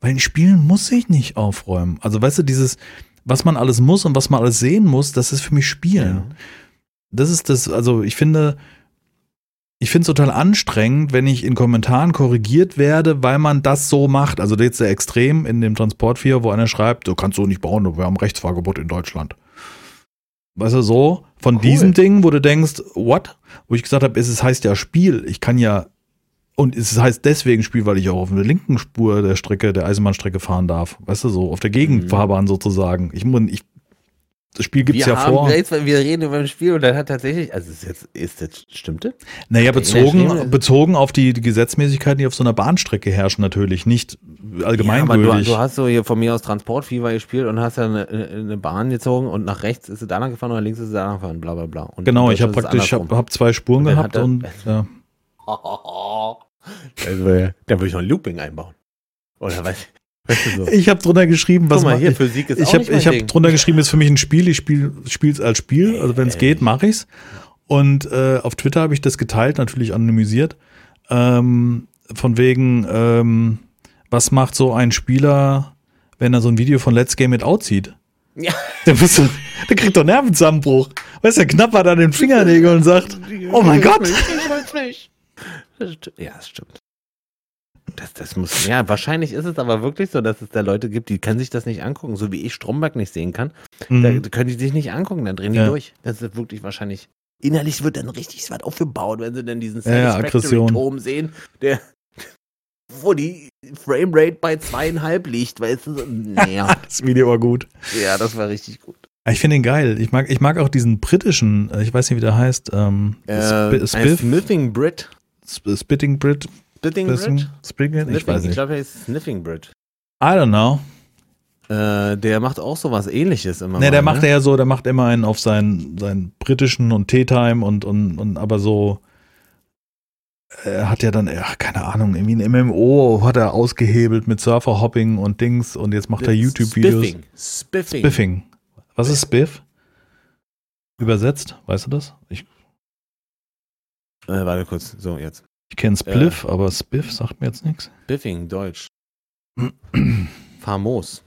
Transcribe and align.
Weil 0.00 0.10
in 0.10 0.18
Spielen 0.18 0.66
muss 0.66 0.90
ich 0.90 1.08
nicht 1.08 1.36
aufräumen. 1.36 1.98
Also 2.00 2.20
weißt 2.20 2.38
du, 2.38 2.42
dieses, 2.42 2.76
was 3.24 3.44
man 3.44 3.56
alles 3.56 3.80
muss 3.80 4.04
und 4.04 4.16
was 4.16 4.30
man 4.30 4.40
alles 4.40 4.58
sehen 4.58 4.84
muss, 4.84 5.12
das 5.12 5.32
ist 5.32 5.42
für 5.42 5.54
mich 5.54 5.68
Spielen. 5.68 6.16
Ja. 6.16 6.36
Das 7.12 7.30
ist 7.30 7.48
das, 7.48 7.68
also 7.68 8.02
ich 8.02 8.16
finde, 8.16 8.56
ich 9.78 9.90
finde 9.90 10.02
es 10.02 10.06
total 10.08 10.30
anstrengend, 10.30 11.12
wenn 11.12 11.28
ich 11.28 11.44
in 11.44 11.54
Kommentaren 11.54 12.12
korrigiert 12.12 12.78
werde, 12.78 13.22
weil 13.22 13.38
man 13.38 13.62
das 13.62 13.88
so 13.88 14.08
macht. 14.08 14.40
Also 14.40 14.56
jetzt 14.56 14.78
sehr 14.78 14.90
extrem 14.90 15.46
in 15.46 15.60
dem 15.60 15.76
Transportvier, 15.76 16.42
wo 16.42 16.50
einer 16.50 16.66
schreibt, 16.66 17.06
du 17.06 17.14
kannst 17.14 17.36
so 17.36 17.46
nicht 17.46 17.60
bauen, 17.60 17.96
wir 17.96 18.04
haben 18.04 18.16
Rechtsfahrgebot 18.16 18.78
in 18.78 18.88
Deutschland. 18.88 19.36
Weißt 20.56 20.74
du, 20.74 20.82
so 20.82 21.24
von 21.36 21.56
Cool. 21.56 21.62
diesem 21.62 21.94
Ding, 21.94 22.24
wo 22.24 22.30
du 22.30 22.40
denkst, 22.40 22.82
what? 22.94 23.38
Wo 23.68 23.74
ich 23.74 23.82
gesagt 23.82 24.02
habe, 24.02 24.18
es 24.18 24.42
heißt 24.42 24.64
ja 24.64 24.74
Spiel. 24.74 25.24
Ich 25.28 25.40
kann 25.40 25.58
ja, 25.58 25.86
und 26.54 26.76
es 26.76 26.98
heißt 26.98 27.24
deswegen 27.24 27.62
Spiel, 27.62 27.86
weil 27.86 27.98
ich 27.98 28.08
auch 28.10 28.18
auf 28.18 28.30
der 28.30 28.44
linken 28.44 28.78
Spur 28.78 29.22
der 29.22 29.36
Strecke, 29.36 29.72
der 29.72 29.86
Eisenbahnstrecke 29.86 30.38
fahren 30.40 30.68
darf. 30.68 30.98
Weißt 31.00 31.24
du, 31.24 31.28
so 31.28 31.50
auf 31.50 31.60
der 31.60 31.70
Gegenfahrbahn 31.70 32.46
sozusagen. 32.46 33.10
Ich 33.14 33.24
muss, 33.24 33.40
ich, 33.48 33.62
das 34.54 34.66
Spiel 34.66 34.84
gibt's 34.84 35.06
wir 35.06 35.14
ja 35.14 35.18
haben 35.18 35.32
vor. 35.32 35.50
Jetzt, 35.50 35.72
wir 35.72 35.98
reden 35.98 36.24
über 36.24 36.36
ein 36.36 36.46
Spiel 36.46 36.74
und 36.74 36.82
dann 36.82 36.94
hat 36.94 37.08
tatsächlich, 37.08 37.54
also 37.54 37.70
ist 37.70 37.84
jetzt, 37.84 38.06
ist 38.12 38.42
das, 38.42 38.66
stimmt 38.68 39.06
das? 39.06 39.14
Naja, 39.48 39.72
bezogen, 39.72 40.50
bezogen 40.50 40.94
auf 40.94 41.10
die, 41.10 41.32
die 41.32 41.40
Gesetzmäßigkeiten, 41.40 42.18
die 42.18 42.26
auf 42.26 42.34
so 42.34 42.44
einer 42.44 42.52
Bahnstrecke 42.52 43.10
herrschen, 43.10 43.40
natürlich, 43.40 43.86
nicht 43.86 44.12
Ja, 44.12 44.18
aber 44.18 44.58
du, 44.58 44.66
allgemeingültig. 44.66 45.48
du 45.48 45.56
hast 45.56 45.76
so 45.76 45.88
hier 45.88 46.04
von 46.04 46.18
mir 46.18 46.34
aus 46.34 46.42
Transportfieber 46.42 47.14
gespielt 47.14 47.46
und 47.46 47.60
hast 47.60 47.78
ja 47.78 47.86
eine, 47.86 48.06
eine 48.06 48.58
Bahn 48.58 48.90
gezogen 48.90 49.26
und 49.26 49.46
nach 49.46 49.62
rechts 49.62 49.88
ist 49.88 50.00
sie 50.00 50.06
da 50.06 50.18
lang 50.18 50.32
gefahren 50.32 50.50
und 50.50 50.58
nach 50.58 50.64
links 50.64 50.80
ist 50.80 50.88
sie 50.88 50.94
da 50.94 51.06
lang 51.06 51.14
gefahren, 51.14 51.40
bla 51.40 51.54
bla 51.54 51.64
bla. 51.64 51.84
Und 51.84 52.04
genau, 52.04 52.30
ich 52.30 52.42
habe 52.42 52.52
es 52.52 52.58
praktisch 52.58 52.92
hab, 52.92 53.00
andersrum. 53.00 53.18
hab 53.18 53.32
zwei 53.32 53.54
Spuren 53.54 53.86
Und 53.86 53.94
gehabt 53.94 54.16
er- 54.16 54.24
und 54.24 54.44
ja. 54.66 54.86
Da 57.66 57.78
würde 57.78 57.86
ich 57.86 57.92
noch 57.92 58.00
ein 58.00 58.06
Looping 58.08 58.38
einbauen. 58.40 58.74
Oder 59.40 59.64
was? 59.64 59.76
Weißt 60.26 60.46
du 60.46 60.64
so? 60.64 60.68
ich 60.70 60.88
habe 60.88 61.02
drunter 61.02 61.26
geschrieben, 61.26 61.68
was 61.68 61.78
Guck 61.78 61.84
mal, 61.86 61.94
ma- 61.94 61.98
hier, 62.00 62.10
ich, 62.10 62.16
Physik 62.16 62.50
ist 62.50 62.60
ich 62.60 62.74
habe 62.74 62.84
nicht 62.94 63.06
ich 63.06 63.26
drunter 63.26 63.50
geschrieben, 63.50 63.78
ist 63.78 63.88
für 63.88 63.96
mich 63.96 64.08
ein 64.08 64.16
Spiel, 64.16 64.46
ich 64.46 64.56
spiele 64.58 64.92
es 65.32 65.40
als 65.40 65.58
Spiel, 65.58 65.98
also 66.00 66.16
wenn 66.16 66.28
es 66.28 66.38
geht, 66.38 66.62
mache 66.62 66.86
ich's. 66.86 67.08
Und 67.66 68.10
äh, 68.12 68.38
auf 68.42 68.54
Twitter 68.54 68.80
habe 68.82 68.94
ich 68.94 69.00
das 69.00 69.18
geteilt, 69.18 69.58
natürlich 69.58 69.94
anonymisiert. 69.94 70.56
Ähm, 71.10 71.88
von 72.14 72.36
wegen, 72.36 72.86
ähm, 72.88 73.58
was 74.10 74.30
macht 74.30 74.54
so 74.54 74.72
ein 74.72 74.92
Spieler, 74.92 75.74
wenn 76.18 76.34
er 76.34 76.40
so 76.40 76.48
ein 76.48 76.58
Video 76.58 76.78
von 76.78 76.94
Let's 76.94 77.16
Game 77.16 77.32
It 77.32 77.42
Out 77.42 77.64
sieht? 77.64 77.94
Ja. 78.36 78.52
Der, 78.86 78.94
doch- 78.94 79.28
der 79.68 79.76
kriegt 79.76 79.96
doch 79.96 80.04
Nervenzusammenbruch. 80.04 80.88
Weißt 81.22 81.36
du, 81.36 81.40
der 81.42 81.46
knappert 81.48 81.86
an 81.86 81.98
den 81.98 82.12
Fingernägeln 82.12 82.78
und 82.78 82.82
sagt, 82.82 83.16
oh 83.52 83.62
mein 83.62 83.80
Gott. 83.80 84.00
Das 84.02 84.10
st- 84.10 84.98
Ja, 86.18 86.32
das 86.36 86.48
stimmt. 86.48 86.78
Das, 87.96 88.12
das 88.14 88.36
muss, 88.36 88.66
ja, 88.66 88.88
wahrscheinlich 88.88 89.32
ist 89.32 89.44
es 89.44 89.58
aber 89.58 89.82
wirklich 89.82 90.10
so, 90.10 90.20
dass 90.20 90.40
es 90.40 90.48
da 90.50 90.60
Leute 90.60 90.88
gibt, 90.88 91.08
die 91.08 91.18
können 91.18 91.38
sich 91.38 91.50
das 91.50 91.66
nicht 91.66 91.82
angucken, 91.82 92.16
so 92.16 92.30
wie 92.32 92.42
ich 92.42 92.54
Stromberg 92.54 92.96
nicht 92.96 93.12
sehen 93.12 93.32
kann. 93.32 93.52
Da 93.88 93.94
Mhm. 94.10 94.22
können 94.30 94.48
die 94.48 94.54
sich 94.54 94.72
nicht 94.72 94.92
angucken, 94.92 95.24
dann 95.24 95.36
drehen 95.36 95.52
die 95.52 95.58
Ja. 95.58 95.66
durch. 95.66 95.92
Das 96.02 96.22
ist 96.22 96.36
wirklich 96.36 96.62
wahrscheinlich. 96.62 97.08
Innerlich 97.42 97.82
wird 97.82 97.96
dann 97.96 98.08
richtig 98.08 98.48
was 98.50 98.62
aufgebaut, 98.62 99.18
wenn 99.18 99.34
sie 99.34 99.44
dann 99.44 99.60
diesen 99.60 99.82
Ja, 99.82 99.92
ja. 99.98 100.12
Satisfactory-Turm 100.12 101.00
sehen, 101.00 101.32
der, 101.60 101.80
wo 103.00 103.14
die 103.14 103.48
Framerate 103.74 104.38
bei 104.40 104.56
zweieinhalb 104.56 105.26
liegt, 105.26 105.60
weißt 105.60 105.86
du? 105.88 105.94
so, 105.98 106.04
Naja, 106.08 106.74
das 106.84 107.02
Video 107.04 107.28
war 107.28 107.38
gut. 107.38 107.66
ja, 108.00 108.16
das 108.16 108.36
war 108.36 108.48
richtig 108.48 108.80
gut. 108.80 108.96
Ich 109.28 109.40
finde 109.40 109.56
ihn 109.56 109.62
geil. 109.62 110.00
Ich 110.00 110.12
mag, 110.12 110.30
ich 110.30 110.40
mag 110.40 110.58
auch 110.58 110.68
diesen 110.68 110.98
britischen, 111.00 111.70
äh, 111.70 111.82
ich 111.82 111.92
weiß 111.92 112.10
nicht, 112.10 112.16
wie 112.16 112.20
der 112.20 112.36
heißt, 112.36 112.70
ähm, 112.72 113.16
Äh, 113.26 113.86
Spiff, 113.86 114.20
Sniffing 114.20 114.72
Brit. 114.72 115.10
Sp 115.52 115.76
Spitting 115.76 116.18
Brit, 116.18 116.46
Splitting 116.78 117.06
Brit? 117.06 117.48
Spriggin? 117.64 118.14
ich 118.14 118.26
weiß 118.26 118.42
ich 118.42 118.48
nicht. 118.48 118.54
glaube, 118.54 118.74
er 118.74 118.80
ist 118.80 119.04
Sniffing 119.04 119.42
Brit. 119.42 119.70
I 120.22 120.26
don't 120.26 120.48
know. 120.48 120.80
Äh, 121.68 122.16
der 122.16 122.40
macht 122.40 122.58
auch 122.58 122.76
sowas 122.76 123.06
ähnliches 123.06 123.60
immer. 123.60 123.78
Ne, 123.78 123.90
der 123.90 124.02
macht 124.02 124.22
ne? 124.22 124.28
ja 124.28 124.40
so, 124.40 124.56
der 124.56 124.66
macht 124.66 124.86
immer 124.86 125.06
einen 125.06 125.24
auf 125.24 125.38
seinen, 125.38 125.96
seinen 125.98 126.32
britischen 126.38 126.92
und 126.92 127.08
Tea 127.08 127.24
Time 127.24 127.64
und, 127.64 127.84
und, 127.84 128.18
und 128.18 128.36
aber 128.36 128.58
so, 128.58 129.00
er 130.64 130.90
hat 130.90 131.02
ja 131.02 131.10
dann, 131.10 131.28
ach, 131.28 131.58
keine 131.58 131.84
Ahnung, 131.84 132.14
irgendwie 132.14 132.44
ein 132.44 132.66
MMO 132.66 133.20
hat 133.24 133.36
er 133.36 133.54
ausgehebelt 133.54 134.26
mit 134.28 134.40
Surfer-Hopping 134.40 135.18
und 135.18 135.40
Dings 135.40 135.76
und 135.76 135.94
jetzt 135.94 136.10
macht 136.10 136.26
er 136.26 136.34
YouTube-Videos. 136.34 137.06
Spiffing. 137.06 137.22
Spiffing. 137.36 138.00
Spiffing. 138.00 138.42
Was 138.94 139.08
ist 139.08 139.22
Spiff? 139.22 139.62
Übersetzt, 140.98 141.56
weißt 141.66 141.86
du 141.86 141.90
das? 141.90 142.14
Ich, 142.28 142.44
Äh, 144.26 144.46
warte 144.46 144.64
kurz, 144.66 144.94
so 144.98 145.18
jetzt. 145.18 145.44
ich 145.70 145.76
kenne 145.76 145.96
Spliff, 145.96 146.44
aber 146.44 146.70
Spiff 146.70 147.12
sagt 147.12 147.40
mir 147.40 147.48
jetzt 147.48 147.64
nichts. 147.64 147.90
Spiffing, 148.04 148.48
Deutsch. 148.48 148.86
Famos. 150.60 151.24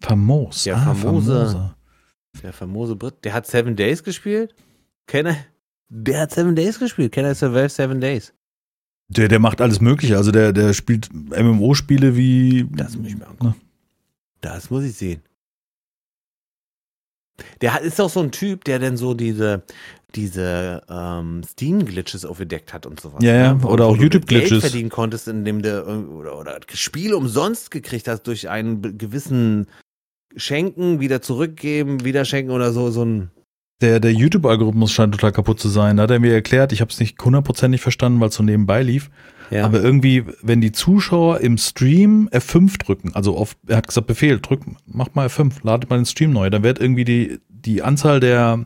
Famos. 0.00 0.64
Der 0.64 0.76
ah, 0.76 0.92
famose- 0.94 1.74
Der 2.42 2.52
famose 2.52 2.96
Brit. 2.96 3.24
Der 3.24 3.34
hat 3.34 3.46
Seven 3.46 3.76
Days 3.76 4.02
gespielt? 4.02 4.54
I? 5.12 5.34
Der 5.88 6.20
hat 6.20 6.30
Seven 6.30 6.54
Days 6.54 6.78
gespielt. 6.78 7.16
I 7.16 7.34
survive 7.34 7.68
Seven 7.68 8.00
Days? 8.00 8.32
Der, 9.08 9.26
der 9.26 9.40
macht 9.40 9.60
alles 9.60 9.80
Mögliche. 9.80 10.16
Also 10.16 10.30
der, 10.30 10.52
der 10.52 10.72
spielt 10.72 11.12
MMO-Spiele 11.12 12.16
wie. 12.16 12.66
Das 12.70 12.96
muss 12.96 13.08
ich 13.08 13.18
mir 13.18 13.26
angucken. 13.26 13.60
Das 14.40 14.70
muss 14.70 14.84
ich 14.84 14.94
sehen. 14.94 15.20
Der 17.60 17.74
hat, 17.74 17.82
ist 17.82 17.98
doch 17.98 18.10
so 18.10 18.20
ein 18.20 18.30
Typ, 18.30 18.64
der 18.64 18.78
dann 18.78 18.96
so 18.96 19.14
diese, 19.14 19.62
diese 20.14 20.82
ähm, 20.88 21.42
Steam-Glitches 21.44 22.24
aufgedeckt 22.24 22.72
hat 22.72 22.86
und 22.86 23.00
sowas. 23.00 23.22
Ja, 23.22 23.34
ja, 23.34 23.54
ne? 23.54 23.66
Oder 23.66 23.86
auch 23.86 23.96
YouTube-Glitches. 23.96 24.50
Geld 24.50 24.60
verdienen 24.62 24.90
konntest, 24.90 25.28
indem 25.28 25.62
du 25.62 25.84
oder, 25.84 26.38
oder 26.38 26.58
Spiele 26.72 27.16
umsonst 27.16 27.70
gekriegt 27.70 28.08
hast 28.08 28.22
durch 28.24 28.48
einen 28.48 28.98
gewissen 28.98 29.66
Schenken, 30.36 31.00
wieder 31.00 31.22
zurückgeben, 31.22 32.04
wieder 32.04 32.24
schenken 32.24 32.52
oder 32.52 32.72
so, 32.72 32.90
so 32.90 33.04
ein. 33.04 33.30
Der, 33.80 33.98
der 33.98 34.12
YouTube-Algorithmus 34.12 34.92
scheint 34.92 35.14
total 35.14 35.32
kaputt 35.32 35.58
zu 35.58 35.68
sein. 35.68 35.96
Da 35.96 36.04
hat 36.04 36.10
er 36.10 36.20
mir 36.20 36.34
erklärt, 36.34 36.72
ich 36.72 36.80
habe 36.80 36.90
es 36.90 37.00
nicht 37.00 37.22
hundertprozentig 37.22 37.80
verstanden, 37.80 38.20
weil 38.20 38.28
es 38.28 38.34
so 38.34 38.42
nebenbei 38.42 38.82
lief. 38.82 39.10
Ja. 39.50 39.64
Aber 39.64 39.82
irgendwie, 39.82 40.24
wenn 40.42 40.60
die 40.60 40.72
Zuschauer 40.72 41.40
im 41.40 41.58
Stream 41.58 42.28
F5 42.32 42.78
drücken, 42.78 43.14
also 43.14 43.36
auf, 43.36 43.56
er 43.66 43.78
hat 43.78 43.88
gesagt, 43.88 44.06
Befehl, 44.06 44.38
drück, 44.40 44.60
mach 44.86 45.14
mal 45.14 45.26
F5, 45.26 45.54
ladet 45.62 45.90
mal 45.90 45.96
den 45.96 46.06
Stream 46.06 46.32
neu, 46.32 46.50
dann 46.50 46.62
wird 46.62 46.78
irgendwie 46.78 47.04
die, 47.04 47.40
die 47.48 47.82
Anzahl 47.82 48.20
der, 48.20 48.64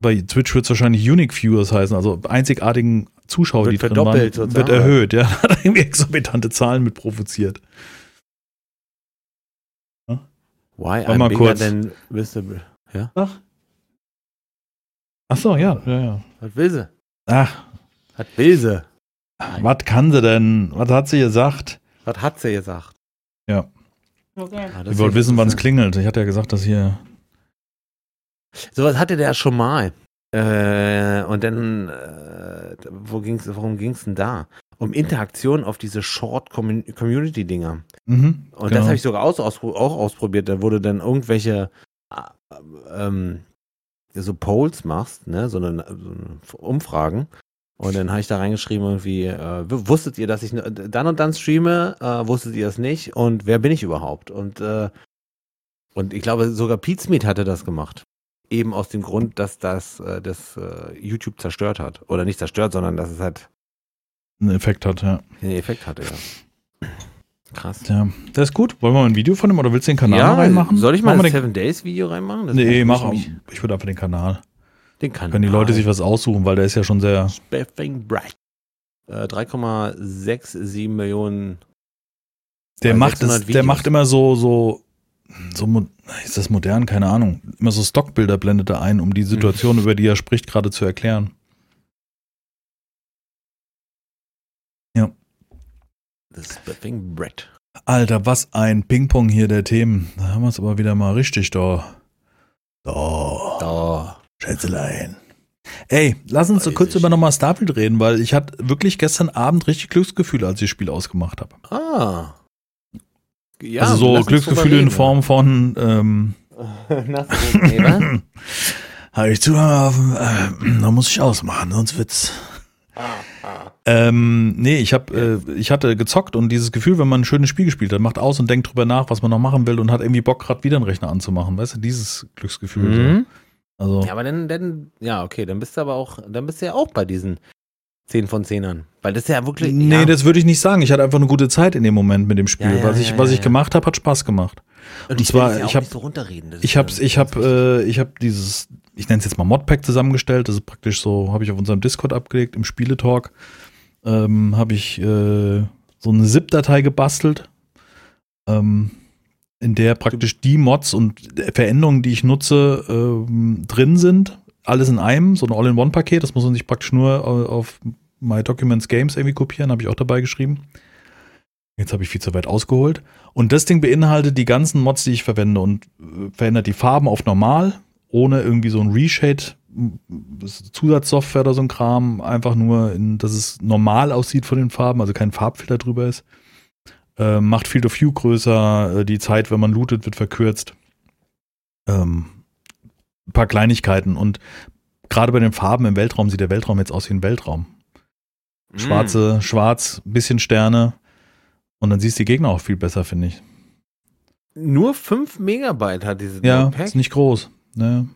bei 0.00 0.20
Twitch 0.20 0.54
wird 0.54 0.64
es 0.66 0.70
wahrscheinlich 0.70 1.08
Unique 1.08 1.32
Viewers 1.32 1.70
heißen, 1.72 1.94
also 1.96 2.20
einzigartigen 2.28 3.08
Zuschauer, 3.28 3.66
Wird 3.66 3.74
die 3.74 3.78
drin 3.78 3.94
verdoppelt 3.94 4.36
waren, 4.36 4.50
sozusagen. 4.50 4.68
wird 4.68 4.78
erhöht. 4.78 5.12
Ja, 5.12 5.30
hat 5.42 5.50
er 5.50 5.64
irgendwie 5.64 5.82
exorbitante 5.82 6.50
Zahlen 6.50 6.82
mit 6.82 6.94
provoziert. 6.94 7.60
Why 10.06 10.16
Warte 10.76 11.12
I'm 11.12 11.18
mal 11.18 11.30
kurz. 11.32 11.60
than. 11.60 11.92
Ja? 12.92 13.12
Ach 15.28 15.36
so, 15.36 15.56
ja, 15.56 15.80
ja, 15.86 16.00
ja. 16.00 16.24
Was 16.40 16.56
will 16.56 16.70
sie? 16.70 16.88
Ach, 17.26 17.64
Was 18.16 18.26
will 18.36 18.56
sie? 18.58 18.82
Was 19.38 19.78
kann 19.84 20.12
sie 20.12 20.22
denn? 20.22 20.70
Was 20.74 20.90
hat 20.90 21.08
sie 21.08 21.18
gesagt? 21.20 21.80
Was 22.04 22.20
hat 22.20 22.40
sie 22.40 22.52
gesagt? 22.52 22.94
Ja. 23.48 23.68
Ah, 24.36 24.82
das 24.82 24.94
Ich 24.94 24.98
wollte 24.98 25.14
wissen, 25.14 25.36
wann 25.36 25.48
es 25.48 25.56
klingelt. 25.56 25.96
Ich 25.96 26.06
hatte 26.06 26.20
ja 26.20 26.26
gesagt, 26.26 26.52
dass 26.52 26.62
hier. 26.64 26.98
Sowas 28.72 28.98
hatte 28.98 29.16
der 29.16 29.34
schon 29.34 29.56
mal. 29.56 29.92
Äh, 30.32 31.22
und 31.24 31.44
dann, 31.44 31.88
äh, 31.88 32.76
wo 32.90 33.20
ging's, 33.20 33.48
worum 33.54 33.78
ging 33.78 33.92
es 33.92 34.04
denn 34.04 34.16
da? 34.16 34.48
Um 34.78 34.92
Interaktion 34.92 35.62
auf 35.62 35.78
diese 35.78 36.02
Short-Community-Dinger. 36.02 37.84
Mhm, 38.06 38.46
Und 38.50 38.68
genau. 38.68 38.68
das 38.68 38.84
habe 38.86 38.96
ich 38.96 39.02
sogar 39.02 39.22
aus, 39.22 39.38
aus, 39.38 39.62
auch 39.62 39.96
ausprobiert. 39.96 40.48
Da 40.48 40.60
wurde 40.60 40.80
dann 40.80 40.98
irgendwelche 40.98 41.70
äh, 42.10 42.56
ähm, 42.92 43.40
so 44.12 44.34
Polls 44.34 44.84
machst, 44.84 45.28
ne, 45.28 45.48
so 45.48 45.58
eine, 45.58 45.84
so 45.86 46.10
eine 46.10 46.38
Umfragen. 46.58 47.28
Und 47.76 47.96
dann 47.96 48.10
habe 48.10 48.20
ich 48.20 48.28
da 48.28 48.38
reingeschrieben 48.38 48.86
irgendwie, 48.86 49.24
äh, 49.26 49.64
wusstet 49.68 50.16
ihr, 50.18 50.26
dass 50.26 50.42
ich 50.42 50.52
dann 50.52 51.06
und 51.06 51.18
dann 51.20 51.32
streame? 51.32 51.96
Äh, 52.00 52.26
wusstet 52.28 52.54
ihr 52.54 52.66
das 52.66 52.78
nicht? 52.78 53.16
Und 53.16 53.46
wer 53.46 53.58
bin 53.58 53.72
ich 53.72 53.82
überhaupt? 53.82 54.30
Und, 54.30 54.60
äh, 54.60 54.90
und 55.94 56.14
ich 56.14 56.22
glaube, 56.22 56.50
sogar 56.50 56.76
Pete 56.76 57.26
hatte 57.26 57.44
das 57.44 57.64
gemacht. 57.64 58.04
Eben 58.50 58.74
aus 58.74 58.88
dem 58.90 59.02
Grund, 59.02 59.38
dass 59.38 59.58
das, 59.58 59.98
äh, 60.00 60.20
das 60.22 60.56
äh, 60.56 60.96
YouTube 61.00 61.40
zerstört 61.40 61.80
hat. 61.80 62.02
Oder 62.08 62.24
nicht 62.24 62.38
zerstört, 62.38 62.72
sondern 62.72 62.96
dass 62.96 63.10
es 63.10 63.18
halt 63.18 63.48
einen 64.40 64.50
Effekt 64.50 64.86
hat, 64.86 65.02
ja. 65.02 65.20
den 65.42 65.52
Effekt 65.52 65.86
hatte, 65.86 66.02
ja. 66.02 66.88
Krass. 67.54 67.86
ja. 67.88 68.08
Das 68.32 68.50
ist 68.50 68.54
gut. 68.54 68.76
Wollen 68.82 68.94
wir 68.94 69.00
mal 69.00 69.06
ein 69.06 69.14
Video 69.16 69.34
von 69.34 69.48
dem 69.48 69.58
oder 69.58 69.72
willst 69.72 69.86
du 69.88 69.92
den 69.92 69.96
Kanal 69.96 70.18
noch 70.30 70.38
reinmachen? 70.38 70.76
Soll 70.76 70.94
ich 70.94 71.02
mal 71.02 71.18
ein 71.18 71.30
Seven 71.30 71.52
Days 71.52 71.84
Video 71.84 72.08
reinmachen? 72.08 72.48
Das 72.48 72.56
Nee, 72.56 72.84
mach. 72.84 73.10
mich- 73.10 73.30
Ich 73.50 73.62
würde 73.62 73.74
einfach 73.74 73.86
den 73.86 73.94
Kanal. 73.96 74.42
Den 75.00 75.12
kann 75.12 75.30
Können 75.30 75.42
die 75.42 75.48
Leute 75.48 75.72
sich 75.72 75.86
was 75.86 76.00
aussuchen, 76.00 76.44
weil 76.44 76.56
der 76.56 76.64
ist 76.64 76.74
ja 76.74 76.84
schon 76.84 77.00
sehr. 77.00 77.28
Spiffing 77.28 78.06
Bright. 78.06 78.36
Äh, 79.06 79.24
3,67 79.24 80.88
Millionen. 80.88 81.58
Der 82.82 82.92
Bei 82.92 82.98
macht 82.98 83.18
600 83.18 83.40
es, 83.42 83.46
der 83.52 83.62
macht 83.62 83.86
immer 83.86 84.06
so, 84.06 84.34
so, 84.34 84.82
so, 85.54 85.86
ist 86.24 86.36
das 86.36 86.50
modern? 86.50 86.86
Keine 86.86 87.08
Ahnung. 87.08 87.40
Immer 87.58 87.70
so 87.72 87.82
Stockbilder 87.82 88.38
blendet 88.38 88.70
er 88.70 88.80
ein, 88.80 89.00
um 89.00 89.12
die 89.14 89.22
Situation, 89.22 89.78
über 89.82 89.94
die 89.94 90.06
er 90.06 90.16
spricht, 90.16 90.46
gerade 90.46 90.70
zu 90.70 90.84
erklären. 90.84 91.30
Das 96.34 96.54
Spiffing 96.54 97.14
Bright. 97.14 97.48
Alter, 97.84 98.26
was 98.26 98.52
ein 98.52 98.82
Ping-Pong 98.82 99.28
hier 99.28 99.46
der 99.46 99.62
Themen. 99.62 100.10
Da 100.16 100.30
haben 100.30 100.42
wir 100.42 100.48
es 100.48 100.58
aber 100.58 100.78
wieder 100.78 100.96
mal 100.96 101.14
richtig 101.14 101.50
da. 101.50 101.94
Da. 102.82 103.56
Da. 103.60 104.20
Schätzelein. 104.44 105.16
Ey, 105.88 106.16
lass 106.28 106.50
uns 106.50 106.64
so 106.64 106.72
kurz 106.72 106.90
ich. 106.90 106.96
über 106.96 107.08
nochmal 107.08 107.32
Starfield 107.32 107.74
reden, 107.76 107.98
weil 107.98 108.20
ich 108.20 108.34
hatte 108.34 108.54
wirklich 108.58 108.98
gestern 108.98 109.30
Abend 109.30 109.66
richtig 109.66 109.88
Glücksgefühle, 109.88 110.46
als 110.46 110.56
ich 110.56 110.68
das 110.68 110.70
Spiel 110.70 110.90
ausgemacht 110.90 111.40
habe. 111.40 111.54
Ah. 111.70 112.34
Ja, 113.62 113.82
also 113.82 113.96
so 113.96 114.24
Glücksgefühle 114.24 114.80
in. 114.80 114.90
Form 114.90 115.22
von 115.22 115.74
ähm, 115.78 116.34
was? 116.88 117.26
Habe 119.12 119.30
ich 119.30 119.40
zu, 119.40 119.52
äh, 119.52 119.56
da 119.56 120.90
muss 120.90 121.08
ich 121.08 121.20
ausmachen, 121.20 121.70
sonst 121.70 121.96
wird's. 121.96 122.32
Ah, 122.96 123.02
ah. 123.42 123.70
Ähm, 123.86 124.54
nee, 124.56 124.78
ich 124.78 124.92
hab, 124.92 125.12
äh, 125.12 125.36
ich 125.56 125.70
hatte 125.70 125.94
gezockt 125.94 126.36
und 126.36 126.48
dieses 126.48 126.72
Gefühl, 126.72 126.98
wenn 126.98 127.08
man 127.08 127.20
ein 127.20 127.24
schönes 127.24 127.48
Spiel 127.48 127.64
gespielt 127.64 127.92
hat, 127.92 128.00
macht 128.00 128.18
aus 128.18 128.40
und 128.40 128.50
denkt 128.50 128.68
drüber 128.68 128.86
nach, 128.86 129.10
was 129.10 129.22
man 129.22 129.30
noch 129.30 129.38
machen 129.38 129.66
will 129.66 129.78
und 129.78 129.90
hat 129.90 130.00
irgendwie 130.00 130.20
Bock, 130.20 130.42
gerade 130.42 130.64
wieder 130.64 130.76
einen 130.76 130.84
Rechner 130.84 131.10
anzumachen. 131.10 131.56
Weißt 131.56 131.76
du, 131.76 131.80
dieses 131.80 132.26
Glücksgefühl. 132.34 132.82
Mhm. 132.88 133.18
So. 133.18 133.43
Also, 133.78 134.02
Ja, 134.04 134.12
aber 134.12 134.24
dann, 134.24 134.48
dann, 134.48 134.92
ja, 135.00 135.24
okay, 135.24 135.44
dann 135.46 135.58
bist 135.60 135.76
du 135.76 135.80
aber 135.80 135.94
auch, 135.94 136.18
dann 136.28 136.46
bist 136.46 136.62
du 136.62 136.66
ja 136.66 136.74
auch 136.74 136.88
bei 136.88 137.04
diesen 137.04 137.38
10 138.06 138.26
von 138.26 138.44
10ern. 138.44 138.82
Weil 139.02 139.12
das 139.12 139.24
ist 139.24 139.28
ja 139.28 139.46
wirklich. 139.46 139.72
nee, 139.72 139.92
ja. 139.94 140.04
das 140.04 140.24
würde 140.24 140.38
ich 140.38 140.44
nicht 140.44 140.60
sagen. 140.60 140.82
Ich 140.82 140.92
hatte 140.92 141.02
einfach 141.02 141.18
eine 141.18 141.26
gute 141.26 141.48
Zeit 141.48 141.74
in 141.74 141.82
dem 141.82 141.94
Moment 141.94 142.28
mit 142.28 142.38
dem 142.38 142.46
Spiel. 142.46 142.66
Ja, 142.70 142.76
ja, 142.76 142.84
was 142.84 142.98
ich, 143.00 143.16
was 143.18 143.30
ich 143.30 143.40
gemacht 143.40 143.74
habe, 143.74 143.86
hat 143.86 143.96
Spaß 143.96 144.24
gemacht. 144.24 144.62
und 145.08 145.18
und 145.18 145.26
zwar, 145.26 145.56
ich 145.56 145.64
auch 145.64 145.74
hab- 145.74 145.82
nicht 145.82 145.92
so 145.92 146.58
Ich 146.62 146.74
ja 146.74 146.80
hab's, 146.80 146.98
ich 146.98 147.18
hab, 147.18 147.34
äh, 147.36 147.82
ich 147.84 147.98
hab 147.98 148.18
dieses, 148.18 148.68
ich 148.94 149.08
nenne 149.08 149.18
es 149.20 149.24
jetzt 149.24 149.38
mal 149.38 149.44
Modpack 149.44 149.84
zusammengestellt. 149.84 150.48
Das 150.48 150.56
ist 150.56 150.66
praktisch 150.66 151.00
so, 151.00 151.32
habe 151.32 151.44
ich 151.44 151.50
auf 151.50 151.58
unserem 151.58 151.80
Discord 151.80 152.12
abgelegt, 152.12 152.56
im 152.56 152.64
Spieletalk. 152.64 153.32
Ähm, 154.04 154.54
habe 154.56 154.74
ich 154.74 154.98
äh, 155.00 155.62
so 155.98 156.10
eine 156.10 156.24
ZIP-Datei 156.26 156.82
gebastelt, 156.82 157.48
ähm, 158.46 158.90
in 159.64 159.74
der 159.74 159.94
praktisch 159.94 160.40
die 160.40 160.58
Mods 160.58 160.94
und 160.94 161.20
Veränderungen, 161.54 162.02
die 162.02 162.12
ich 162.12 162.22
nutze, 162.22 162.84
ähm, 162.88 163.64
drin 163.66 163.96
sind. 163.96 164.38
Alles 164.62 164.88
in 164.88 164.98
einem, 164.98 165.36
so 165.36 165.46
ein 165.46 165.52
All-in-One-Paket. 165.52 166.22
Das 166.22 166.34
muss 166.34 166.44
man 166.44 166.52
sich 166.52 166.66
praktisch 166.66 166.92
nur 166.92 167.26
au- 167.26 167.46
auf 167.46 167.80
My 168.20 168.42
Documents 168.42 168.88
Games 168.88 169.16
irgendwie 169.16 169.34
kopieren, 169.34 169.70
habe 169.70 169.82
ich 169.82 169.88
auch 169.88 169.94
dabei 169.94 170.20
geschrieben. 170.20 170.60
Jetzt 171.76 171.92
habe 171.92 172.02
ich 172.02 172.08
viel 172.08 172.20
zu 172.20 172.32
weit 172.34 172.46
ausgeholt. 172.46 173.02
Und 173.32 173.52
das 173.52 173.64
Ding 173.64 173.80
beinhaltet 173.80 174.38
die 174.38 174.44
ganzen 174.44 174.80
Mods, 174.80 175.04
die 175.04 175.12
ich 175.12 175.24
verwende 175.24 175.60
und 175.60 175.86
äh, 175.98 176.30
verändert 176.32 176.66
die 176.66 176.72
Farben 176.72 177.08
auf 177.08 177.24
normal, 177.24 177.74
ohne 178.08 178.42
irgendwie 178.42 178.70
so 178.70 178.80
ein 178.80 178.92
Reshade, 178.92 179.42
Zusatzsoftware 180.72 181.40
oder 181.40 181.54
so 181.54 181.62
ein 181.62 181.68
Kram, 181.68 182.20
einfach 182.20 182.54
nur, 182.54 182.92
in, 182.92 183.18
dass 183.18 183.32
es 183.32 183.60
normal 183.60 184.12
aussieht 184.12 184.46
von 184.46 184.58
den 184.58 184.70
Farben, 184.70 185.00
also 185.00 185.12
kein 185.12 185.32
Farbfilter 185.32 185.78
drüber 185.78 186.06
ist. 186.06 186.22
Äh, 187.16 187.40
macht 187.40 187.68
Field 187.68 187.86
of 187.86 188.00
View 188.00 188.12
größer, 188.12 189.00
äh, 189.00 189.04
die 189.04 189.18
Zeit, 189.18 189.50
wenn 189.50 189.60
man 189.60 189.72
lootet, 189.72 190.04
wird 190.04 190.16
verkürzt. 190.16 190.74
Ähm, 191.86 192.26
ein 193.26 193.32
paar 193.32 193.46
Kleinigkeiten 193.46 194.16
und 194.16 194.38
gerade 195.08 195.32
bei 195.32 195.38
den 195.38 195.52
Farben 195.52 195.86
im 195.86 195.96
Weltraum 195.96 196.28
sieht 196.28 196.40
der 196.40 196.50
Weltraum 196.50 196.78
jetzt 196.78 196.92
aus 196.92 197.08
wie 197.08 197.14
ein 197.14 197.22
Weltraum. 197.22 197.66
Mm. 198.72 198.78
Schwarze, 198.78 199.42
schwarz, 199.42 200.02
bisschen 200.04 200.38
Sterne. 200.38 200.94
Und 201.78 201.90
dann 201.90 202.00
siehst 202.00 202.18
du 202.18 202.22
die 202.22 202.32
Gegner 202.32 202.48
auch 202.48 202.60
viel 202.60 202.76
besser, 202.76 203.04
finde 203.04 203.28
ich. 203.28 203.42
Nur 204.54 204.94
5 204.94 205.38
Megabyte 205.38 206.04
hat 206.04 206.20
dieses 206.20 206.40
Ja, 206.42 206.70
Pack. 206.70 206.86
ist 206.86 206.94
nicht 206.94 207.10
groß. 207.10 207.50
Ne? 207.74 208.08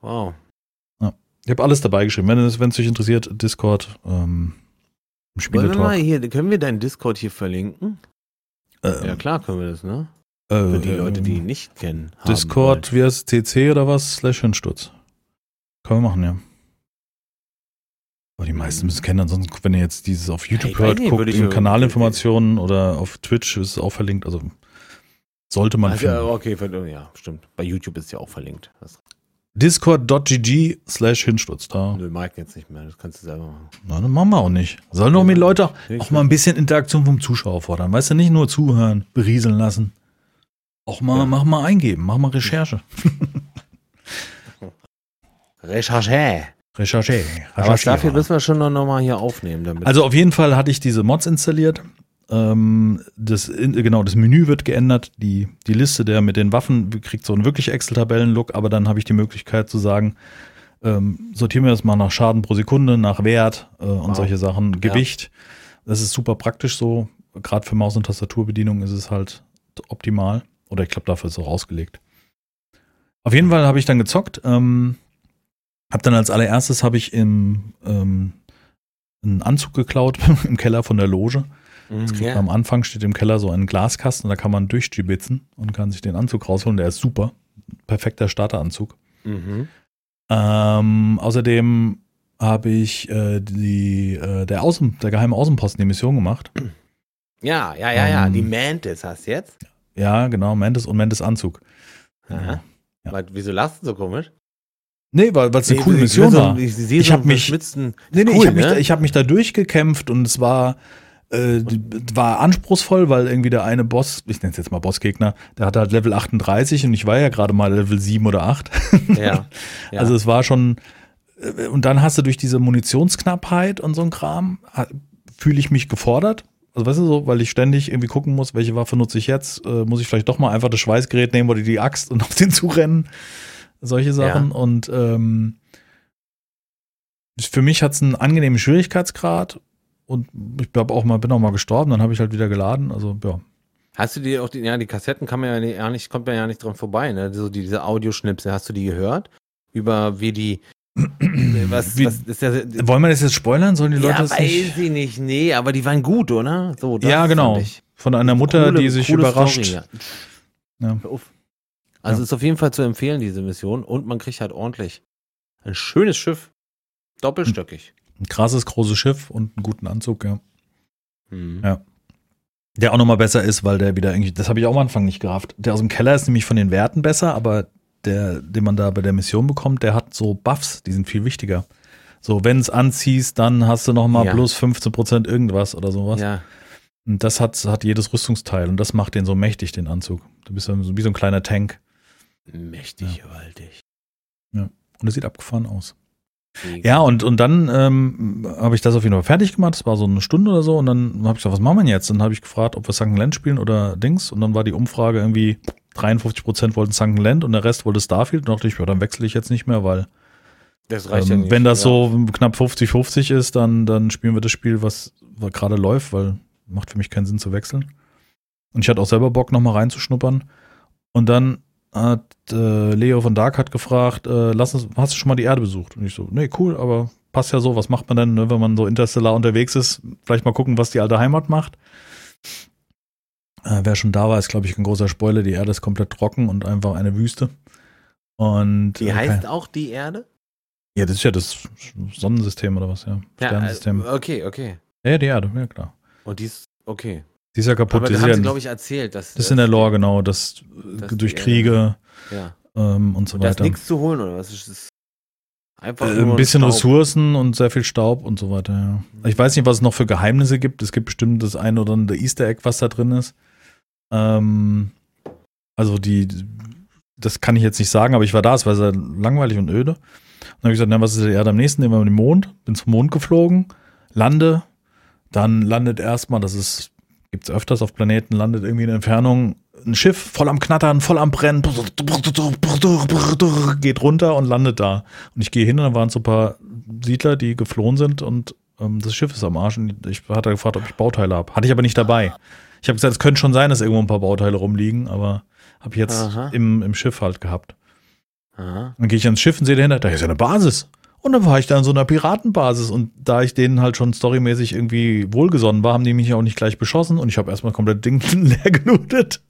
Wow. 0.00 0.34
Ich 1.44 1.50
habe 1.50 1.62
alles 1.62 1.80
dabei 1.80 2.04
geschrieben. 2.04 2.28
Wenn 2.28 2.38
es 2.38 2.60
wenn 2.60 2.70
es 2.70 2.76
dich 2.76 2.86
interessiert, 2.86 3.28
Discord, 3.42 3.98
ähm, 4.04 4.54
im 5.34 5.54
Wollen 5.54 5.70
wir 5.70 5.76
mal 5.78 5.94
Spieletalk. 5.94 6.22
hier, 6.22 6.30
können 6.30 6.50
wir 6.50 6.58
deinen 6.58 6.80
Discord 6.80 7.18
hier 7.18 7.30
verlinken? 7.30 7.98
Äh, 8.82 9.06
Ja, 9.06 9.16
klar 9.16 9.40
können 9.42 9.60
wir 9.60 9.70
das, 9.70 9.82
ne? 9.82 10.08
äh, 10.50 10.54
Für 10.54 10.78
die 10.78 10.90
äh, 10.90 10.96
Leute, 10.96 11.22
die 11.22 11.34
ihn 11.34 11.46
nicht 11.46 11.74
kennen. 11.76 12.10
haben 12.18 12.30
Discord, 12.34 12.92
wie 12.92 13.02
heißt 13.02 13.32
es, 13.32 13.44
CC 13.44 13.70
oder 13.70 13.86
was? 13.86 14.16
Slash 14.16 14.40
Hinsturz. 14.42 14.90
Können 15.84 16.02
wir 16.02 16.08
machen, 16.08 16.22
ja. 16.22 16.36
Aber 18.38 18.46
die 18.46 18.52
meisten 18.52 18.86
müssen 18.86 18.96
es 18.98 19.02
kennen, 19.02 19.20
ansonsten, 19.20 19.52
wenn 19.62 19.74
ihr 19.74 19.80
jetzt 19.80 20.06
dieses 20.06 20.28
auf 20.28 20.48
YouTube 20.50 20.72
weiß 20.72 20.78
hört, 20.78 20.98
nicht, 20.98 21.10
guckt 21.10 21.28
in 21.28 21.48
Kanalinformationen 21.48 22.58
oder 22.58 22.98
auf 22.98 23.18
Twitch 23.18 23.56
ist 23.56 23.72
es 23.72 23.78
auch 23.78 23.90
verlinkt, 23.90 24.26
also 24.26 24.40
sollte 25.52 25.78
man. 25.78 25.92
Also, 25.92 26.06
finden. 26.06 26.16
ja, 26.16 26.24
okay, 26.24 26.90
ja, 26.90 27.10
stimmt. 27.14 27.46
Bei 27.56 27.62
YouTube 27.62 27.96
ist 27.98 28.10
ja 28.10 28.18
auch 28.18 28.28
verlinkt. 28.28 28.72
Das 29.54 29.74
Discord.gg 29.74 30.78
slash 30.88 31.24
Hinsturz, 31.24 31.68
da. 31.68 31.94
nö, 31.98 32.08
Mike 32.08 32.34
jetzt 32.36 32.56
nicht 32.56 32.70
mehr, 32.70 32.84
das 32.84 32.96
kannst 32.96 33.22
du 33.22 33.26
selber 33.26 33.44
machen. 33.46 33.68
Na, 33.86 34.00
dann 34.00 34.10
machen 34.10 34.30
wir 34.30 34.38
auch 34.38 34.48
nicht. 34.48 34.78
Sollen 34.90 35.12
doch 35.12 35.26
die 35.26 35.34
Leute 35.34 35.70
auch, 35.98 36.10
mal 36.10 36.20
ein 36.20 36.28
bisschen 36.30 36.56
Interaktion 36.56 37.04
vom 37.04 37.20
Zuschauer 37.20 37.60
fordern. 37.60 37.92
Weißt 37.92 38.10
du, 38.10 38.14
nicht 38.14 38.30
nur 38.30 38.48
zuhören, 38.48 39.04
berieseln 39.12 39.56
lassen. 39.58 39.92
Auch 40.86 41.00
mal, 41.02 41.18
Ja. 41.18 41.26
mach 41.26 41.44
mal 41.44 41.64
eingeben, 41.66 42.02
mach 42.04 42.16
mal 42.18 42.30
Recherche. 42.30 42.80
Recherche. 45.62 46.44
Recherche. 46.76 47.24
Aber 47.54 47.64
Recherchiere. 47.74 47.94
dafür 47.96 48.12
müssen 48.12 48.30
wir 48.30 48.40
schon 48.40 48.58
noch 48.58 48.86
mal 48.86 49.02
hier 49.02 49.18
aufnehmen. 49.18 49.64
Damit 49.64 49.86
Also 49.86 50.04
auf 50.04 50.14
jeden 50.14 50.32
Fall 50.32 50.56
hatte 50.56 50.70
ich 50.70 50.80
diese 50.80 51.02
Mods 51.02 51.26
installiert. 51.26 51.82
Ähm, 52.32 53.02
das, 53.14 53.52
genau, 53.54 54.02
das 54.02 54.16
Menü 54.16 54.46
wird 54.46 54.64
geändert. 54.64 55.12
Die, 55.18 55.48
die 55.66 55.74
Liste 55.74 56.04
der 56.04 56.22
mit 56.22 56.36
den 56.36 56.50
Waffen 56.52 56.88
kriegt 57.02 57.26
so 57.26 57.34
einen 57.34 57.44
wirklich 57.44 57.70
Excel-Tabellen-Look, 57.70 58.54
aber 58.54 58.70
dann 58.70 58.88
habe 58.88 58.98
ich 58.98 59.04
die 59.04 59.12
Möglichkeit 59.12 59.68
zu 59.68 59.76
sagen, 59.76 60.16
ähm, 60.82 61.30
sortieren 61.34 61.64
wir 61.64 61.70
das 61.70 61.84
mal 61.84 61.94
nach 61.94 62.10
Schaden 62.10 62.40
pro 62.40 62.54
Sekunde, 62.54 62.96
nach 62.96 63.22
Wert 63.22 63.68
äh, 63.78 63.84
und 63.84 64.08
Wow. 64.08 64.16
solche 64.16 64.38
Sachen, 64.38 64.80
Gewicht. 64.80 65.30
Das 65.84 66.00
ist 66.00 66.12
super 66.12 66.34
praktisch 66.34 66.78
so. 66.78 67.08
Gerade 67.34 67.66
für 67.66 67.74
Maus- 67.74 67.96
und 67.96 68.06
Tastaturbedienung 68.06 68.82
ist 68.82 68.92
es 68.92 69.10
halt 69.10 69.42
optimal. 69.88 70.42
Oder 70.70 70.84
ich 70.84 70.88
glaube, 70.88 71.06
dafür 71.06 71.28
ist 71.28 71.36
es 71.36 71.44
auch 71.44 71.48
ausgelegt. 71.48 72.00
Auf 73.24 73.34
jeden 73.34 73.50
Fall 73.50 73.66
habe 73.66 73.78
ich 73.78 73.84
dann 73.84 73.98
gezockt. 73.98 74.40
Ähm, 74.42 74.96
hab 75.92 76.02
dann 76.02 76.14
als 76.14 76.30
allererstes 76.30 76.82
habe 76.82 76.96
ich 76.96 77.12
im 77.12 77.74
ähm, 77.84 78.32
einen 79.22 79.42
Anzug 79.42 79.74
geklaut 79.74 80.18
im 80.44 80.56
Keller 80.56 80.82
von 80.82 80.96
der 80.96 81.06
Loge. 81.06 81.44
Mhm, 81.88 82.00
Das 82.02 82.12
kriegt 82.12 82.24
ja. 82.26 82.34
man 82.34 82.48
Am 82.48 82.50
Anfang 82.50 82.84
steht 82.84 83.02
im 83.04 83.12
Keller 83.14 83.38
so 83.38 83.50
ein 83.50 83.66
Glaskasten, 83.66 84.28
da 84.30 84.36
kann 84.36 84.50
man 84.50 84.68
durchstibitzen 84.68 85.46
und 85.56 85.72
kann 85.72 85.90
sich 85.90 86.00
den 86.00 86.16
Anzug 86.16 86.48
rausholen. 86.48 86.76
Der 86.76 86.88
ist 86.88 86.98
super. 86.98 87.32
Perfekter 87.86 88.28
Starteranzug. 88.28 88.96
Mhm. 89.24 89.68
Ähm, 90.30 91.18
außerdem 91.20 91.98
habe 92.40 92.70
ich 92.70 93.08
äh, 93.10 93.40
die, 93.40 94.14
äh, 94.14 94.46
der, 94.46 94.62
Außen, 94.62 94.98
der 95.02 95.10
geheime 95.10 95.36
Außenposten 95.36 95.80
die 95.80 95.86
Mission 95.86 96.14
gemacht. 96.14 96.50
ja, 97.42 97.74
ja, 97.74 97.92
ja, 97.92 98.08
ja. 98.08 98.26
Ähm, 98.26 98.32
Die 98.32 98.42
Mantis 98.42 99.04
hast 99.04 99.26
du 99.26 99.30
jetzt. 99.32 99.58
Ja, 99.94 100.28
genau, 100.28 100.56
Mendes 100.56 100.86
und 100.86 100.96
Mendes 100.96 101.20
Anzug. 101.22 101.60
Aha. 102.28 102.62
Ja. 103.04 103.12
Weil, 103.12 103.26
wieso 103.32 103.52
lachst 103.52 103.82
du 103.82 103.86
so 103.86 103.94
komisch? 103.94 104.30
Nee, 105.14 105.34
weil 105.34 105.54
es 105.54 105.68
eine 105.70 105.78
Nee, 105.78 105.84
coole 105.84 105.96
ich 105.96 106.02
Mission 106.02 106.30
so- 106.30 106.38
war. 106.38 106.58
Ich, 106.58 106.78
Ich 106.90 107.06
so 107.08 107.12
hab 107.12 107.20
einen 107.20 107.28
mich- 107.28 107.50
Nee, 107.50 107.92
nee, 108.14 108.22
Cool, 108.30 108.34
ich 108.34 108.46
habe 108.46 108.52
mich, 108.56 108.64
ne? 108.64 108.70
da, 108.70 108.76
ich 108.78 108.90
hab 108.90 109.00
mich 109.00 109.12
da 109.12 109.22
durchgekämpft 109.22 110.08
und 110.08 110.26
es 110.26 110.40
war, 110.40 110.76
äh, 111.32 111.64
war 112.14 112.40
anspruchsvoll, 112.40 113.08
weil 113.08 113.26
irgendwie 113.26 113.50
der 113.50 113.64
eine 113.64 113.84
Boss, 113.84 114.22
ich 114.26 114.42
nenne 114.42 114.50
es 114.50 114.58
jetzt 114.58 114.70
mal 114.70 114.80
Bossgegner, 114.80 115.34
der 115.56 115.66
hatte 115.66 115.80
halt 115.80 115.92
Level 115.92 116.12
38 116.12 116.84
und 116.84 116.94
ich 116.94 117.06
war 117.06 117.18
ja 117.18 117.30
gerade 117.30 117.52
mal 117.54 117.72
Level 117.72 117.98
7 117.98 118.26
oder 118.26 118.42
8. 118.42 118.70
Ja. 119.08 119.16
ja. 119.92 119.98
Also 119.98 120.14
es 120.14 120.26
war 120.26 120.42
schon, 120.42 120.76
äh, 121.40 121.66
und 121.68 121.84
dann 121.84 122.02
hast 122.02 122.18
du 122.18 122.22
durch 122.22 122.36
diese 122.36 122.58
Munitionsknappheit 122.58 123.80
und 123.80 123.94
so 123.94 124.02
ein 124.02 124.10
Kram, 124.10 124.58
fühle 125.36 125.58
ich 125.58 125.70
mich 125.70 125.88
gefordert. 125.88 126.44
Also 126.74 126.86
weißt 126.86 126.98
du 126.98 127.06
so, 127.06 127.26
weil 127.26 127.40
ich 127.40 127.50
ständig 127.50 127.90
irgendwie 127.90 128.08
gucken 128.08 128.34
muss, 128.34 128.54
welche 128.54 128.74
Waffe 128.74 128.96
nutze 128.96 129.18
ich 129.18 129.26
jetzt, 129.26 129.64
äh, 129.66 129.84
muss 129.84 130.00
ich 130.00 130.08
vielleicht 130.08 130.28
doch 130.28 130.38
mal 130.38 130.50
einfach 130.50 130.68
das 130.68 130.80
Schweißgerät 130.80 131.32
nehmen 131.32 131.48
oder 131.48 131.62
die 131.62 131.80
Axt 131.80 132.10
und 132.10 132.22
auf 132.22 132.34
den 132.34 132.50
zurennen. 132.50 133.08
Solche 133.80 134.12
Sachen. 134.12 134.50
Ja. 134.50 134.54
Und 134.54 134.90
ähm, 134.92 135.56
für 137.40 137.62
mich 137.62 137.82
hat 137.82 137.92
es 137.92 138.02
einen 138.02 138.14
angenehmen 138.14 138.58
Schwierigkeitsgrad 138.58 139.60
und 140.06 140.28
ich 140.60 140.68
hab 140.76 140.90
auch 140.90 141.04
mal, 141.04 141.18
bin 141.18 141.32
auch 141.32 141.38
mal 141.38 141.52
gestorben, 141.52 141.90
dann 141.90 142.02
habe 142.02 142.12
ich 142.12 142.20
halt 142.20 142.32
wieder 142.32 142.48
geladen. 142.48 142.92
Also 142.92 143.16
ja. 143.24 143.40
Hast 143.96 144.16
du 144.16 144.20
die 144.20 144.38
auch, 144.38 144.48
die, 144.48 144.60
ja, 144.60 144.76
die 144.78 144.86
Kassetten 144.86 145.26
kann 145.26 145.40
man 145.40 145.50
ja 145.50 145.60
nicht, 145.60 145.76
ja 145.76 145.90
nicht, 145.90 146.08
kommt 146.10 146.26
man 146.26 146.34
ja 146.36 146.46
nicht 146.46 146.62
dran 146.62 146.74
vorbei, 146.74 147.12
ne? 147.12 147.32
So 147.34 147.48
die, 147.48 147.60
diese 147.62 147.84
Audioschnipsel, 147.84 148.50
hast 148.52 148.68
du 148.68 148.72
die 148.72 148.86
gehört? 148.86 149.28
Über 149.72 150.18
wie 150.20 150.32
die, 150.32 150.60
was, 150.94 151.96
Wie- 151.96 152.06
was 152.06 152.20
ist 152.22 152.42
ja, 152.42 152.52
Wollen 152.86 153.02
wir 153.02 153.08
das 153.10 153.20
jetzt 153.22 153.34
spoilern? 153.34 153.76
Sollen 153.76 153.92
die 153.92 153.98
Leute 153.98 154.08
ja, 154.14 154.18
das 154.22 154.30
weiß 154.32 154.40
nicht? 154.40 154.76
ich 154.78 154.90
nicht, 154.90 155.18
nee, 155.18 155.52
aber 155.54 155.72
die 155.72 155.84
waren 155.84 156.02
gut, 156.02 156.30
oder? 156.30 156.74
So, 156.80 156.98
das 156.98 157.10
Ja, 157.10 157.26
genau. 157.26 157.60
Von 157.94 158.14
einer 158.14 158.34
Mutter, 158.34 158.64
Coole- 158.64 158.80
die 158.80 158.88
sich 158.90 159.08
überrascht. 159.10 159.64
Story, 159.64 159.84
ja. 160.80 160.88
Ja. 160.88 160.98
Also 162.02 162.20
Ja. 162.20 162.24
ist 162.24 162.32
auf 162.32 162.42
jeden 162.42 162.56
Fall 162.56 162.72
zu 162.72 162.82
empfehlen, 162.82 163.20
diese 163.20 163.42
Mission. 163.42 163.84
Und 163.84 164.06
man 164.06 164.18
kriegt 164.18 164.40
halt 164.40 164.52
ordentlich 164.52 165.02
ein 165.62 165.74
schönes 165.74 166.16
Schiff. 166.16 166.50
Doppelstöckig. 167.20 167.94
Ein 168.20 168.26
krasses, 168.28 168.66
großes 168.66 168.96
Schiff 168.98 169.30
und 169.30 169.56
einen 169.56 169.62
guten 169.62 169.86
Anzug, 169.86 170.24
ja. 170.24 170.38
Mhm. 171.30 171.60
Ja. 171.64 171.80
Der 172.76 172.92
auch 172.92 172.98
nochmal 172.98 173.16
besser 173.18 173.42
ist, 173.42 173.64
weil 173.64 173.78
der 173.78 173.96
wieder 173.96 174.12
irgendwie, 174.12 174.32
das 174.32 174.48
habe 174.48 174.60
ich 174.60 174.66
auch 174.66 174.72
am 174.72 174.78
Anfang 174.78 175.04
nicht 175.04 175.20
gerafft. 175.20 175.54
Der 175.58 175.74
aus 175.74 175.80
dem 175.80 175.88
Keller 175.88 176.14
ist 176.14 176.26
nämlich 176.26 176.44
von 176.44 176.56
den 176.56 176.70
Werten 176.70 177.02
besser, 177.02 177.34
aber 177.34 177.68
der, 178.04 178.40
den 178.40 178.64
man 178.64 178.76
da 178.76 178.90
bei 178.90 179.02
der 179.02 179.12
Mission 179.12 179.46
bekommt, 179.46 179.82
der 179.82 179.94
hat 179.94 180.14
so 180.14 180.34
Buffs, 180.34 180.82
die 180.82 180.92
sind 180.92 181.06
viel 181.08 181.24
wichtiger. 181.24 181.66
So, 182.20 182.44
wenn 182.44 182.58
es 182.58 182.70
anziehst, 182.70 183.38
dann 183.38 183.66
hast 183.66 183.88
du 183.88 183.92
nochmal 183.92 184.26
Ja. 184.26 184.32
plus 184.32 184.54
15% 184.54 185.26
irgendwas 185.26 185.74
oder 185.74 185.92
sowas. 185.92 186.20
Ja. 186.20 186.42
Und 187.04 187.24
das 187.24 187.40
hat, 187.40 187.62
hat 187.64 187.84
jedes 187.84 188.12
Rüstungsteil 188.12 188.68
und 188.68 188.76
das 188.76 188.92
macht 188.94 189.16
den 189.16 189.24
so 189.26 189.34
mächtig, 189.34 189.72
den 189.72 189.88
Anzug. 189.88 190.22
Du 190.44 190.54
bist 190.54 190.66
so, 190.66 190.96
wie 190.96 191.02
so 191.02 191.10
ein 191.10 191.14
kleiner 191.14 191.42
Tank. 191.42 191.80
Mächtig, 192.52 193.16
ja. 193.18 193.24
gewaltig. 193.24 193.80
Ja. 194.52 194.70
Und 195.00 195.08
es 195.08 195.14
sieht 195.14 195.24
abgefahren 195.24 195.66
aus. 195.66 195.96
Ja, 196.82 196.98
und, 196.98 197.22
und 197.22 197.38
dann 197.40 197.70
ähm, 197.72 198.46
habe 198.58 198.74
ich 198.74 198.82
das 198.82 198.94
auf 198.94 199.04
jeden 199.04 199.14
Fall 199.14 199.22
fertig 199.22 199.54
gemacht. 199.54 199.74
Das 199.74 199.86
war 199.86 199.96
so 199.96 200.04
eine 200.04 200.20
Stunde 200.20 200.50
oder 200.50 200.62
so. 200.62 200.76
Und 200.76 200.86
dann 200.86 201.22
habe 201.24 201.36
ich 201.36 201.42
gesagt, 201.42 201.52
was 201.52 201.60
machen 201.60 201.78
wir 201.78 201.86
jetzt? 201.86 202.10
Und 202.10 202.18
dann 202.18 202.24
habe 202.24 202.34
ich 202.34 202.42
gefragt, 202.42 202.76
ob 202.76 202.86
wir 202.86 202.92
Sunken 202.92 203.16
Land 203.16 203.34
spielen 203.34 203.58
oder 203.58 203.96
Dings. 203.96 204.32
Und 204.32 204.40
dann 204.40 204.54
war 204.54 204.62
die 204.62 204.72
Umfrage 204.72 205.18
irgendwie 205.18 205.58
53 205.94 206.44
Prozent 206.44 206.76
wollten 206.76 206.92
Sunken 206.92 207.18
Land 207.18 207.44
und 207.44 207.52
der 207.52 207.64
Rest 207.64 207.86
wollte 207.86 208.00
Starfield. 208.00 208.48
Und 208.48 208.54
dachte 208.54 208.68
ich, 208.68 208.78
ja, 208.78 208.86
dann 208.86 209.00
wechsle 209.00 209.26
ich 209.26 209.34
jetzt 209.34 209.50
nicht 209.50 209.66
mehr, 209.66 209.82
weil 209.82 210.06
das 210.88 211.10
reicht 211.10 211.30
ähm, 211.30 211.30
ja 211.30 211.36
nicht, 211.38 211.50
wenn 211.50 211.64
das 211.64 211.80
ja. 211.80 211.84
so 211.84 212.26
knapp 212.32 212.54
50-50 212.54 213.34
ist, 213.34 213.56
dann, 213.56 213.86
dann 213.86 214.10
spielen 214.10 214.34
wir 214.34 214.40
das 214.40 214.52
Spiel, 214.52 214.82
was, 214.82 215.14
was 215.36 215.52
gerade 215.52 215.76
läuft, 215.76 216.12
weil 216.12 216.36
macht 216.66 216.90
für 216.90 216.98
mich 216.98 217.10
keinen 217.10 217.26
Sinn 217.26 217.38
zu 217.38 217.52
wechseln. 217.52 217.92
Und 218.72 218.82
ich 218.82 218.88
hatte 218.88 219.00
auch 219.00 219.06
selber 219.06 219.30
Bock, 219.30 219.52
nochmal 219.52 219.74
reinzuschnuppern. 219.74 220.44
Und 221.12 221.28
dann 221.28 221.58
hat 221.92 222.34
äh, 222.50 222.94
Leo 222.94 223.20
von 223.20 223.34
Dark 223.34 223.58
hat 223.58 223.70
gefragt, 223.70 224.26
äh, 224.26 224.52
lass 224.52 224.74
uns, 224.74 224.88
hast 224.96 225.12
du 225.12 225.16
schon 225.16 225.28
mal 225.28 225.36
die 225.36 225.42
Erde 225.42 225.60
besucht? 225.60 225.96
Und 225.96 226.06
ich 226.06 226.14
so, 226.14 226.28
nee, 226.30 226.48
cool, 226.58 226.76
aber 226.76 227.10
passt 227.32 227.52
ja 227.52 227.60
so, 227.60 227.76
was 227.76 227.88
macht 227.88 228.08
man 228.08 228.16
denn, 228.16 228.34
ne, 228.34 228.50
wenn 228.50 228.60
man 228.60 228.76
so 228.76 228.86
interstellar 228.86 229.34
unterwegs 229.34 229.74
ist? 229.76 230.00
Vielleicht 230.22 230.44
mal 230.44 230.52
gucken, 230.52 230.78
was 230.78 230.90
die 230.90 231.00
alte 231.00 231.18
Heimat 231.18 231.48
macht. 231.48 231.76
Äh, 233.64 233.80
wer 233.84 233.94
schon 233.94 234.12
da 234.12 234.28
war, 234.28 234.38
ist, 234.38 234.48
glaube 234.48 234.66
ich, 234.66 234.78
ein 234.78 234.84
großer 234.84 235.08
Spoiler. 235.08 235.42
Die 235.42 235.52
Erde 235.52 235.70
ist 235.70 235.82
komplett 235.82 236.10
trocken 236.10 236.48
und 236.48 236.64
einfach 236.64 236.94
eine 236.94 237.14
Wüste. 237.14 237.50
Und 238.36 238.94
die 238.94 239.12
heißt 239.12 239.44
okay. 239.44 239.46
auch 239.46 239.66
die 239.66 239.90
Erde? 239.90 240.26
Ja, 240.96 241.06
das 241.06 241.16
ist 241.16 241.22
ja 241.22 241.30
das 241.30 241.68
Sonnensystem 242.12 242.76
oder 242.76 242.88
was, 242.88 243.04
ja. 243.04 243.20
ja 243.40 243.46
Sternensystem. 243.46 244.04
Äh, 244.04 244.08
okay, 244.08 244.44
okay. 244.44 244.78
Ja, 245.04 245.18
die 245.18 245.26
Erde, 245.26 245.50
ja 245.54 245.66
klar. 245.66 245.94
Und 246.24 246.40
die 246.40 246.44
ist, 246.44 246.68
okay. 246.84 247.24
Die 247.54 247.60
ist 247.60 247.66
ja 247.66 247.74
kaputt. 247.74 247.96
Aber 247.96 248.08
das 248.08 248.20
haben 248.20 248.28
ja, 248.28 248.34
sie, 248.36 248.42
glaube 248.42 248.58
ich, 248.58 248.66
erzählt. 248.66 249.14
Dass, 249.14 249.34
das 249.34 249.44
ist 249.46 249.50
in 249.50 249.58
der 249.58 249.68
Lore, 249.68 249.92
genau, 249.92 250.22
dass, 250.22 250.62
dass 250.98 251.16
durch 251.16 251.36
Kriege 251.36 251.96
ja. 252.30 252.54
ähm, 252.74 253.14
und 253.14 253.28
so 253.28 253.36
und 253.36 253.42
weiter. 253.42 253.56
Da 253.56 253.64
ist 253.64 253.70
nichts 253.70 253.86
zu 253.86 253.98
holen, 253.98 254.20
oder 254.20 254.38
was 254.38 254.52
ist 254.52 254.68
das? 254.68 254.88
Einfach 255.82 256.06
äh, 256.06 256.20
ein 256.20 256.36
bisschen 256.36 256.60
Staub. 256.60 256.72
Ressourcen 256.72 257.34
und 257.34 257.56
sehr 257.56 257.70
viel 257.70 257.82
Staub 257.82 258.24
und 258.24 258.38
so 258.38 258.50
weiter, 258.50 258.72
ja. 258.72 259.04
Mhm. 259.12 259.26
Ich 259.26 259.36
weiß 259.36 259.56
nicht, 259.56 259.66
was 259.66 259.78
es 259.78 259.82
noch 259.82 259.94
für 259.94 260.06
Geheimnisse 260.06 260.58
gibt. 260.58 260.80
Es 260.80 260.92
gibt 260.92 261.06
bestimmt 261.06 261.42
das 261.42 261.56
ein 261.56 261.76
oder 261.76 261.94
andere 261.94 262.16
Easter 262.16 262.46
Egg, 262.46 262.60
was 262.62 262.78
da 262.78 262.88
drin 262.88 263.10
ist. 263.10 263.34
Ähm, 264.12 264.92
also 265.76 265.98
die, 265.98 266.28
das 267.16 267.40
kann 267.40 267.56
ich 267.56 267.64
jetzt 267.64 267.80
nicht 267.80 267.90
sagen, 267.90 268.14
aber 268.14 268.22
ich 268.22 268.32
war 268.32 268.42
da, 268.42 268.54
es 268.54 268.64
war 268.64 268.76
sehr 268.76 268.92
langweilig 268.92 269.58
und 269.58 269.70
öde. 269.70 269.92
Und 269.92 269.98
dann 270.60 270.62
habe 270.62 270.72
ich 270.72 270.76
gesagt, 270.76 270.90
na, 270.90 271.00
was 271.00 271.16
ist 271.16 271.24
der 271.24 271.32
Erde 271.32 271.50
am 271.50 271.56
nächsten? 271.56 271.82
Nehmen 271.82 271.98
wir 271.98 272.04
den 272.04 272.14
Mond, 272.14 272.54
bin 272.64 272.76
zum 272.76 272.92
Mond 272.92 273.10
geflogen, 273.10 273.66
lande, 274.12 274.62
dann 275.32 275.62
landet 275.62 275.98
erstmal, 275.98 276.38
das 276.40 276.54
ist, 276.54 276.91
gibt 277.32 277.48
es 277.48 277.50
öfters 277.50 277.82
auf 277.82 277.94
Planeten, 277.94 278.36
landet 278.36 278.62
irgendwie 278.62 278.84
in 278.84 278.90
Entfernung 278.90 279.56
ein 279.84 279.94
Schiff 279.94 280.16
voll 280.16 280.48
am 280.48 280.60
Knattern, 280.60 281.00
voll 281.00 281.18
am 281.18 281.30
Brennen, 281.32 281.62
geht 283.80 284.02
runter 284.02 284.36
und 284.36 284.44
landet 284.44 284.78
da. 284.78 285.04
Und 285.34 285.42
ich 285.42 285.50
gehe 285.50 285.66
hin 285.66 285.80
und 285.80 285.86
da 285.86 285.94
waren 285.98 286.08
so 286.08 286.20
ein 286.20 286.22
paar 286.22 286.56
Siedler, 287.04 287.36
die 287.36 287.56
geflohen 287.56 287.96
sind 287.96 288.22
und 288.22 288.54
ähm, 288.78 289.00
das 289.00 289.14
Schiff 289.14 289.32
ist 289.32 289.42
am 289.42 289.56
Arsch. 289.56 289.78
Und 289.78 290.06
ich 290.06 290.22
hatte 290.28 290.50
gefragt, 290.50 290.76
ob 290.76 290.84
ich 290.86 290.94
Bauteile 290.94 291.34
habe. 291.34 291.52
Hatte 291.54 291.66
ich 291.66 291.72
aber 291.72 291.82
nicht 291.82 291.98
dabei. 291.98 292.32
Ich 292.80 292.88
habe 292.88 292.96
gesagt, 292.96 293.12
es 293.12 293.18
könnte 293.18 293.40
schon 293.40 293.52
sein, 293.52 293.70
dass 293.70 293.80
irgendwo 293.80 294.00
ein 294.00 294.06
paar 294.06 294.20
Bauteile 294.20 294.56
rumliegen, 294.56 295.08
aber 295.08 295.42
habe 295.80 295.94
ich 295.94 295.98
jetzt 295.98 296.30
im, 296.52 296.82
im 296.82 296.94
Schiff 296.94 297.20
halt 297.20 297.40
gehabt. 297.40 297.74
Aha. 298.56 298.94
Dann 298.98 299.08
gehe 299.08 299.16
ich 299.16 299.24
ans 299.24 299.40
Schiff 299.40 299.58
und 299.58 299.66
sehe 299.66 299.76
dahinter, 299.76 299.98
da 299.98 300.08
ist 300.10 300.20
ja 300.20 300.26
eine 300.26 300.36
Basis. 300.36 300.88
Und 301.22 301.32
dann 301.32 301.46
war 301.46 301.60
ich 301.60 301.68
da 301.68 301.78
in 301.78 301.84
so 301.84 301.92
einer 301.92 302.04
Piratenbasis 302.04 302.90
und 302.90 303.12
da 303.16 303.42
ich 303.42 303.54
denen 303.54 303.80
halt 303.80 303.96
schon 303.96 304.12
storymäßig 304.12 304.74
irgendwie 304.74 305.32
wohlgesonnen 305.32 305.84
war, 305.84 305.94
haben 305.94 306.02
die 306.02 306.14
mich 306.14 306.34
auch 306.34 306.42
nicht 306.42 306.56
gleich 306.56 306.78
beschossen 306.78 307.18
und 307.18 307.28
ich 307.28 307.38
habe 307.38 307.50
erstmal 307.50 307.72
komplett 307.72 308.04
Ding 308.04 308.20
leer 308.32 308.70
genutet. 308.72 309.40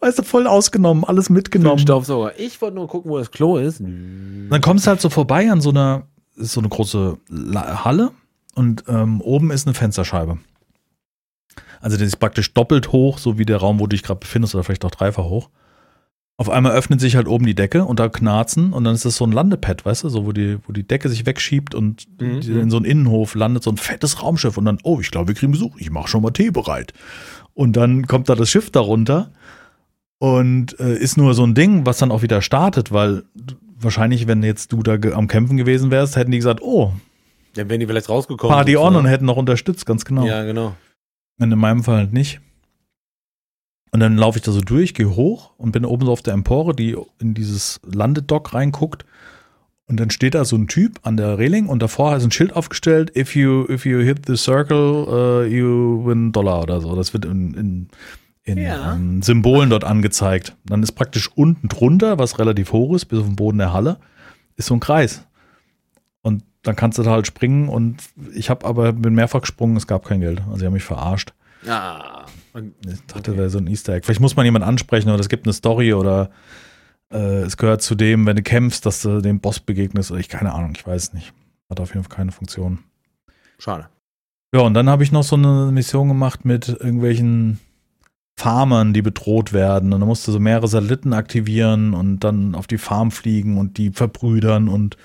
Weißt 0.00 0.18
du, 0.18 0.22
voll 0.22 0.46
ausgenommen, 0.46 1.04
alles 1.04 1.30
mitgenommen. 1.30 1.78
Staubsauger. 1.78 2.38
Ich 2.38 2.60
wollte 2.60 2.76
nur 2.76 2.88
gucken, 2.88 3.10
wo 3.10 3.16
das 3.16 3.30
Klo 3.30 3.56
ist. 3.56 3.80
Dann 3.80 4.60
kommst 4.60 4.86
du 4.86 4.90
halt 4.90 5.00
so 5.00 5.08
vorbei 5.08 5.50
an 5.50 5.62
so 5.62 5.70
einer, 5.70 6.06
ist 6.36 6.52
so 6.52 6.60
eine 6.60 6.68
große 6.68 7.16
Halle 7.54 8.10
und 8.54 8.84
ähm, 8.86 9.22
oben 9.22 9.50
ist 9.50 9.66
eine 9.66 9.72
Fensterscheibe. 9.72 10.38
Also 11.80 11.96
das 11.96 12.06
ist 12.06 12.16
praktisch 12.16 12.52
doppelt 12.52 12.92
hoch, 12.92 13.16
so 13.16 13.38
wie 13.38 13.46
der 13.46 13.56
Raum, 13.58 13.80
wo 13.80 13.86
du 13.86 13.96
dich 13.96 14.02
gerade 14.02 14.20
befindest, 14.20 14.54
oder 14.54 14.64
vielleicht 14.64 14.84
auch 14.84 14.90
dreifach 14.90 15.24
hoch. 15.24 15.48
Auf 16.36 16.50
einmal 16.50 16.72
öffnet 16.72 17.00
sich 17.00 17.14
halt 17.14 17.28
oben 17.28 17.46
die 17.46 17.54
Decke 17.54 17.84
und 17.84 18.00
da 18.00 18.08
knarzen 18.08 18.72
und 18.72 18.82
dann 18.82 18.94
ist 18.94 19.04
das 19.04 19.16
so 19.16 19.24
ein 19.24 19.30
Landepad, 19.30 19.84
weißt 19.84 20.02
du, 20.02 20.08
so 20.08 20.26
wo 20.26 20.32
die, 20.32 20.58
wo 20.66 20.72
die 20.72 20.82
Decke 20.82 21.08
sich 21.08 21.26
wegschiebt 21.26 21.76
und 21.76 22.06
mhm. 22.20 22.40
in 22.40 22.70
so 22.70 22.76
einen 22.76 22.86
Innenhof 22.86 23.36
landet 23.36 23.62
so 23.62 23.70
ein 23.70 23.76
fettes 23.76 24.20
Raumschiff 24.20 24.58
und 24.58 24.64
dann, 24.64 24.78
oh, 24.82 24.98
ich 25.00 25.12
glaube, 25.12 25.28
wir 25.28 25.34
kriegen 25.36 25.52
Besuch, 25.52 25.76
ich 25.78 25.90
mache 25.90 26.08
schon 26.08 26.22
mal 26.22 26.32
Tee 26.32 26.50
bereit. 26.50 26.92
Und 27.54 27.76
dann 27.76 28.08
kommt 28.08 28.28
da 28.28 28.34
das 28.34 28.50
Schiff 28.50 28.70
darunter 28.70 29.30
und 30.18 30.78
äh, 30.80 30.96
ist 30.96 31.16
nur 31.16 31.34
so 31.34 31.44
ein 31.44 31.54
Ding, 31.54 31.86
was 31.86 31.98
dann 31.98 32.10
auch 32.10 32.22
wieder 32.22 32.42
startet, 32.42 32.90
weil 32.90 33.22
wahrscheinlich, 33.78 34.26
wenn 34.26 34.42
jetzt 34.42 34.72
du 34.72 34.82
da 34.82 34.94
am 35.12 35.28
Kämpfen 35.28 35.56
gewesen 35.56 35.92
wärst, 35.92 36.16
hätten 36.16 36.32
die 36.32 36.38
gesagt, 36.38 36.62
oh, 36.62 36.92
dann 37.54 37.68
wären 37.68 37.80
die 37.80 37.86
vielleicht 37.86 38.08
rausgekommen. 38.08 38.54
Party 38.54 38.76
on 38.76 38.96
und 38.96 39.06
hätten 39.06 39.24
noch 39.24 39.36
unterstützt, 39.36 39.86
ganz 39.86 40.04
genau. 40.04 40.26
Ja, 40.26 40.42
genau. 40.44 40.74
Und 41.38 41.52
in 41.52 41.58
meinem 41.58 41.84
Fall 41.84 41.98
halt 41.98 42.12
nicht. 42.12 42.40
Und 43.94 44.00
dann 44.00 44.16
laufe 44.16 44.38
ich 44.38 44.42
da 44.42 44.50
so 44.50 44.60
durch, 44.60 44.92
gehe 44.92 45.14
hoch 45.14 45.52
und 45.56 45.70
bin 45.70 45.84
oben 45.84 46.04
so 46.04 46.10
auf 46.10 46.20
der 46.20 46.34
Empore, 46.34 46.74
die 46.74 46.96
in 47.20 47.32
dieses 47.32 47.80
Landedock 47.86 48.52
reinguckt. 48.52 49.06
Und 49.86 50.00
dann 50.00 50.10
steht 50.10 50.34
da 50.34 50.44
so 50.44 50.56
ein 50.56 50.66
Typ 50.66 50.98
an 51.04 51.16
der 51.16 51.38
Reling 51.38 51.68
und 51.68 51.80
davor 51.80 52.16
ist 52.16 52.24
ein 52.24 52.32
Schild 52.32 52.56
aufgestellt, 52.56 53.16
if 53.16 53.36
you, 53.36 53.64
if 53.68 53.86
you 53.86 54.00
hit 54.00 54.26
the 54.26 54.36
circle, 54.36 55.06
uh, 55.06 55.44
you 55.44 56.04
win 56.04 56.32
Dollar 56.32 56.64
oder 56.64 56.80
so. 56.80 56.96
Das 56.96 57.12
wird 57.12 57.24
in, 57.24 57.54
in, 57.54 57.88
in 58.42 58.58
ja. 58.58 58.94
ähm, 58.94 59.22
Symbolen 59.22 59.70
dort 59.70 59.84
angezeigt. 59.84 60.56
Dann 60.64 60.82
ist 60.82 60.96
praktisch 60.96 61.30
unten 61.32 61.68
drunter, 61.68 62.18
was 62.18 62.40
relativ 62.40 62.72
hoch 62.72 62.96
ist, 62.96 63.04
bis 63.04 63.20
auf 63.20 63.26
den 63.26 63.36
Boden 63.36 63.58
der 63.58 63.72
Halle, 63.72 63.98
ist 64.56 64.66
so 64.66 64.74
ein 64.74 64.80
Kreis. 64.80 65.24
Und 66.20 66.42
dann 66.62 66.74
kannst 66.74 66.98
du 66.98 67.04
da 67.04 67.12
halt 67.12 67.28
springen 67.28 67.68
und 67.68 68.02
ich 68.34 68.50
habe 68.50 68.66
aber 68.66 68.92
bin 68.92 69.14
mehrfach 69.14 69.42
gesprungen, 69.42 69.76
es 69.76 69.86
gab 69.86 70.04
kein 70.04 70.20
Geld. 70.20 70.40
Also 70.46 70.56
sie 70.56 70.66
haben 70.66 70.72
mich 70.72 70.82
verarscht. 70.82 71.32
Ah. 71.68 72.23
Ich 72.54 73.06
dachte, 73.06 73.32
okay. 73.32 73.38
wäre 73.38 73.50
so 73.50 73.58
ein 73.58 73.66
Easter 73.66 73.94
Egg. 73.94 74.04
Vielleicht 74.04 74.20
muss 74.20 74.36
man 74.36 74.44
jemanden 74.44 74.68
ansprechen 74.68 75.10
oder 75.10 75.20
es 75.20 75.28
gibt 75.28 75.46
eine 75.46 75.52
Story 75.52 75.92
oder 75.92 76.30
äh, 77.12 77.42
es 77.42 77.56
gehört 77.56 77.82
zu 77.82 77.94
dem, 77.94 78.26
wenn 78.26 78.36
du 78.36 78.42
kämpfst, 78.42 78.86
dass 78.86 79.02
du 79.02 79.20
dem 79.20 79.40
Boss 79.40 79.60
begegnest 79.60 80.10
oder 80.10 80.20
ich 80.20 80.28
keine 80.28 80.52
Ahnung, 80.52 80.72
ich 80.76 80.86
weiß 80.86 81.14
nicht. 81.14 81.32
Hat 81.68 81.80
auf 81.80 81.94
jeden 81.94 82.04
Fall 82.04 82.16
keine 82.16 82.32
Funktion. 82.32 82.80
Schade. 83.58 83.88
Ja, 84.54 84.60
und 84.60 84.74
dann 84.74 84.88
habe 84.88 85.02
ich 85.02 85.10
noch 85.10 85.24
so 85.24 85.36
eine 85.36 85.70
Mission 85.72 86.08
gemacht 86.08 86.44
mit 86.44 86.68
irgendwelchen 86.68 87.58
Farmern, 88.36 88.92
die 88.92 89.02
bedroht 89.02 89.52
werden. 89.52 89.92
Und 89.92 90.00
dann 90.00 90.08
musst 90.08 90.26
du 90.28 90.32
so 90.32 90.38
mehrere 90.38 90.68
Satelliten 90.68 91.12
aktivieren 91.12 91.94
und 91.94 92.20
dann 92.20 92.54
auf 92.54 92.66
die 92.66 92.78
Farm 92.78 93.10
fliegen 93.10 93.58
und 93.58 93.78
die 93.78 93.90
verbrüdern 93.90 94.68
und 94.68 94.96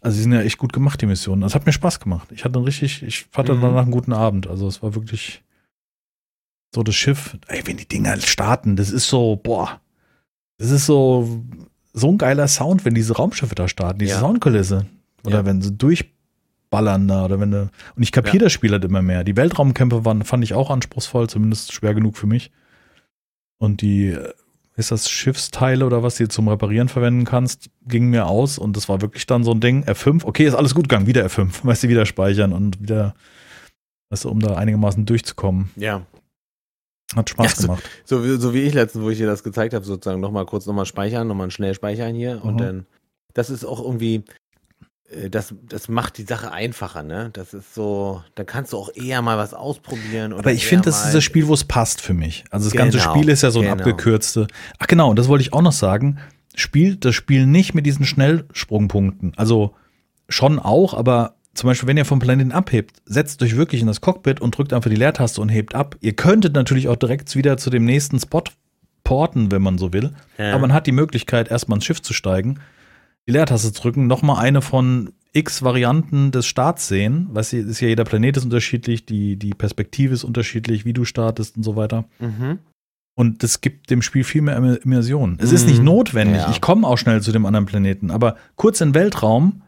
also 0.00 0.16
die 0.16 0.22
sind 0.22 0.32
ja 0.32 0.42
echt 0.42 0.58
gut 0.58 0.74
gemacht, 0.74 1.00
die 1.00 1.06
Missionen. 1.06 1.40
Das 1.40 1.54
hat 1.54 1.64
mir 1.64 1.72
Spaß 1.72 1.98
gemacht. 1.98 2.28
Ich 2.30 2.44
hatte 2.44 2.62
richtig, 2.62 3.02
ich 3.02 3.26
hatte 3.32 3.54
mhm. 3.54 3.62
danach 3.62 3.82
einen 3.82 3.90
guten 3.90 4.12
Abend. 4.12 4.46
Also 4.46 4.68
es 4.68 4.82
war 4.82 4.94
wirklich 4.94 5.43
so 6.74 6.82
das 6.82 6.94
Schiff, 6.94 7.36
ey, 7.48 7.62
wenn 7.66 7.76
die 7.76 7.88
Dinger 7.88 8.20
starten, 8.20 8.76
das 8.76 8.90
ist 8.90 9.08
so, 9.08 9.36
boah, 9.36 9.80
das 10.58 10.70
ist 10.70 10.86
so, 10.86 11.44
so 11.92 12.08
ein 12.08 12.18
geiler 12.18 12.48
Sound, 12.48 12.84
wenn 12.84 12.94
diese 12.94 13.16
Raumschiffe 13.16 13.54
da 13.54 13.68
starten, 13.68 14.00
diese 14.00 14.12
ja. 14.12 14.20
Soundkulisse. 14.20 14.86
Oder 15.24 15.38
ja. 15.38 15.46
wenn 15.46 15.62
sie 15.62 15.72
durchballern 15.72 17.08
da, 17.08 17.24
oder 17.24 17.40
wenn 17.40 17.50
du, 17.50 17.70
und 17.96 18.02
ich 18.02 18.12
kapiere 18.12 18.36
ja. 18.36 18.42
das 18.44 18.52
Spiel 18.52 18.72
halt 18.72 18.84
immer 18.84 19.02
mehr. 19.02 19.24
Die 19.24 19.36
Weltraumkämpfe 19.36 20.04
waren, 20.04 20.24
fand 20.24 20.44
ich 20.44 20.54
auch 20.54 20.70
anspruchsvoll, 20.70 21.28
zumindest 21.28 21.72
schwer 21.72 21.94
genug 21.94 22.16
für 22.16 22.26
mich. 22.26 22.50
Und 23.58 23.80
die, 23.80 24.08
äh, 24.08 24.32
ist 24.76 24.90
das 24.90 25.08
Schiffsteile 25.08 25.86
oder 25.86 26.02
was 26.02 26.16
du 26.16 26.28
zum 26.28 26.48
Reparieren 26.48 26.88
verwenden 26.88 27.24
kannst, 27.24 27.70
ging 27.86 28.10
mir 28.10 28.26
aus 28.26 28.58
und 28.58 28.76
das 28.76 28.88
war 28.88 29.00
wirklich 29.00 29.26
dann 29.26 29.44
so 29.44 29.52
ein 29.52 29.60
Ding, 29.60 29.84
F5, 29.84 30.24
okay, 30.24 30.46
ist 30.46 30.54
alles 30.54 30.74
gut 30.74 30.88
gegangen, 30.88 31.06
wieder 31.06 31.24
F5, 31.26 31.50
weißt 31.64 31.84
du, 31.84 31.88
wieder 31.88 32.06
speichern 32.06 32.52
und 32.52 32.82
wieder, 32.82 33.14
weißt 34.10 34.24
du, 34.24 34.30
um 34.30 34.40
da 34.40 34.56
einigermaßen 34.56 35.06
durchzukommen. 35.06 35.70
Ja. 35.76 36.02
Hat 37.14 37.30
Spaß 37.30 37.56
ja, 37.56 37.62
gemacht. 37.62 37.84
So, 38.04 38.22
so, 38.22 38.36
so, 38.38 38.54
wie 38.54 38.62
ich 38.62 38.74
letztens, 38.74 39.04
wo 39.04 39.10
ich 39.10 39.18
dir 39.18 39.26
das 39.26 39.42
gezeigt 39.42 39.74
habe, 39.74 39.84
sozusagen 39.84 40.20
nochmal 40.20 40.46
kurz 40.46 40.66
nochmal 40.66 40.86
speichern, 40.86 41.28
nochmal 41.28 41.50
schnell 41.50 41.74
speichern 41.74 42.14
hier 42.14 42.36
mhm. 42.36 42.42
und 42.42 42.60
dann, 42.60 42.86
das 43.34 43.50
ist 43.50 43.64
auch 43.64 43.80
irgendwie, 43.82 44.24
äh, 45.10 45.30
das, 45.30 45.54
das 45.62 45.88
macht 45.88 46.18
die 46.18 46.24
Sache 46.24 46.50
einfacher, 46.50 47.02
ne? 47.02 47.30
Das 47.32 47.54
ist 47.54 47.74
so, 47.74 48.22
da 48.34 48.44
kannst 48.44 48.72
du 48.72 48.78
auch 48.78 48.90
eher 48.94 49.22
mal 49.22 49.38
was 49.38 49.54
ausprobieren. 49.54 50.32
Aber 50.32 50.52
ich 50.52 50.66
finde, 50.66 50.86
das 50.86 51.06
ist 51.06 51.14
das 51.14 51.24
Spiel, 51.24 51.46
wo 51.46 51.54
es 51.54 51.64
passt 51.64 52.00
für 52.00 52.14
mich. 52.14 52.44
Also 52.50 52.66
das 52.66 52.72
genau, 52.72 52.84
ganze 52.84 53.00
Spiel 53.00 53.28
ist 53.28 53.42
ja 53.42 53.50
so 53.50 53.60
ein 53.60 53.66
genau. 53.66 53.76
abgekürzte. 53.76 54.46
Ach 54.78 54.86
genau, 54.86 55.10
und 55.10 55.18
das 55.18 55.28
wollte 55.28 55.42
ich 55.42 55.52
auch 55.52 55.62
noch 55.62 55.72
sagen. 55.72 56.18
Spielt 56.56 57.04
das 57.04 57.14
Spiel 57.14 57.46
nicht 57.46 57.74
mit 57.74 57.84
diesen 57.84 58.06
Schnellsprungpunkten. 58.06 59.32
Also 59.36 59.74
schon 60.28 60.58
auch, 60.58 60.94
aber 60.94 61.36
zum 61.54 61.68
Beispiel, 61.68 61.88
wenn 61.88 61.96
ihr 61.96 62.04
vom 62.04 62.18
Planeten 62.18 62.52
abhebt, 62.52 63.02
setzt 63.06 63.42
euch 63.42 63.56
wirklich 63.56 63.80
in 63.80 63.86
das 63.86 64.00
Cockpit 64.00 64.40
und 64.40 64.56
drückt 64.56 64.72
einfach 64.72 64.90
die 64.90 64.96
Leertaste 64.96 65.40
und 65.40 65.48
hebt 65.48 65.74
ab. 65.74 65.96
Ihr 66.00 66.14
könntet 66.14 66.54
natürlich 66.54 66.88
auch 66.88 66.96
direkt 66.96 67.34
wieder 67.36 67.56
zu 67.56 67.70
dem 67.70 67.84
nächsten 67.84 68.18
Spot 68.20 68.42
porten, 69.04 69.50
wenn 69.52 69.62
man 69.62 69.78
so 69.78 69.92
will. 69.92 70.10
Ja. 70.38 70.50
Aber 70.52 70.60
man 70.62 70.72
hat 70.72 70.86
die 70.86 70.92
Möglichkeit, 70.92 71.50
erstmal 71.50 71.76
ins 71.78 71.84
Schiff 71.84 72.00
zu 72.02 72.12
steigen, 72.14 72.60
die 73.28 73.32
Leertaste 73.32 73.72
zu 73.72 73.82
drücken, 73.82 74.06
nochmal 74.06 74.42
eine 74.44 74.62
von 74.62 75.12
x 75.32 75.62
Varianten 75.62 76.30
des 76.30 76.46
Starts 76.46 76.88
sehen. 76.88 77.28
Weißt 77.32 77.52
du, 77.52 77.56
ist 77.58 77.80
ja 77.80 77.88
jeder 77.88 78.04
Planet 78.04 78.36
ist 78.36 78.44
unterschiedlich, 78.44 79.04
die, 79.04 79.36
die 79.36 79.50
Perspektive 79.50 80.14
ist 80.14 80.24
unterschiedlich, 80.24 80.84
wie 80.84 80.92
du 80.92 81.04
startest 81.04 81.56
und 81.56 81.62
so 81.64 81.74
weiter. 81.76 82.04
Mhm. 82.20 82.58
Und 83.16 83.42
das 83.42 83.60
gibt 83.60 83.90
dem 83.90 84.02
Spiel 84.02 84.24
viel 84.24 84.42
mehr 84.42 84.56
Immer- 84.56 84.82
Immersion. 84.82 85.38
Es 85.40 85.52
ist 85.52 85.66
nicht 85.66 85.78
Mhm. 85.78 85.84
notwendig. 85.86 86.42
Ja. 86.42 86.50
Ich 86.50 86.60
komme 86.60 86.86
auch 86.86 86.98
schnell 86.98 87.20
zu 87.22 87.30
dem 87.32 87.46
anderen 87.46 87.66
Planeten, 87.66 88.10
aber 88.10 88.36
kurz 88.56 88.80
in 88.80 88.94
Weltraum 88.94 89.62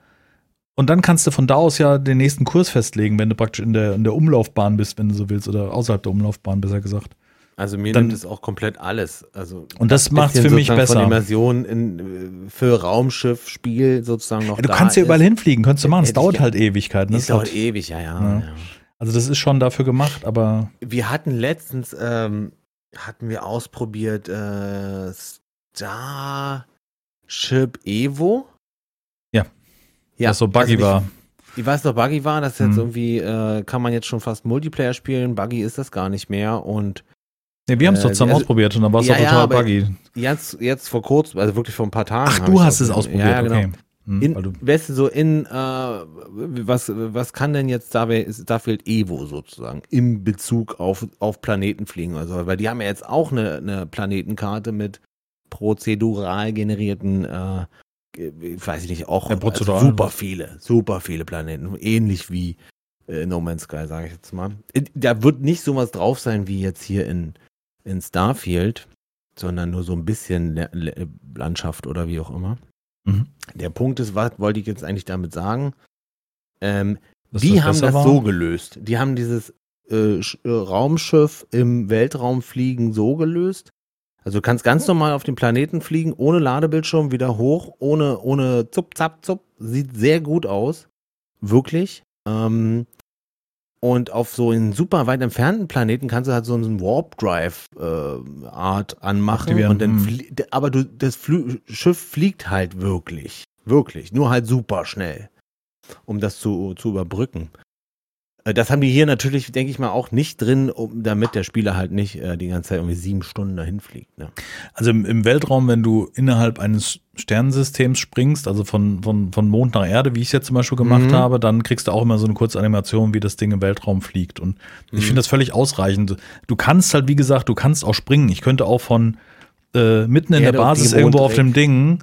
und 0.76 0.88
dann 0.88 1.02
kannst 1.02 1.26
du 1.26 1.30
von 1.32 1.46
da 1.46 1.56
aus 1.56 1.78
ja 1.78 1.98
den 1.98 2.18
nächsten 2.18 2.44
Kurs 2.44 2.68
festlegen, 2.68 3.18
wenn 3.18 3.28
du 3.28 3.34
praktisch 3.34 3.64
in 3.64 3.72
der, 3.72 3.94
in 3.94 4.04
der 4.04 4.14
Umlaufbahn 4.14 4.76
bist, 4.76 4.98
wenn 4.98 5.08
du 5.08 5.14
so 5.14 5.28
willst, 5.28 5.48
oder 5.48 5.72
außerhalb 5.74 6.02
der 6.02 6.12
Umlaufbahn, 6.12 6.60
besser 6.60 6.80
gesagt. 6.80 7.16
Also 7.58 7.78
mir 7.78 7.94
Dann- 7.94 8.08
nimmt 8.08 8.12
es 8.14 8.26
auch 8.26 8.42
komplett 8.42 8.78
alles. 8.78 9.24
Also 9.32 9.66
Und 9.78 9.90
das 9.90 10.10
macht's 10.10 10.34
bisschen 10.34 10.50
für 10.50 10.54
mich 10.54 10.68
besser. 10.68 10.94
Von 10.94 11.04
Immersion 11.04 11.64
in, 11.64 12.46
äh, 12.46 12.50
für 12.50 12.82
Raumschiff, 12.82 13.48
Spiel 13.48 14.04
sozusagen 14.04 14.46
noch 14.46 14.58
Ja, 14.58 14.62
du 14.62 14.68
kannst 14.68 14.94
ja 14.96 15.02
überall 15.04 15.22
hinfliegen, 15.22 15.64
könnnest 15.64 15.82
du 15.82 15.88
machen. 15.88 16.04
Es 16.04 16.12
dauert 16.12 16.34
ge- 16.34 16.42
halt 16.42 16.54
Ewigkeiten. 16.54 17.12
Das 17.14 17.22
Das 17.22 17.22
ist 17.22 17.30
dauert 17.30 17.46
halt, 17.46 17.56
ewig, 17.56 17.88
ja, 17.88 17.98
ja. 18.00 18.20
Ja. 18.20 18.38
ja. 18.40 18.52
also 18.98 19.14
das 19.14 19.26
ist 19.28 19.38
schon 19.38 19.58
dafür 19.58 19.86
gemacht, 19.86 20.26
aber 20.26 20.70
Wir 20.80 21.10
hatten 21.10 21.30
letztens, 21.30 21.96
ähm, 21.98 22.52
hatten 22.94 23.30
wir 23.30 23.46
ausprobiert, 23.46 24.28
äh, 24.28 25.12
Starship 25.74 26.66
Evo. 27.84 28.46
Ja. 30.16 30.24
Ja, 30.24 30.30
was 30.30 30.38
so 30.38 30.48
buggy 30.48 30.72
also 30.74 30.82
war. 30.84 31.02
Ich 31.58 31.64
weiß 31.64 31.84
noch, 31.84 31.94
Buggy 31.94 32.22
war, 32.22 32.42
das 32.42 32.52
ist 32.54 32.58
jetzt 32.60 32.72
Mhm. 32.72 32.78
irgendwie, 32.78 33.18
äh, 33.18 33.62
kann 33.62 33.80
man 33.80 33.92
jetzt 33.94 34.06
schon 34.06 34.20
fast 34.20 34.44
Multiplayer 34.44 34.92
spielen. 34.92 35.34
Buggy 35.34 35.62
ist 35.62 35.78
das 35.78 35.90
gar 35.90 36.08
nicht 36.10 36.28
mehr 36.28 36.64
und 36.66 37.02
Nee, 37.68 37.80
wir 37.80 37.88
haben 37.88 37.94
es 37.94 38.00
Äh, 38.00 38.02
doch 38.04 38.10
zusammen 38.10 38.30
also- 38.32 38.42
ausprobiert 38.42 38.76
und 38.76 38.82
dann 38.82 38.92
war 38.92 39.00
es 39.00 39.06
Ja, 39.08 39.14
doch 39.14 39.22
ja, 39.22 39.28
total 39.30 39.42
aber- 39.44 39.58
buggy. 39.58 39.86
jetzt, 40.14 40.60
jetzt 40.60 40.88
vor 40.88 41.02
kurzem, 41.02 41.40
also 41.40 41.56
wirklich 41.56 41.74
vor 41.74 41.86
ein 41.86 41.90
paar 41.90 42.04
Tagen. 42.04 42.30
Ach, 42.32 42.44
du 42.44 42.62
hast 42.62 42.80
es 42.80 42.90
ausprobiert. 42.90 43.26
Ja, 43.28 43.42
genau. 43.42 43.56
okay. 43.56 43.68
Hm, 44.04 44.22
In, 44.22 44.52
weißt 44.60 44.90
du, 44.90 44.92
so 44.94 45.08
in, 45.08 45.46
äh, 45.46 45.48
was, 45.50 46.92
was 46.94 47.32
kann 47.32 47.52
denn 47.54 47.68
jetzt 47.68 47.88
Starfield, 47.88 48.32
Starfield 48.36 48.86
Evo 48.86 49.26
sozusagen 49.26 49.82
im 49.90 50.22
Bezug 50.22 50.78
auf, 50.78 51.08
auf 51.18 51.40
Planeten 51.40 51.86
fliegen? 51.86 52.14
Also, 52.16 52.46
weil 52.46 52.56
die 52.56 52.68
haben 52.68 52.80
ja 52.80 52.86
jetzt 52.86 53.04
auch 53.08 53.32
eine, 53.32 53.56
eine 53.56 53.86
Planetenkarte 53.86 54.70
mit 54.70 55.00
prozedural 55.50 56.52
generierten, 56.52 57.24
äh, 57.24 57.64
ich 58.18 58.66
weiß 58.66 58.84
ich 58.84 58.90
nicht, 58.90 59.08
auch 59.08 59.30
Ja, 59.30 59.36
also 59.38 59.78
super 59.78 60.10
viele, 60.10 60.56
super 60.60 61.00
viele 61.00 61.24
Planeten, 61.24 61.76
ähnlich 61.80 62.30
wie 62.30 62.56
äh, 63.08 63.26
No 63.26 63.40
Man's 63.40 63.62
Sky, 63.62 63.86
sage 63.86 64.06
ich 64.06 64.12
jetzt 64.12 64.32
mal. 64.32 64.56
Äh, 64.72 64.84
Da 64.94 65.22
wird 65.22 65.40
nicht 65.40 65.62
sowas 65.62 65.90
drauf 65.90 66.18
sein 66.18 66.46
wie 66.46 66.60
jetzt 66.60 66.82
hier 66.82 67.06
in, 67.06 67.34
in 67.84 68.00
Starfield, 68.00 68.88
sondern 69.38 69.70
nur 69.70 69.82
so 69.82 69.92
ein 69.92 70.04
bisschen 70.04 70.54
Le 70.54 70.68
Le 70.72 71.08
Landschaft 71.36 71.86
oder 71.86 72.08
wie 72.08 72.20
auch 72.20 72.30
immer. 72.34 72.58
mhm. 73.04 73.26
Der 73.54 73.70
Punkt 73.70 74.00
ist, 74.00 74.14
was 74.14 74.32
wollte 74.38 74.60
ich 74.60 74.66
jetzt 74.66 74.82
eigentlich 74.84 75.04
damit 75.04 75.32
sagen? 75.32 75.74
Ähm, 76.60 76.98
die 77.32 77.56
das 77.56 77.64
haben 77.64 77.80
das 77.80 77.94
war? 77.94 78.02
so 78.04 78.20
gelöst. 78.22 78.78
Die 78.80 78.98
haben 78.98 79.14
dieses 79.14 79.52
äh, 79.90 80.18
äh, 80.20 80.48
Raumschiff 80.48 81.46
im 81.50 81.90
Weltraum 81.90 82.42
fliegen 82.42 82.92
so 82.92 83.16
gelöst. 83.16 83.70
Also 84.26 84.38
du 84.38 84.42
kannst 84.42 84.64
ganz 84.64 84.88
normal 84.88 85.12
auf 85.12 85.22
den 85.22 85.36
Planeten 85.36 85.80
fliegen, 85.80 86.12
ohne 86.12 86.40
Ladebildschirm, 86.40 87.12
wieder 87.12 87.38
hoch, 87.38 87.76
ohne, 87.78 88.18
ohne 88.18 88.68
zup, 88.72 88.96
zap, 88.96 89.24
zup. 89.24 89.44
Sieht 89.60 89.96
sehr 89.96 90.20
gut 90.20 90.46
aus. 90.46 90.88
Wirklich. 91.40 92.02
Ähm, 92.26 92.86
und 93.78 94.10
auf 94.10 94.34
so 94.34 94.50
einen 94.50 94.72
super 94.72 95.06
weit 95.06 95.22
entfernten 95.22 95.68
Planeten 95.68 96.08
kannst 96.08 96.28
du 96.28 96.34
halt 96.34 96.44
so 96.44 96.54
einen 96.54 96.80
Warp 96.80 97.16
Drive 97.18 97.66
äh, 97.78 98.48
Art 98.48 99.00
anmachen. 99.00 99.42
Aktivieren, 99.42 99.70
Und 99.70 99.80
dann 99.80 100.04
hm. 100.04 100.26
aber 100.50 100.70
du, 100.70 100.84
das 100.84 101.14
Flü 101.14 101.60
Schiff 101.66 101.96
fliegt 101.96 102.50
halt 102.50 102.80
wirklich. 102.80 103.44
Wirklich. 103.64 104.12
Nur 104.12 104.28
halt 104.28 104.48
super 104.48 104.86
schnell. 104.86 105.30
Um 106.04 106.18
das 106.18 106.40
zu, 106.40 106.74
zu 106.74 106.88
überbrücken. 106.88 107.50
Äh, 108.46 108.54
Das 108.54 108.70
haben 108.70 108.80
die 108.80 108.88
hier 108.90 109.04
natürlich, 109.04 109.52
denke 109.52 109.70
ich 109.70 109.78
mal, 109.78 109.90
auch 109.90 110.12
nicht 110.12 110.40
drin, 110.40 110.70
um, 110.70 111.02
damit 111.02 111.34
der 111.34 111.42
Spieler 111.44 111.76
halt 111.76 111.90
nicht 111.92 112.16
äh, 112.16 112.38
die 112.38 112.48
ganze 112.48 112.70
Zeit 112.70 112.78
irgendwie 112.78 112.94
sieben 112.94 113.22
Stunden 113.22 113.56
dahin 113.56 113.80
fliegt. 113.80 114.16
Ne? 114.18 114.28
Also 114.72 114.90
im, 114.90 115.04
im 115.04 115.24
Weltraum, 115.26 115.68
wenn 115.68 115.82
du 115.82 116.08
innerhalb 116.14 116.58
eines 116.58 117.00
Sternensystems 117.16 117.98
springst, 117.98 118.46
also 118.46 118.64
von, 118.64 119.02
von, 119.02 119.32
von 119.32 119.48
Mond 119.48 119.74
nach 119.74 119.86
Erde, 119.86 120.14
wie 120.14 120.20
ich 120.20 120.28
es 120.28 120.32
jetzt 120.32 120.46
zum 120.46 120.54
Beispiel 120.54 120.76
gemacht 120.78 121.10
Mhm. 121.10 121.16
habe, 121.16 121.40
dann 121.40 121.62
kriegst 121.62 121.88
du 121.88 121.92
auch 121.92 122.02
immer 122.02 122.18
so 122.18 122.26
eine 122.26 122.34
kurze 122.34 122.58
Animation, 122.58 123.12
wie 123.14 123.20
das 123.20 123.36
Ding 123.36 123.52
im 123.52 123.60
Weltraum 123.62 124.00
fliegt. 124.02 124.38
Und 124.40 124.56
ich 124.86 124.92
Mhm. 124.92 124.98
finde 125.02 125.14
das 125.16 125.26
völlig 125.26 125.52
ausreichend. 125.52 126.16
Du 126.46 126.56
kannst 126.56 126.94
halt, 126.94 127.08
wie 127.08 127.16
gesagt, 127.16 127.48
du 127.48 127.54
kannst 127.54 127.84
auch 127.84 127.94
springen. 127.94 128.28
Ich 128.28 128.40
könnte 128.40 128.64
auch 128.64 128.80
von 128.80 129.16
äh, 129.74 130.06
mitten 130.06 130.32
in 130.32 130.42
Erde 130.42 130.58
der 130.58 130.64
Basis 130.64 130.92
irgendwo 130.94 131.18
auf 131.18 131.34
dem 131.34 131.52
Ding, 131.52 132.02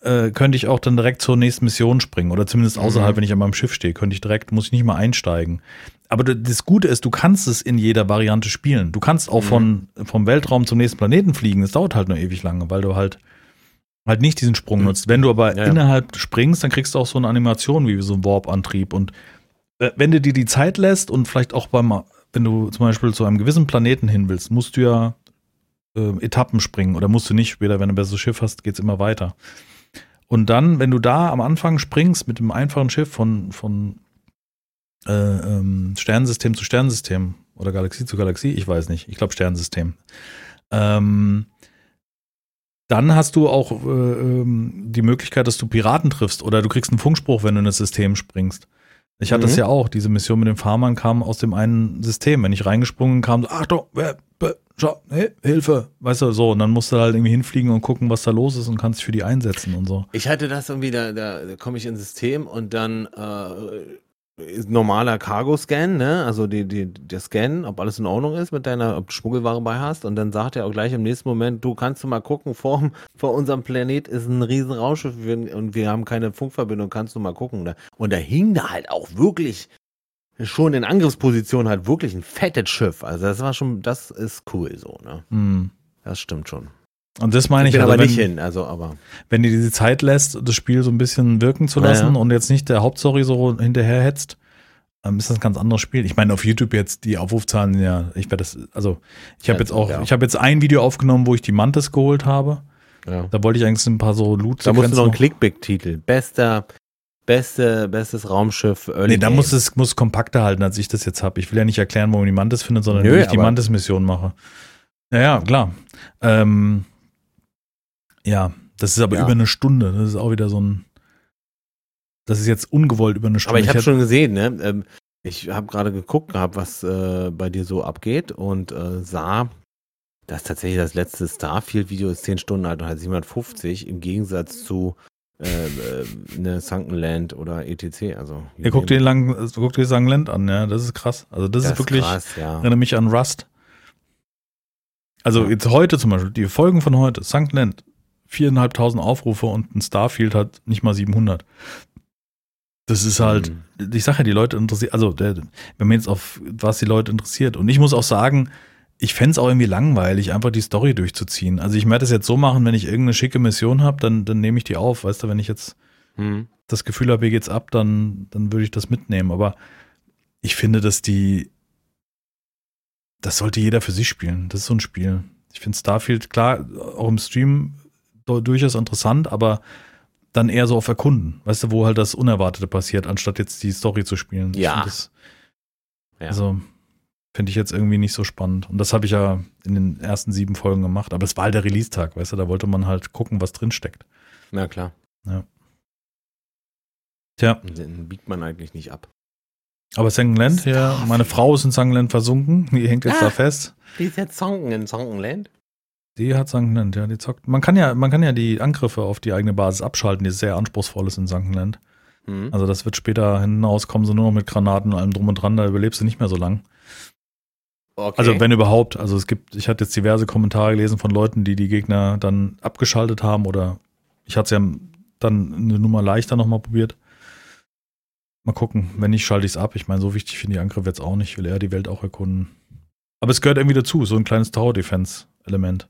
äh, 0.00 0.30
könnte 0.30 0.56
ich 0.56 0.68
auch 0.68 0.78
dann 0.78 0.96
direkt 0.96 1.22
zur 1.22 1.36
nächsten 1.36 1.64
Mission 1.64 2.00
springen. 2.00 2.30
Oder 2.30 2.46
zumindest 2.46 2.78
außerhalb, 2.78 3.12
Mhm. 3.12 3.16
wenn 3.16 3.24
ich 3.24 3.32
an 3.32 3.38
meinem 3.38 3.52
Schiff 3.54 3.72
stehe, 3.74 3.94
könnte 3.94 4.14
ich 4.14 4.20
direkt, 4.20 4.52
muss 4.52 4.66
ich 4.66 4.72
nicht 4.72 4.84
mal 4.84 4.94
einsteigen. 4.96 5.60
Aber 6.08 6.22
das 6.24 6.64
Gute 6.64 6.88
ist, 6.88 7.04
du 7.04 7.10
kannst 7.10 7.48
es 7.48 7.60
in 7.60 7.76
jeder 7.78 8.08
Variante 8.08 8.48
spielen. 8.48 8.92
Du 8.92 9.00
kannst 9.00 9.28
auch 9.28 9.42
Mhm. 9.42 9.46
von, 9.46 9.88
vom 10.04 10.26
Weltraum 10.26 10.66
zum 10.66 10.78
nächsten 10.78 10.96
Planeten 10.98 11.34
fliegen. 11.34 11.60
Das 11.62 11.72
dauert 11.72 11.94
halt 11.94 12.08
nur 12.08 12.16
ewig 12.16 12.42
lange, 12.42 12.70
weil 12.70 12.80
du 12.80 12.94
halt 12.96 13.18
halt 14.06 14.22
nicht 14.22 14.40
diesen 14.40 14.54
Sprung 14.54 14.78
Mhm. 14.78 14.84
nutzt. 14.86 15.08
Wenn 15.08 15.20
du 15.20 15.28
aber 15.28 15.54
Ja, 15.56 15.64
ja. 15.64 15.70
innerhalb 15.70 16.16
springst, 16.16 16.64
dann 16.64 16.70
kriegst 16.70 16.94
du 16.94 16.98
auch 16.98 17.06
so 17.06 17.18
eine 17.18 17.28
Animation 17.28 17.86
wie 17.86 18.00
so 18.00 18.14
ein 18.14 18.24
Warp-Antrieb. 18.24 18.94
Und 18.94 19.12
äh, 19.80 19.90
wenn 19.96 20.10
du 20.10 20.18
dir 20.20 20.32
die 20.32 20.46
Zeit 20.46 20.78
lässt 20.78 21.10
und 21.10 21.28
vielleicht 21.28 21.52
auch 21.52 21.66
beim, 21.66 21.92
wenn 22.32 22.42
du 22.44 22.70
zum 22.70 22.86
Beispiel 22.86 23.12
zu 23.12 23.26
einem 23.26 23.36
gewissen 23.36 23.66
Planeten 23.66 24.08
hin 24.08 24.30
willst, 24.30 24.50
musst 24.50 24.78
du 24.78 24.80
ja 24.80 25.14
äh, 25.94 26.24
Etappen 26.24 26.60
springen 26.60 26.96
oder 26.96 27.08
musst 27.08 27.28
du 27.28 27.34
nicht. 27.34 27.50
Später, 27.50 27.80
wenn 27.80 27.88
du 27.90 27.92
ein 27.92 27.96
besseres 27.96 28.20
Schiff 28.20 28.40
hast, 28.40 28.64
geht's 28.64 28.78
immer 28.78 28.98
weiter. 28.98 29.34
Und 30.28 30.46
dann, 30.50 30.78
wenn 30.78 30.90
du 30.90 30.98
da 30.98 31.30
am 31.30 31.40
Anfang 31.40 31.78
springst 31.78 32.28
mit 32.28 32.38
dem 32.38 32.52
einfachen 32.52 32.90
Schiff 32.90 33.10
von, 33.10 33.50
von 33.50 34.00
äh, 35.06 35.12
ähm, 35.12 35.94
Sternensystem 35.98 36.54
zu 36.54 36.64
Sternensystem 36.64 37.34
oder 37.54 37.72
Galaxie 37.72 38.04
zu 38.04 38.16
Galaxie, 38.16 38.52
ich 38.52 38.68
weiß 38.68 38.90
nicht, 38.90 39.08
ich 39.08 39.16
glaube 39.16 39.32
Sternensystem. 39.32 39.94
Ähm, 40.70 41.46
dann 42.88 43.14
hast 43.14 43.36
du 43.36 43.48
auch 43.48 43.72
äh, 43.72 43.86
ähm, 43.86 44.72
die 44.92 45.02
Möglichkeit, 45.02 45.46
dass 45.46 45.58
du 45.58 45.66
Piraten 45.66 46.10
triffst 46.10 46.42
oder 46.42 46.62
du 46.62 46.68
kriegst 46.68 46.90
einen 46.90 46.98
Funkspruch, 46.98 47.42
wenn 47.42 47.54
du 47.54 47.60
in 47.60 47.64
das 47.64 47.78
System 47.78 48.14
springst. 48.14 48.68
Ich 49.20 49.32
hatte 49.32 49.40
Mhm. 49.46 49.48
das 49.48 49.56
ja 49.56 49.66
auch, 49.66 49.88
diese 49.88 50.08
Mission 50.08 50.38
mit 50.38 50.48
den 50.48 50.56
Farmern 50.56 50.94
kam 50.94 51.22
aus 51.22 51.38
dem 51.38 51.52
einen 51.54 52.02
System. 52.02 52.42
Wenn 52.44 52.52
ich 52.52 52.64
reingesprungen 52.66 53.20
kam, 53.20 53.42
so, 53.42 53.48
Achtung, 53.48 53.82
wer, 53.92 54.16
wer, 54.38 54.54
schau, 54.76 55.02
hey, 55.10 55.30
Hilfe, 55.42 55.88
weißt 56.00 56.22
du, 56.22 56.30
so. 56.32 56.52
Und 56.52 56.60
dann 56.60 56.70
musst 56.70 56.92
du 56.92 56.98
halt 56.98 57.14
irgendwie 57.14 57.30
hinfliegen 57.32 57.70
und 57.72 57.80
gucken, 57.80 58.08
was 58.10 58.22
da 58.22 58.30
los 58.30 58.56
ist 58.56 58.68
und 58.68 58.76
kannst 58.78 59.00
dich 59.00 59.06
für 59.06 59.12
die 59.12 59.24
einsetzen 59.24 59.74
und 59.74 59.86
so. 59.86 60.04
Ich 60.12 60.28
hatte 60.28 60.46
das 60.46 60.68
irgendwie, 60.68 60.92
da, 60.92 61.12
da, 61.12 61.44
da 61.44 61.56
komme 61.56 61.78
ich 61.78 61.86
ins 61.86 61.98
System 61.98 62.46
und 62.46 62.72
dann 62.74 63.06
äh, 63.06 63.98
normaler 64.68 65.18
Cargo-Scan, 65.18 65.96
ne? 65.96 66.24
Also 66.24 66.46
die, 66.46 66.66
die, 66.66 66.86
der 66.86 67.20
Scan, 67.20 67.64
ob 67.64 67.80
alles 67.80 67.98
in 67.98 68.06
Ordnung 68.06 68.34
ist 68.36 68.52
mit 68.52 68.66
deiner, 68.66 68.96
ob 68.96 69.08
du 69.08 69.12
Schmuggelware 69.12 69.60
bei 69.60 69.78
hast. 69.78 70.04
Und 70.04 70.16
dann 70.16 70.32
sagt 70.32 70.56
er 70.56 70.66
auch 70.66 70.70
gleich 70.70 70.92
im 70.92 71.02
nächsten 71.02 71.28
Moment, 71.28 71.64
du 71.64 71.74
kannst 71.74 72.02
du 72.04 72.08
mal 72.08 72.20
gucken, 72.20 72.54
vor, 72.54 72.90
vor 73.16 73.34
unserem 73.34 73.62
Planet 73.62 74.06
ist 74.08 74.28
ein 74.28 74.42
riesen 74.42 74.72
Raumschiff 74.72 75.14
und 75.16 75.74
wir 75.74 75.90
haben 75.90 76.04
keine 76.04 76.32
Funkverbindung, 76.32 76.90
kannst 76.90 77.16
du 77.16 77.20
mal 77.20 77.34
gucken. 77.34 77.64
Ne? 77.64 77.74
Und 77.96 78.12
da 78.12 78.16
hing 78.16 78.54
da 78.54 78.70
halt 78.70 78.90
auch 78.90 79.08
wirklich 79.14 79.68
schon 80.40 80.74
in 80.74 80.84
Angriffsposition 80.84 81.68
halt 81.68 81.86
wirklich 81.86 82.14
ein 82.14 82.22
fettes 82.22 82.70
Schiff. 82.70 83.02
Also 83.02 83.26
das 83.26 83.40
war 83.40 83.54
schon, 83.54 83.82
das 83.82 84.10
ist 84.10 84.44
cool 84.52 84.78
so, 84.78 84.98
ne? 85.04 85.24
Hm. 85.30 85.70
Das 86.04 86.20
stimmt 86.20 86.48
schon. 86.48 86.68
Und 87.20 87.34
das 87.34 87.48
meine 87.50 87.68
Ich 87.68 87.74
ich, 87.74 87.80
bin 87.80 87.82
also 87.82 87.92
aber 87.92 88.02
wenn, 88.02 88.08
nicht 88.08 88.18
hin, 88.20 88.38
also 88.38 88.64
aber. 88.64 88.96
wenn 89.28 89.42
dir 89.42 89.50
diese 89.50 89.72
Zeit 89.72 90.02
lässt, 90.02 90.38
das 90.40 90.54
Spiel 90.54 90.82
so 90.82 90.90
ein 90.90 90.98
bisschen 90.98 91.40
wirken 91.42 91.68
zu 91.68 91.80
lassen 91.80 92.14
ja. 92.14 92.20
und 92.20 92.30
jetzt 92.30 92.48
nicht 92.48 92.68
der 92.68 92.82
Hauptstory 92.82 93.24
so 93.24 93.58
hinterherhetzt, 93.58 94.38
ähm, 95.04 95.18
ist 95.18 95.30
das 95.30 95.38
ein 95.38 95.40
ganz 95.40 95.56
anderes 95.56 95.80
Spiel. 95.80 96.04
Ich 96.04 96.16
meine, 96.16 96.32
auf 96.32 96.44
YouTube 96.44 96.74
jetzt 96.74 97.04
die 97.04 97.18
Aufrufzahlen, 97.18 97.78
ja, 97.80 98.10
ich 98.14 98.26
werde 98.26 98.38
das, 98.38 98.58
also 98.72 98.98
ich 99.42 99.48
habe 99.48 99.58
Ja, 99.58 99.62
jetzt 99.62 99.72
auch, 99.72 99.90
ja. 99.90 100.02
ich 100.02 100.12
habe 100.12 100.24
jetzt 100.24 100.36
ein 100.36 100.62
Video 100.62 100.82
aufgenommen, 100.82 101.26
wo 101.26 101.34
ich 101.34 101.42
die 101.42 101.52
Mantis 101.52 101.92
geholt 101.92 102.24
habe. 102.24 102.62
Ja. 103.06 103.26
Da 103.30 103.42
wollte 103.42 103.58
ich 103.58 103.64
eigentlich 103.64 103.86
ein 103.86 103.98
paar 103.98 104.14
so 104.14 104.36
loot 104.36 104.66
Da 104.66 104.72
musst 104.72 104.92
du 104.92 104.96
noch 104.96 105.04
einen 105.04 105.12
Clickback-Titel. 105.12 105.98
Bester, 105.98 106.66
beste, 107.26 107.88
bestes 107.88 108.28
Raumschiff 108.28 108.88
Early 108.88 109.08
Nee, 109.08 109.16
da 109.18 109.30
muss 109.30 109.52
es 109.52 109.76
muss 109.76 109.96
kompakter 109.96 110.42
halten, 110.42 110.62
als 110.62 110.78
ich 110.78 110.88
das 110.88 111.04
jetzt 111.04 111.22
habe. 111.22 111.40
Ich 111.40 111.50
will 111.50 111.58
ja 111.58 111.64
nicht 111.64 111.78
erklären, 111.78 112.12
wo 112.12 112.18
man 112.18 112.26
die 112.26 112.32
Mantis 112.32 112.62
findet, 112.62 112.84
sondern 112.84 113.04
Nö, 113.04 113.16
wie 113.16 113.20
ich 113.20 113.28
die 113.28 113.38
Mantis-Mission 113.38 114.04
mache. 114.04 114.34
Ja, 115.12 115.20
ja, 115.20 115.40
klar. 115.40 115.72
Ähm, 116.20 116.84
ja, 118.28 118.52
das 118.78 118.96
ist 118.96 119.02
aber 119.02 119.16
Ja. 119.16 119.22
über 119.22 119.32
eine 119.32 119.46
Stunde. 119.46 119.92
Das 119.92 120.08
ist 120.08 120.16
auch 120.16 120.30
wieder 120.30 120.48
so 120.48 120.60
ein. 120.60 120.84
Das 122.26 122.38
ist 122.40 122.46
jetzt 122.46 122.72
ungewollt 122.72 123.16
über 123.16 123.28
eine 123.28 123.40
Stunde. 123.40 123.58
Aber 123.58 123.60
ich 123.64 123.68
habe 123.68 123.82
schon 123.82 123.98
gesehen, 123.98 124.32
ne? 124.34 124.56
Ähm, 124.62 124.84
ich 125.22 125.48
habe 125.50 125.66
gerade 125.66 125.92
geguckt 125.92 126.32
gehabt, 126.32 126.56
was 126.56 126.82
äh, 126.84 127.30
bei 127.30 127.50
dir 127.50 127.64
so 127.64 127.82
abgeht 127.82 128.30
und 128.32 128.70
äh, 128.70 129.02
sah, 129.02 129.48
dass 130.26 130.44
tatsächlich 130.44 130.78
das 130.78 130.94
letzte 130.94 131.26
Starfield-Video 131.26 132.10
ist 132.10 132.22
10 132.24 132.38
Stunden 132.38 132.66
alt 132.66 132.82
und 132.82 132.88
hat 132.88 132.98
750 132.98 133.88
im 133.88 134.00
Gegensatz 134.00 134.64
zu 134.64 134.94
äh, 135.42 135.66
äh, 135.66 136.04
ne 136.36 136.60
Sunken 136.60 136.94
Land 136.94 137.34
oder 137.34 137.66
ETC. 137.66 138.16
Also 138.16 138.42
Ja, 138.58 138.70
guck 138.70 138.86
dir 138.86 139.00
lang, 139.00 139.50
guck 139.54 139.72
dir 139.72 139.86
Sangland 139.86 140.28
an, 140.28 140.48
ja, 140.48 140.66
das 140.66 140.84
ist 140.84 140.94
krass. 140.94 141.26
Also 141.30 141.48
das, 141.48 141.62
das 141.62 141.72
ist 141.72 141.78
wirklich, 141.78 142.02
krass, 142.02 142.36
ja. 142.36 142.58
erinnert 142.58 142.78
mich 142.78 142.96
an 142.96 143.08
Rust. 143.08 143.46
Also 145.24 145.44
Ja. 145.44 145.50
jetzt 145.50 145.66
heute 145.68 145.98
zum 145.98 146.10
Beispiel, 146.10 146.30
die 146.30 146.46
Folgen 146.46 146.80
von 146.80 146.96
heute, 146.96 147.24
St. 147.24 147.52
Land, 147.52 147.84
viereinhalbtausend 148.28 149.02
Aufrufe 149.02 149.46
und 149.46 149.74
ein 149.74 149.80
Starfield 149.80 150.34
hat 150.34 150.60
nicht 150.66 150.82
mal 150.82 150.94
700. 150.94 151.44
Das 152.86 153.04
ist 153.04 153.20
halt, 153.20 153.52
Mhm. 153.78 153.92
ich 153.92 154.04
sage 154.04 154.18
ja, 154.18 154.24
die 154.24 154.30
Leute 154.30 154.56
interessiert, 154.56 154.92
also 154.94 155.12
der, 155.12 155.36
wenn 155.36 155.88
man 155.88 155.92
jetzt 155.96 156.08
auf 156.08 156.40
was 156.44 156.78
die 156.78 156.84
Leute 156.86 157.10
interessiert. 157.10 157.56
Und 157.56 157.68
ich 157.68 157.78
muss 157.78 157.92
auch 157.92 158.02
sagen, 158.02 158.50
ich 158.98 159.14
fänd's 159.14 159.38
auch 159.38 159.46
irgendwie 159.48 159.66
langweilig, 159.66 160.32
einfach 160.32 160.50
die 160.50 160.60
Story 160.60 160.94
durchzuziehen. 160.94 161.60
Also 161.60 161.76
ich 161.76 161.84
werde 161.86 162.00
das 162.00 162.10
jetzt 162.10 162.26
so 162.26 162.36
machen, 162.36 162.64
wenn 162.64 162.74
ich 162.74 162.84
irgendeine 162.84 163.14
schicke 163.14 163.38
Mission 163.38 163.82
habe, 163.82 163.98
dann, 164.00 164.24
dann 164.24 164.40
nehme 164.40 164.58
ich 164.58 164.64
die 164.64 164.76
auf. 164.76 165.04
Weißt 165.04 165.22
du, 165.22 165.28
wenn 165.28 165.38
ich 165.38 165.48
jetzt 165.48 165.76
Hm. 166.16 166.48
das 166.66 166.84
Gefühl 166.84 167.10
habe, 167.12 167.24
hier 167.26 167.30
geht's 167.30 167.48
ab, 167.48 167.70
dann, 167.70 168.26
dann 168.30 168.52
würde 168.52 168.64
ich 168.64 168.70
das 168.72 168.90
mitnehmen. 168.90 169.30
Aber 169.32 169.54
ich 170.40 170.56
finde, 170.56 170.80
dass 170.80 171.00
die, 171.02 171.50
das 173.20 173.38
sollte 173.38 173.60
jeder 173.60 173.80
für 173.80 173.92
sich 173.92 174.08
spielen. 174.08 174.48
Das 174.48 174.60
ist 174.62 174.66
so 174.66 174.74
ein 174.74 174.80
Spiel. 174.80 175.22
Ich 175.52 175.60
finde 175.60 175.78
Starfield, 175.78 176.30
klar, 176.30 176.66
auch 176.96 177.08
im 177.08 177.18
Stream 177.18 177.74
durchaus 178.28 178.74
interessant, 178.74 179.30
aber 179.32 179.60
dann 180.32 180.48
eher 180.48 180.66
so 180.66 180.76
auf 180.76 180.86
Erkunden. 180.88 181.40
Weißt 181.44 181.62
du, 181.64 181.70
wo 181.70 181.86
halt 181.86 181.98
das 181.98 182.14
Unerwartete 182.14 182.66
passiert, 182.66 183.06
anstatt 183.06 183.38
jetzt 183.38 183.62
die 183.62 183.72
Story 183.72 184.04
zu 184.04 184.16
spielen. 184.16 184.52
Ja. 184.54 184.74
find 184.74 184.86
Das, 184.86 185.10
Ja. 186.20 186.26
Also 186.28 186.60
finde 187.34 187.50
ich 187.50 187.56
jetzt 187.56 187.72
irgendwie 187.72 187.98
nicht 187.98 188.12
so 188.12 188.24
spannend. 188.24 188.68
Und 188.68 188.78
das 188.78 188.92
habe 188.92 189.06
ich 189.06 189.12
ja 189.12 189.40
in 189.64 189.74
den 189.74 190.00
ersten 190.00 190.32
sieben 190.32 190.54
Folgen 190.54 190.82
gemacht. 190.82 191.12
Aber 191.14 191.24
es 191.24 191.36
war 191.36 191.44
halt 191.44 191.54
der 191.54 191.64
Release-Tag, 191.64 192.16
weißt 192.16 192.32
du, 192.32 192.36
da 192.36 192.48
wollte 192.48 192.66
man 192.66 192.86
halt 192.86 193.12
gucken, 193.12 193.40
was 193.40 193.52
drin 193.52 193.70
steckt. 193.70 194.04
Na 194.50 194.66
klar. 194.68 194.92
Tja, 197.36 197.54
Den 197.54 198.08
biegt 198.08 198.28
man 198.28 198.42
eigentlich 198.42 198.74
nicht 198.74 198.90
ab. 198.90 199.08
aber 199.96 200.10
Sangenland, 200.10 200.64
ja, 200.64 201.02
meine 201.06 201.24
Frau 201.24 201.54
ist 201.54 201.64
in 201.64 201.70
Sangenland 201.70 202.10
versunken, 202.10 202.66
die 202.72 202.88
hängt 202.88 203.04
jetzt 203.04 203.22
Ah. 203.22 203.26
da 203.26 203.30
fest. 203.30 203.74
Die 203.98 204.04
ist 204.04 204.16
jetzt 204.16 204.36
Zonken 204.36 204.72
in 204.72 204.86
Zonkenland? 204.86 205.48
Die 206.18 206.34
hat 206.34 206.48
Sangenland, 206.48 206.96
ja, 206.96 207.06
die 207.06 207.16
zockt. 207.16 207.46
Man 207.46 207.60
kann 207.60 207.76
ja, 207.76 207.94
man 207.94 208.10
kann 208.10 208.22
ja 208.22 208.32
die 208.32 208.60
Angriffe 208.60 209.02
auf 209.02 209.20
die 209.20 209.32
eigene 209.32 209.54
Basis 209.54 209.82
abschalten, 209.82 210.24
die 210.24 210.30
sehr 210.30 210.56
anspruchsvoll 210.56 211.06
ist 211.06 211.16
in 211.16 211.28
Sangenland. 211.28 211.78
Hm. 212.26 212.50
Also 212.52 212.66
das 212.66 212.84
wird 212.84 212.96
später 212.96 213.40
hinaus 213.40 213.86
kommen, 213.86 214.04
so 214.04 214.14
nur 214.14 214.26
noch 214.26 214.32
mit 214.32 214.46
Granaten 214.46 214.92
und 214.92 214.98
allem 214.98 215.12
drum 215.12 215.28
und 215.28 215.36
dran, 215.36 215.56
da 215.56 215.66
überlebst 215.66 216.00
du 216.00 216.04
nicht 216.04 216.18
mehr 216.18 216.28
so 216.28 216.36
lang. 216.36 216.62
Okay. 217.94 218.14
Also 218.16 218.38
wenn 218.38 218.52
überhaupt, 218.52 218.96
also 218.96 219.16
es 219.16 219.26
gibt, 219.26 219.56
ich 219.56 219.68
hatte 219.68 219.84
jetzt 219.84 219.96
diverse 219.96 220.26
Kommentare 220.26 220.72
gelesen 220.72 220.98
von 220.98 221.10
Leuten, 221.10 221.44
die 221.44 221.56
die 221.56 221.68
Gegner 221.68 222.18
dann 222.18 222.56
abgeschaltet 222.60 223.22
haben 223.22 223.46
oder 223.46 223.78
ich 224.24 224.36
hatte 224.36 224.44
es 224.44 224.50
ja 224.50 224.78
dann 225.18 225.54
eine 225.54 225.78
Nummer 225.78 226.02
leichter 226.02 226.36
nochmal 226.36 226.60
probiert. 226.60 226.96
Mal 228.44 228.52
gucken, 228.52 228.90
wenn 228.98 229.10
nicht, 229.10 229.26
schalte 229.26 229.46
ich 229.46 229.52
es 229.52 229.56
ab. 229.56 229.74
Ich 229.74 229.88
meine, 229.88 230.00
so 230.00 230.14
wichtig 230.14 230.38
finde 230.38 230.52
ich 230.52 230.56
die 230.58 230.62
Angriffe 230.62 230.88
jetzt 230.88 231.00
auch 231.00 231.16
nicht, 231.16 231.30
ich 231.30 231.38
will 231.38 231.46
eher 231.46 231.58
die 231.58 231.72
Welt 231.72 231.88
auch 231.88 232.02
erkunden. 232.02 232.48
Aber 233.20 233.32
es 233.32 233.40
gehört 233.40 233.58
irgendwie 233.58 233.74
dazu, 233.74 234.04
so 234.04 234.16
ein 234.16 234.24
kleines 234.24 234.52
Tower-Defense-Element. 234.52 235.88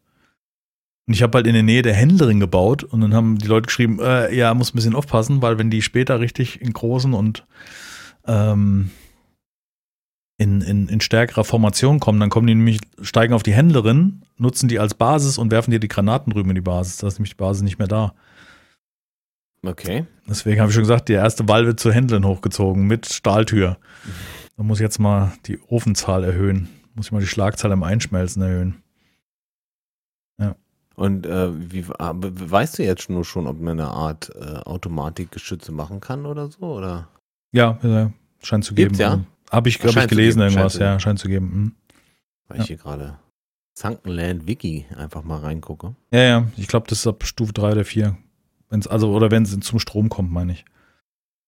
Und 1.09 1.15
ich 1.15 1.23
habe 1.23 1.39
halt 1.39 1.47
in 1.47 1.55
der 1.55 1.63
Nähe 1.63 1.81
der 1.81 1.95
Händlerin 1.95 2.39
gebaut 2.39 2.85
und 2.85 3.01
dann 3.01 3.15
haben 3.15 3.39
die 3.39 3.47
Leute 3.47 3.67
geschrieben, 3.67 3.99
äh, 3.99 4.33
ja, 4.35 4.53
muss 4.53 4.75
ein 4.75 4.77
bisschen 4.77 4.95
aufpassen, 4.95 5.41
weil 5.41 5.59
wenn 5.59 5.71
die 5.71 5.81
später 5.81 6.21
richtig 6.21 6.61
in 6.61 6.75
großen 6.75 7.15
und 7.15 7.47
ähm, 8.27 8.91
in, 10.37 10.61
in, 10.61 10.87
in 10.87 11.01
stärkerer 11.01 11.45
Formation 11.45 11.99
kommen, 11.99 12.21
dann 12.21 12.29
kommen 12.29 12.47
die 12.47 12.55
nämlich, 12.55 12.81
steigen 13.01 13.33
auf 13.33 13.43
die 13.43 13.55
Händlerin, 13.55 14.21
nutzen 14.37 14.69
die 14.69 14.79
als 14.79 14.93
Basis 14.93 15.39
und 15.39 15.51
werfen 15.51 15.71
dir 15.71 15.81
die 15.81 15.89
Granaten 15.89 16.31
drüben 16.31 16.51
in 16.51 16.57
die 16.57 16.61
Basis. 16.61 16.99
Da 16.99 17.07
ist 17.07 17.19
nämlich 17.19 17.31
die 17.31 17.37
Basis 17.37 17.63
nicht 17.63 17.79
mehr 17.79 17.89
da. 17.89 18.13
okay. 19.65 20.05
Deswegen 20.29 20.61
habe 20.61 20.69
ich 20.69 20.75
schon 20.75 20.85
gesagt, 20.85 21.09
die 21.09 21.15
erste 21.15 21.49
Wahl 21.49 21.65
wird 21.65 21.81
zur 21.81 21.95
Händlerin 21.95 22.27
hochgezogen 22.27 22.87
mit 22.87 23.11
Stahltür. 23.11 23.79
Da 24.59 24.63
muss 24.63 24.79
ich 24.79 24.83
jetzt 24.83 24.99
mal 24.99 25.33
die 25.47 25.59
Ofenzahl 25.69 26.23
erhöhen. 26.23 26.69
Muss 26.95 27.07
ich 27.07 27.13
mal 27.13 27.21
die 27.21 27.27
Schlagzahl 27.27 27.73
im 27.73 27.83
Einschmelzen 27.83 28.43
erhöhen. 28.43 28.83
Und 30.99 31.27
äh, 31.27 31.71
wie, 31.71 31.85
ah, 32.01 32.13
weißt 32.17 32.81
du 32.81 32.83
jetzt 32.83 33.09
nur 33.09 33.25
schon, 33.25 33.47
ob 33.47 33.61
man 33.61 33.79
eine 33.79 33.89
Art 33.89 34.33
äh, 34.35 34.57
Automatikgeschütze 34.65 35.71
machen 35.71 36.01
kann 36.01 36.27
oder 36.27 36.51
so? 36.51 36.75
Oder? 36.75 37.07
Ja, 37.53 37.79
äh, 37.85 38.11
scheint 38.45 38.65
zu 38.65 38.75
geben. 38.75 38.89
Gibt's, 38.89 38.99
ja? 38.99 39.21
Habe 39.53 39.69
ich, 39.69 39.79
hab 39.79 39.97
ich 39.97 40.09
gelesen 40.09 40.41
geben, 40.41 40.51
irgendwas. 40.51 40.73
scheint 40.73 40.81
Ja, 40.81 40.99
scheint 40.99 41.21
zu 41.21 41.29
geben. 41.29 41.53
Hm. 41.53 41.73
Weil 42.49 42.57
Ja. 42.57 42.63
ich 42.63 42.67
hier 42.67 42.79
gerade 42.79 43.17
Zankenland 43.75 44.49
Wiki 44.49 44.87
einfach 44.97 45.23
mal 45.23 45.39
reingucke. 45.39 45.95
Ja, 46.11 46.21
ja, 46.21 46.47
ich 46.57 46.67
glaube, 46.67 46.89
das 46.89 46.99
ist 46.99 47.07
ab 47.07 47.25
Stufe 47.25 47.53
3 47.53 47.71
oder 47.71 47.85
4. 47.85 48.19
Wenn's, 48.69 48.89
also, 48.89 49.13
oder 49.15 49.31
wenn 49.31 49.45
es 49.45 49.57
zum 49.61 49.79
Strom 49.79 50.09
kommt, 50.09 50.33
meine 50.33 50.51
ich. 50.51 50.65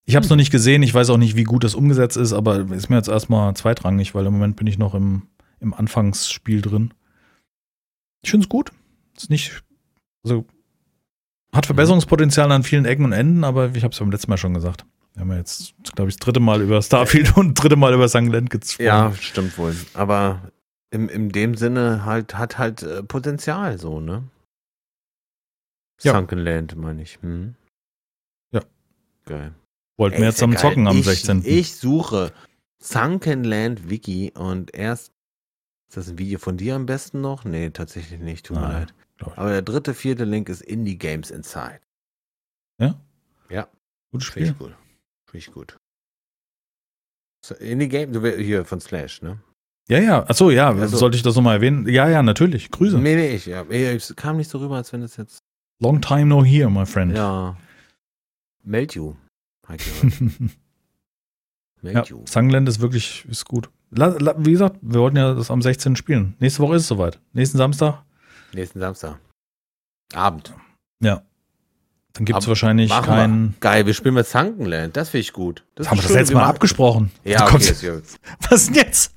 Ich 0.04 0.14
habe 0.14 0.22
es 0.22 0.30
noch 0.30 0.36
nicht 0.36 0.52
gesehen, 0.52 0.84
ich 0.84 0.94
weiß 0.94 1.10
auch 1.10 1.16
nicht, 1.16 1.34
wie 1.34 1.42
gut 1.42 1.64
das 1.64 1.74
umgesetzt 1.74 2.16
ist, 2.16 2.32
aber 2.32 2.70
ist 2.70 2.88
mir 2.88 2.96
jetzt 2.98 3.08
erstmal 3.08 3.52
zweitrangig, 3.56 4.14
weil 4.14 4.26
im 4.26 4.32
Moment 4.32 4.54
bin 4.54 4.68
ich 4.68 4.78
noch 4.78 4.94
im, 4.94 5.22
im 5.58 5.74
Anfangsspiel 5.74 6.62
drin. 6.62 6.94
Ich 8.22 8.30
finde 8.30 8.44
es 8.44 8.48
gut. 8.48 8.70
Ist 9.20 9.30
nicht, 9.30 9.62
also 10.24 10.46
hat 11.52 11.66
Verbesserungspotenzial 11.66 12.50
an 12.52 12.62
vielen 12.62 12.84
Ecken 12.84 13.04
und 13.04 13.12
Enden, 13.12 13.44
aber 13.44 13.74
ich 13.74 13.82
habe 13.82 13.92
es 13.92 13.98
beim 13.98 14.10
letzten 14.10 14.30
Mal 14.30 14.36
schon 14.36 14.54
gesagt. 14.54 14.84
Wir 15.14 15.22
haben 15.22 15.30
ja 15.30 15.38
jetzt, 15.38 15.74
glaube 15.94 16.08
ich, 16.08 16.16
das 16.16 16.24
dritte 16.24 16.40
Mal 16.40 16.62
über 16.62 16.80
Starfield 16.80 17.36
und 17.36 17.58
das 17.58 17.62
dritte 17.62 17.76
Mal 17.76 17.92
über 17.92 18.08
St. 18.08 18.28
Land 18.28 18.50
gesprochen. 18.50 18.86
Ja, 18.86 19.12
stimmt 19.12 19.58
wohl. 19.58 19.74
Aber 19.94 20.52
im, 20.90 21.08
in 21.08 21.30
dem 21.30 21.56
Sinne 21.56 22.04
halt 22.04 22.38
hat 22.38 22.58
halt 22.58 22.82
äh, 22.82 23.02
Potenzial 23.02 23.78
so, 23.78 24.00
ne? 24.00 24.24
Ja. 26.02 26.14
Sunkenland, 26.14 26.76
meine 26.76 27.02
ich. 27.02 27.18
Hm. 27.20 27.56
Ja. 28.52 28.62
Geil. 29.26 29.52
Wollten 29.98 30.16
wir 30.16 30.22
Ey, 30.22 30.26
jetzt 30.28 30.36
ist 30.36 30.40
ja 30.40 30.44
am 30.46 30.52
geil. 30.52 30.60
Zocken 30.60 30.88
am 30.88 30.96
ich, 30.96 31.04
16. 31.04 31.42
Ich 31.44 31.74
suche 31.74 32.32
Sunkenland 32.78 33.90
Wiki 33.90 34.32
und 34.34 34.74
erst. 34.74 35.12
Ist 35.88 35.96
das 35.96 36.08
ein 36.08 36.18
Video 36.18 36.38
von 36.38 36.56
dir 36.56 36.76
am 36.76 36.86
besten 36.86 37.20
noch? 37.20 37.44
Nee, 37.44 37.70
tatsächlich 37.70 38.20
nicht. 38.20 38.46
Tut 38.46 38.56
mir 38.56 38.62
leid. 38.62 38.94
Glaub 39.20 39.32
ich. 39.32 39.38
Aber 39.38 39.50
der 39.50 39.62
dritte, 39.62 39.94
vierte 39.94 40.24
Link 40.24 40.48
ist 40.48 40.60
Indie 40.62 40.98
Games 40.98 41.30
Inside. 41.30 41.80
Gutes 44.12 44.26
Finde 44.28 44.48
Spiel. 44.48 44.50
ich 44.50 44.58
gut. 44.58 44.74
Ich 45.32 45.52
gut. 45.52 45.76
So, 47.46 47.54
Indie 47.54 47.86
Game, 47.88 48.12
du 48.12 48.26
hier 48.26 48.64
von 48.64 48.80
Slash, 48.80 49.22
ne? 49.22 49.38
Ja, 49.88 49.98
ja. 50.00 50.28
Achso, 50.28 50.50
ja. 50.50 50.70
Also- 50.70 50.96
sollte 50.96 51.16
ich 51.16 51.22
das 51.22 51.36
nochmal 51.36 51.54
erwähnen? 51.56 51.86
Ja, 51.88 52.08
ja, 52.08 52.20
natürlich. 52.20 52.72
Grüße. 52.72 52.98
Nee, 52.98 53.14
nee, 53.14 53.36
ich, 53.36 53.46
ja. 53.46 53.62
Es 53.62 54.12
kam 54.16 54.36
nicht 54.36 54.50
so 54.50 54.58
rüber, 54.58 54.74
als 54.76 54.92
wenn 54.92 55.02
es 55.02 55.16
jetzt. 55.16 55.38
Long 55.80 56.00
time 56.00 56.26
no 56.26 56.44
here, 56.44 56.68
my 56.68 56.84
friend. 56.86 57.16
Ja. 57.16 57.56
Meld 58.64 58.96
you. 58.96 59.14
Meld 61.82 61.94
Ja, 61.94 62.02
you. 62.04 62.22
Sangland 62.26 62.68
ist 62.68 62.80
wirklich 62.80 63.24
ist 63.26 63.44
gut. 63.44 63.70
La, 63.90 64.08
la, 64.18 64.34
wie 64.38 64.50
gesagt, 64.52 64.76
wir 64.82 65.00
wollten 65.00 65.16
ja 65.16 65.34
das 65.34 65.52
am 65.52 65.62
16. 65.62 65.94
spielen. 65.94 66.34
Nächste 66.40 66.62
Woche 66.62 66.74
ist 66.74 66.82
es 66.82 66.88
soweit. 66.88 67.20
Nächsten 67.32 67.58
Samstag. 67.58 68.02
Nächsten 68.52 68.80
Samstag. 68.80 69.18
Abend. 70.14 70.52
Ja. 71.02 71.22
Dann 72.14 72.24
gibt 72.24 72.38
es 72.40 72.48
wahrscheinlich 72.48 72.90
keinen. 72.90 73.54
Geil, 73.60 73.86
wir 73.86 73.94
spielen 73.94 74.14
mit 74.14 74.26
Sunkenland. 74.26 74.96
Das 74.96 75.10
finde 75.10 75.22
ich 75.22 75.32
gut. 75.32 75.64
Das 75.76 75.88
Haben 75.88 75.98
wir 75.98 76.02
das 76.02 76.12
letzte 76.12 76.34
Mal 76.34 76.44
abgesprochen? 76.44 77.12
Ja, 77.24 77.42
okay, 77.42 77.50
kommst- 77.52 77.82
ja, 77.82 77.92
Was 78.50 78.66
denn 78.66 78.74
jetzt? 78.74 79.14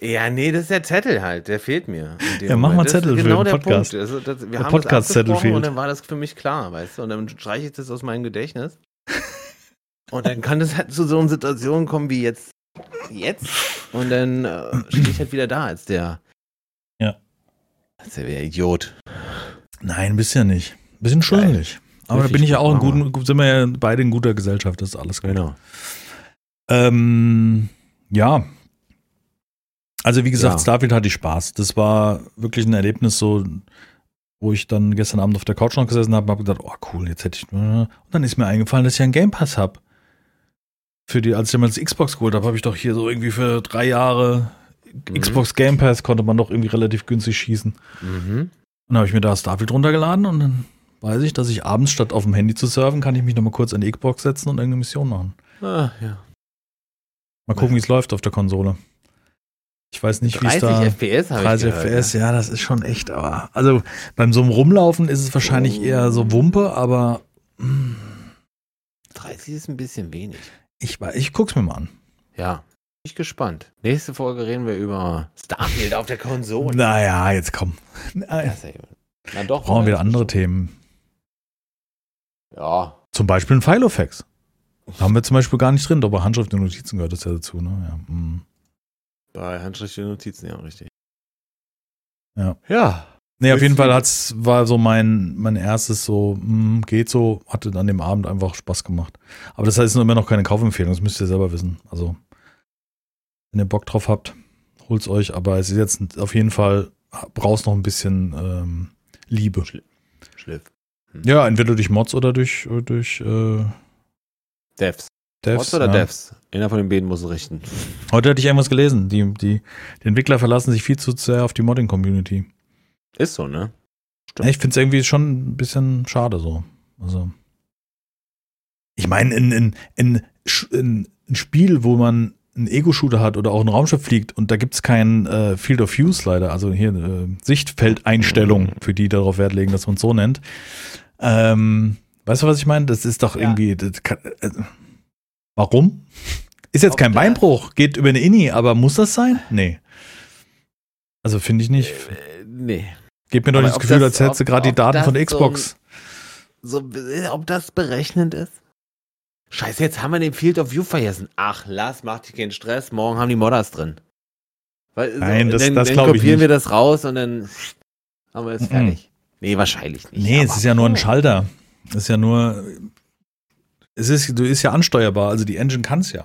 ja, 0.00 0.28
nee, 0.28 0.50
das 0.50 0.62
ist 0.62 0.70
der 0.70 0.82
Zettel 0.82 1.22
halt. 1.22 1.46
Der 1.46 1.60
fehlt 1.60 1.86
mir. 1.86 2.18
Ja, 2.40 2.56
mach 2.56 2.70
mal 2.70 2.76
Moment. 2.76 2.86
Das 2.88 2.94
ist 2.94 3.00
Zettel 3.02 3.16
für 3.16 3.22
genau 3.22 3.36
den 3.38 3.44
der 3.44 3.50
Podcast. 3.52 3.90
Punkt. 3.92 4.00
Also, 4.02 4.20
das, 4.20 4.40
wir 4.40 4.48
Der 4.48 4.60
haben 4.60 4.70
Podcast-Zettel 4.70 5.24
das 5.24 5.32
abgesprochen 5.36 5.54
und 5.54 5.62
fehlt. 5.62 5.66
dann 5.66 5.76
war 5.76 5.86
das 5.86 6.00
für 6.00 6.16
mich 6.16 6.34
klar, 6.34 6.72
weißt 6.72 6.98
du? 6.98 7.02
Und 7.04 7.08
dann 7.10 7.28
streiche 7.28 7.66
ich 7.66 7.72
das 7.72 7.88
aus 7.90 8.02
meinem 8.02 8.24
Gedächtnis. 8.24 8.78
Und 10.10 10.26
dann 10.26 10.40
kann 10.40 10.60
es 10.60 10.76
halt 10.76 10.92
zu 10.92 11.04
so 11.06 11.18
einer 11.20 11.28
Situation 11.28 11.86
kommen 11.86 12.10
wie 12.10 12.22
jetzt. 12.22 12.50
Jetzt. 13.10 13.46
Und 13.92 14.10
dann 14.10 14.44
äh, 14.44 14.70
stehe 14.88 15.08
ich 15.08 15.18
halt 15.20 15.30
wieder 15.32 15.46
da 15.46 15.66
als 15.66 15.84
der. 15.84 16.20
Ja. 18.06 18.22
Der, 18.22 18.24
der 18.24 18.44
Idiot. 18.44 18.94
Nein, 19.80 20.16
bist 20.16 20.34
ja 20.34 20.44
nicht. 20.44 20.76
Bisschen 21.00 21.22
schuldig. 21.22 21.78
Aber 22.08 22.22
da 22.22 22.28
bin 22.28 22.42
ich 22.42 22.50
ja 22.50 22.58
auch 22.58 22.72
in 22.72 22.78
gut, 22.78 23.12
guten, 23.12 23.26
sind 23.26 23.36
wir 23.36 23.46
ja 23.46 23.66
beide 23.66 24.02
in 24.02 24.10
guter 24.10 24.32
Gesellschaft, 24.34 24.80
das 24.80 24.90
ist 24.90 24.96
alles 24.96 25.20
gut. 25.20 25.30
Genau. 25.30 25.54
Ähm, 26.68 27.68
ja. 28.10 28.44
Also 30.02 30.24
wie 30.24 30.30
gesagt, 30.30 30.54
Ja. 30.54 30.58
Starfield 30.60 30.92
hatte 30.92 31.08
ich 31.08 31.14
Spaß. 31.14 31.54
Das 31.54 31.76
war 31.76 32.20
wirklich 32.36 32.64
ein 32.66 32.74
Erlebnis, 32.74 33.18
so, 33.18 33.44
wo 34.40 34.52
ich 34.52 34.68
dann 34.68 34.94
gestern 34.94 35.18
Abend 35.20 35.36
auf 35.36 35.44
der 35.44 35.56
Couch 35.56 35.76
noch 35.76 35.86
gesessen 35.86 36.14
habe 36.14 36.24
und 36.24 36.30
habe 36.30 36.44
gedacht, 36.44 36.60
oh 36.62 36.74
cool, 36.92 37.08
jetzt 37.08 37.24
hätte 37.24 37.38
ich. 37.42 37.52
Und 37.52 37.88
dann 38.10 38.22
ist 38.22 38.36
mir 38.36 38.46
eingefallen, 38.46 38.84
dass 38.84 38.94
ich 38.94 39.02
einen 39.02 39.12
Game 39.12 39.32
Pass 39.32 39.58
habe. 39.58 39.80
Für 41.08 41.22
die, 41.22 41.34
als 41.34 41.48
ich 41.48 41.52
damals 41.52 41.80
Xbox 41.80 42.14
geholt 42.14 42.34
habe, 42.34 42.46
habe 42.46 42.56
ich 42.56 42.62
doch 42.62 42.76
hier 42.76 42.94
so 42.94 43.08
irgendwie 43.08 43.30
für 43.30 43.60
drei 43.62 43.84
Jahre 43.86 44.50
Mhm. 45.08 45.20
Xbox 45.20 45.54
Game 45.54 45.78
Pass 45.78 46.02
konnte 46.02 46.22
man 46.22 46.36
doch 46.36 46.50
irgendwie 46.50 46.68
relativ 46.68 47.06
günstig 47.06 47.38
schießen. 47.38 47.74
Mhm. 48.00 48.38
Und 48.38 48.50
dann 48.88 48.98
habe 48.98 49.06
ich 49.06 49.12
mir 49.12 49.20
da 49.20 49.34
Starfield 49.34 49.70
runtergeladen 49.70 50.26
und 50.26 50.40
dann 50.40 50.64
weiß 51.00 51.22
ich, 51.22 51.32
dass 51.32 51.48
ich 51.48 51.64
abends 51.64 51.90
statt 51.90 52.12
auf 52.12 52.24
dem 52.24 52.34
Handy 52.34 52.54
zu 52.54 52.66
surfen, 52.66 53.00
kann 53.00 53.14
ich 53.14 53.22
mich 53.22 53.34
nochmal 53.34 53.52
kurz 53.52 53.74
an 53.74 53.80
die 53.80 53.90
Xbox 53.90 54.22
setzen 54.22 54.48
und 54.48 54.58
irgendeine 54.58 54.78
Mission 54.78 55.08
machen. 55.08 55.34
Ah, 55.60 55.90
ja. 56.00 56.18
Mal 57.46 57.54
gucken, 57.54 57.74
wie 57.76 57.80
es 57.80 57.88
läuft 57.88 58.12
auf 58.12 58.20
der 58.20 58.32
Konsole. 58.32 58.76
Ich 59.92 60.02
weiß 60.02 60.20
nicht, 60.22 60.42
wie 60.42 60.46
es 60.46 60.58
30 60.58 60.68
da. 60.68 60.82
FPS 60.82 61.30
habe 61.30 61.40
ich 61.40 61.46
30 61.46 61.70
gehört, 61.70 61.86
FPS, 61.86 62.12
ja, 62.12 62.32
das 62.32 62.48
ist 62.48 62.60
schon 62.60 62.82
echt, 62.82 63.10
aber. 63.10 63.50
Also 63.52 63.82
beim 64.16 64.32
so 64.32 64.42
einem 64.42 64.50
Rumlaufen 64.50 65.08
ist 65.08 65.20
es 65.20 65.32
wahrscheinlich 65.32 65.80
eher 65.80 66.10
so 66.10 66.30
Wumpe, 66.32 66.74
aber 66.74 67.22
mm, 67.58 67.94
30 69.14 69.54
ist 69.54 69.68
ein 69.68 69.76
bisschen 69.76 70.12
wenig. 70.12 70.36
ich, 70.80 71.00
ich 71.14 71.32
guck's 71.32 71.54
mir 71.54 71.62
mal 71.62 71.74
an. 71.74 71.88
Ja. 72.36 72.64
Ich 73.06 73.14
gespannt. 73.14 73.72
Nächste 73.84 74.14
Folge 74.14 74.48
reden 74.48 74.66
wir 74.66 74.76
über 74.76 75.30
Starfield 75.36 75.94
auf 75.94 76.06
der 76.06 76.18
Konsole. 76.18 76.76
Naja, 76.76 77.30
jetzt 77.30 77.52
komm. 77.52 77.74
Na, 78.14 78.42
doch. 79.46 79.64
brauchen 79.64 79.86
wir 79.86 80.00
andere 80.00 80.26
Themen. 80.26 80.76
Ja. 82.56 83.00
Zum 83.12 83.28
Beispiel 83.28 83.58
ein 83.58 83.62
Filofax. 83.62 84.24
Haben 84.98 85.14
wir 85.14 85.22
zum 85.22 85.34
Beispiel 85.34 85.56
gar 85.56 85.70
nicht 85.70 85.88
drin, 85.88 86.02
aber 86.02 86.24
Handschrift 86.24 86.52
und 86.52 86.62
Notizen 86.62 86.96
gehört 86.96 87.12
das 87.12 87.22
ja 87.22 87.30
dazu, 87.30 87.60
ne? 87.60 87.88
Ja. 87.88 88.12
mm. 88.12 88.44
Bei 89.32 89.60
handschriftlichen 89.60 90.10
Notizen, 90.10 90.48
ja, 90.48 90.56
richtig. 90.56 90.88
Ja. 92.36 92.56
Ja. 92.66 93.06
Nee, 93.38 93.52
auf 93.52 93.62
jeden 93.62 93.76
Fall 93.76 93.94
hat's, 93.94 94.34
war 94.36 94.66
so 94.66 94.78
mein, 94.78 95.36
mein 95.36 95.54
erstes 95.54 96.04
so, 96.04 96.34
mm, 96.40 96.80
geht 96.88 97.08
so, 97.08 97.40
hatte 97.46 97.70
an 97.78 97.86
dem 97.86 98.00
Abend 98.00 98.26
einfach 98.26 98.56
Spaß 98.56 98.82
gemacht. 98.82 99.16
Aber 99.54 99.66
das 99.66 99.78
heißt 99.78 99.94
immer 99.94 100.16
noch 100.16 100.26
keine 100.26 100.42
Kaufempfehlung, 100.42 100.90
das 100.90 101.00
müsst 101.00 101.20
ihr 101.20 101.28
selber 101.28 101.52
wissen. 101.52 101.78
Also, 101.88 102.16
wenn 103.56 103.64
ihr 103.64 103.68
Bock 103.68 103.86
drauf 103.86 104.08
habt, 104.08 104.34
holt's 104.90 105.08
euch, 105.08 105.34
aber 105.34 105.58
es 105.58 105.70
ist 105.70 105.78
jetzt 105.78 106.18
auf 106.18 106.34
jeden 106.34 106.50
Fall, 106.50 106.92
brauchst 107.32 107.64
noch 107.64 107.72
ein 107.72 107.82
bisschen 107.82 108.34
ähm, 108.36 108.90
Liebe. 109.28 109.64
Schliff. 109.64 110.62
Ja, 111.24 111.48
entweder 111.48 111.74
durch 111.74 111.88
Mods 111.88 112.14
oder 112.14 112.34
durch, 112.34 112.68
durch 112.84 113.22
äh, 113.22 113.64
Devs. 114.78 115.08
Devs. 115.42 115.56
Mods 115.56 115.74
oder 115.74 115.86
ja. 115.86 115.92
Devs? 115.92 116.34
Einer 116.52 116.68
von 116.68 116.76
den 116.76 116.90
beiden 116.90 117.08
muss 117.08 117.26
richten. 117.26 117.62
Heute 118.12 118.28
hatte 118.28 118.40
ich 118.40 118.44
irgendwas 118.44 118.68
gelesen. 118.68 119.08
Die, 119.08 119.32
die, 119.32 119.62
die 120.02 120.06
Entwickler 120.06 120.38
verlassen 120.38 120.72
sich 120.72 120.82
viel 120.82 120.98
zu 120.98 121.12
sehr 121.12 121.42
auf 121.42 121.54
die 121.54 121.62
Modding-Community. 121.62 122.44
Ist 123.16 123.34
so, 123.34 123.46
ne? 123.46 123.72
Ja, 124.38 124.44
ich 124.46 124.58
finde 124.58 124.74
es 124.74 124.76
irgendwie 124.76 125.02
schon 125.02 125.30
ein 125.30 125.56
bisschen 125.56 126.06
schade 126.06 126.38
so. 126.38 126.62
Also. 127.00 127.30
Ich 128.96 129.08
meine, 129.08 129.34
in, 129.34 129.50
in, 129.50 129.76
in, 129.94 130.22
in 130.70 131.08
ein 131.30 131.34
Spiel, 131.34 131.84
wo 131.84 131.96
man 131.96 132.34
einen 132.56 132.66
Ego-Shooter 132.68 133.20
hat 133.20 133.36
oder 133.36 133.50
auch 133.50 133.60
ein 133.60 133.68
Raumschiff 133.68 134.02
fliegt 134.02 134.36
und 134.36 134.50
da 134.50 134.56
gibt 134.56 134.74
es 134.74 134.82
kein 134.82 135.26
äh, 135.26 135.56
Field 135.56 135.80
of 135.80 135.96
Views 135.96 136.24
leider, 136.24 136.52
also 136.52 136.72
hier 136.72 136.94
äh, 136.94 137.28
Sichtfeldeinstellung, 137.44 138.72
für 138.80 138.94
die 138.94 139.08
darauf 139.08 139.38
Wert 139.38 139.52
legen, 139.52 139.72
dass 139.72 139.86
man 139.86 139.96
es 139.96 140.00
so 140.02 140.14
nennt. 140.14 140.40
Ähm, 141.18 141.96
weißt 142.24 142.42
du, 142.42 142.46
was 142.46 142.58
ich 142.58 142.66
meine? 142.66 142.86
Das 142.86 143.04
ist 143.04 143.22
doch 143.22 143.36
Ja. 143.36 143.42
irgendwie. 143.42 143.76
Das 143.76 144.02
kann, 144.02 144.18
äh, 144.40 144.50
warum? 145.54 146.02
Ist 146.72 146.82
jetzt 146.82 146.92
Auch 146.94 146.96
kein 146.96 147.12
Beinbruch, 147.12 147.74
geht 147.74 147.96
über 147.96 148.08
eine 148.10 148.20
Inni, 148.20 148.50
aber 148.50 148.74
muss 148.74 148.94
das 148.94 149.14
sein? 149.14 149.38
Nee. 149.50 149.78
Also 151.22 151.38
finde 151.40 151.64
ich 151.64 151.70
nicht. 151.70 151.90
Äh, 151.90 152.44
nee. 152.46 152.84
Gebt 153.30 153.46
mir 153.46 153.52
doch 153.52 153.60
nicht 153.60 153.70
das 153.70 153.76
ob 153.76 153.82
Gefühl, 153.82 153.98
das- 153.98 154.12
als 154.12 154.20
hättest 154.20 154.40
du 154.40 154.44
ob- 154.44 154.46
gerade 154.48 154.62
die 154.62 154.70
ob 154.70 154.76
Daten 154.76 155.04
von 155.04 155.14
der 155.14 155.22
so 155.22 155.26
Xbox. 155.26 155.76
So, 156.62 156.78
äh, 156.94 157.28
ob 157.28 157.46
das 157.46 157.70
berechnend 157.70 158.34
ist? 158.34 158.52
Scheiße, 159.50 159.82
jetzt 159.82 160.02
haben 160.02 160.10
wir 160.12 160.18
den 160.18 160.32
Field 160.32 160.58
of 160.58 160.72
View 160.72 160.82
vergessen. 160.82 161.28
Ach, 161.36 161.64
lass, 161.68 162.02
mach 162.02 162.18
dich 162.20 162.34
keinen 162.34 162.50
Stress. 162.50 162.92
Morgen 162.92 163.18
haben 163.18 163.28
die 163.28 163.36
Modders 163.36 163.70
drin. 163.70 163.96
Weil, 164.94 165.18
Nein, 165.18 165.50
das- 165.50 165.62
dann, 165.64 165.74
das 165.74 165.88
dann 165.92 166.06
kopieren 166.06 166.40
wir 166.40 166.48
das 166.48 166.70
raus 166.70 167.04
und 167.04 167.14
dann 167.14 167.48
haben 168.34 168.46
wir 168.46 168.54
es 168.54 168.62
Mhm. 168.62 168.66
fertig. 168.66 169.10
Nee, 169.40 169.56
wahrscheinlich 169.56 170.10
nicht. 170.10 170.22
Nee, 170.24 170.42
es 170.42 170.56
ist 170.56 170.64
ja 170.64 170.74
nur 170.74 170.88
ein 170.88 170.96
Schalter. 170.96 171.46
Es 171.88 171.94
ist 171.96 172.08
ja 172.08 172.16
nur. 172.16 172.64
Es 173.94 174.08
ist, 174.08 174.38
du 174.38 174.44
ist 174.44 174.62
ja 174.62 174.72
ansteuerbar, 174.72 175.30
also 175.30 175.44
die 175.44 175.56
Engine 175.56 175.82
kann 175.82 176.00
es 176.00 176.12
ja. 176.12 176.24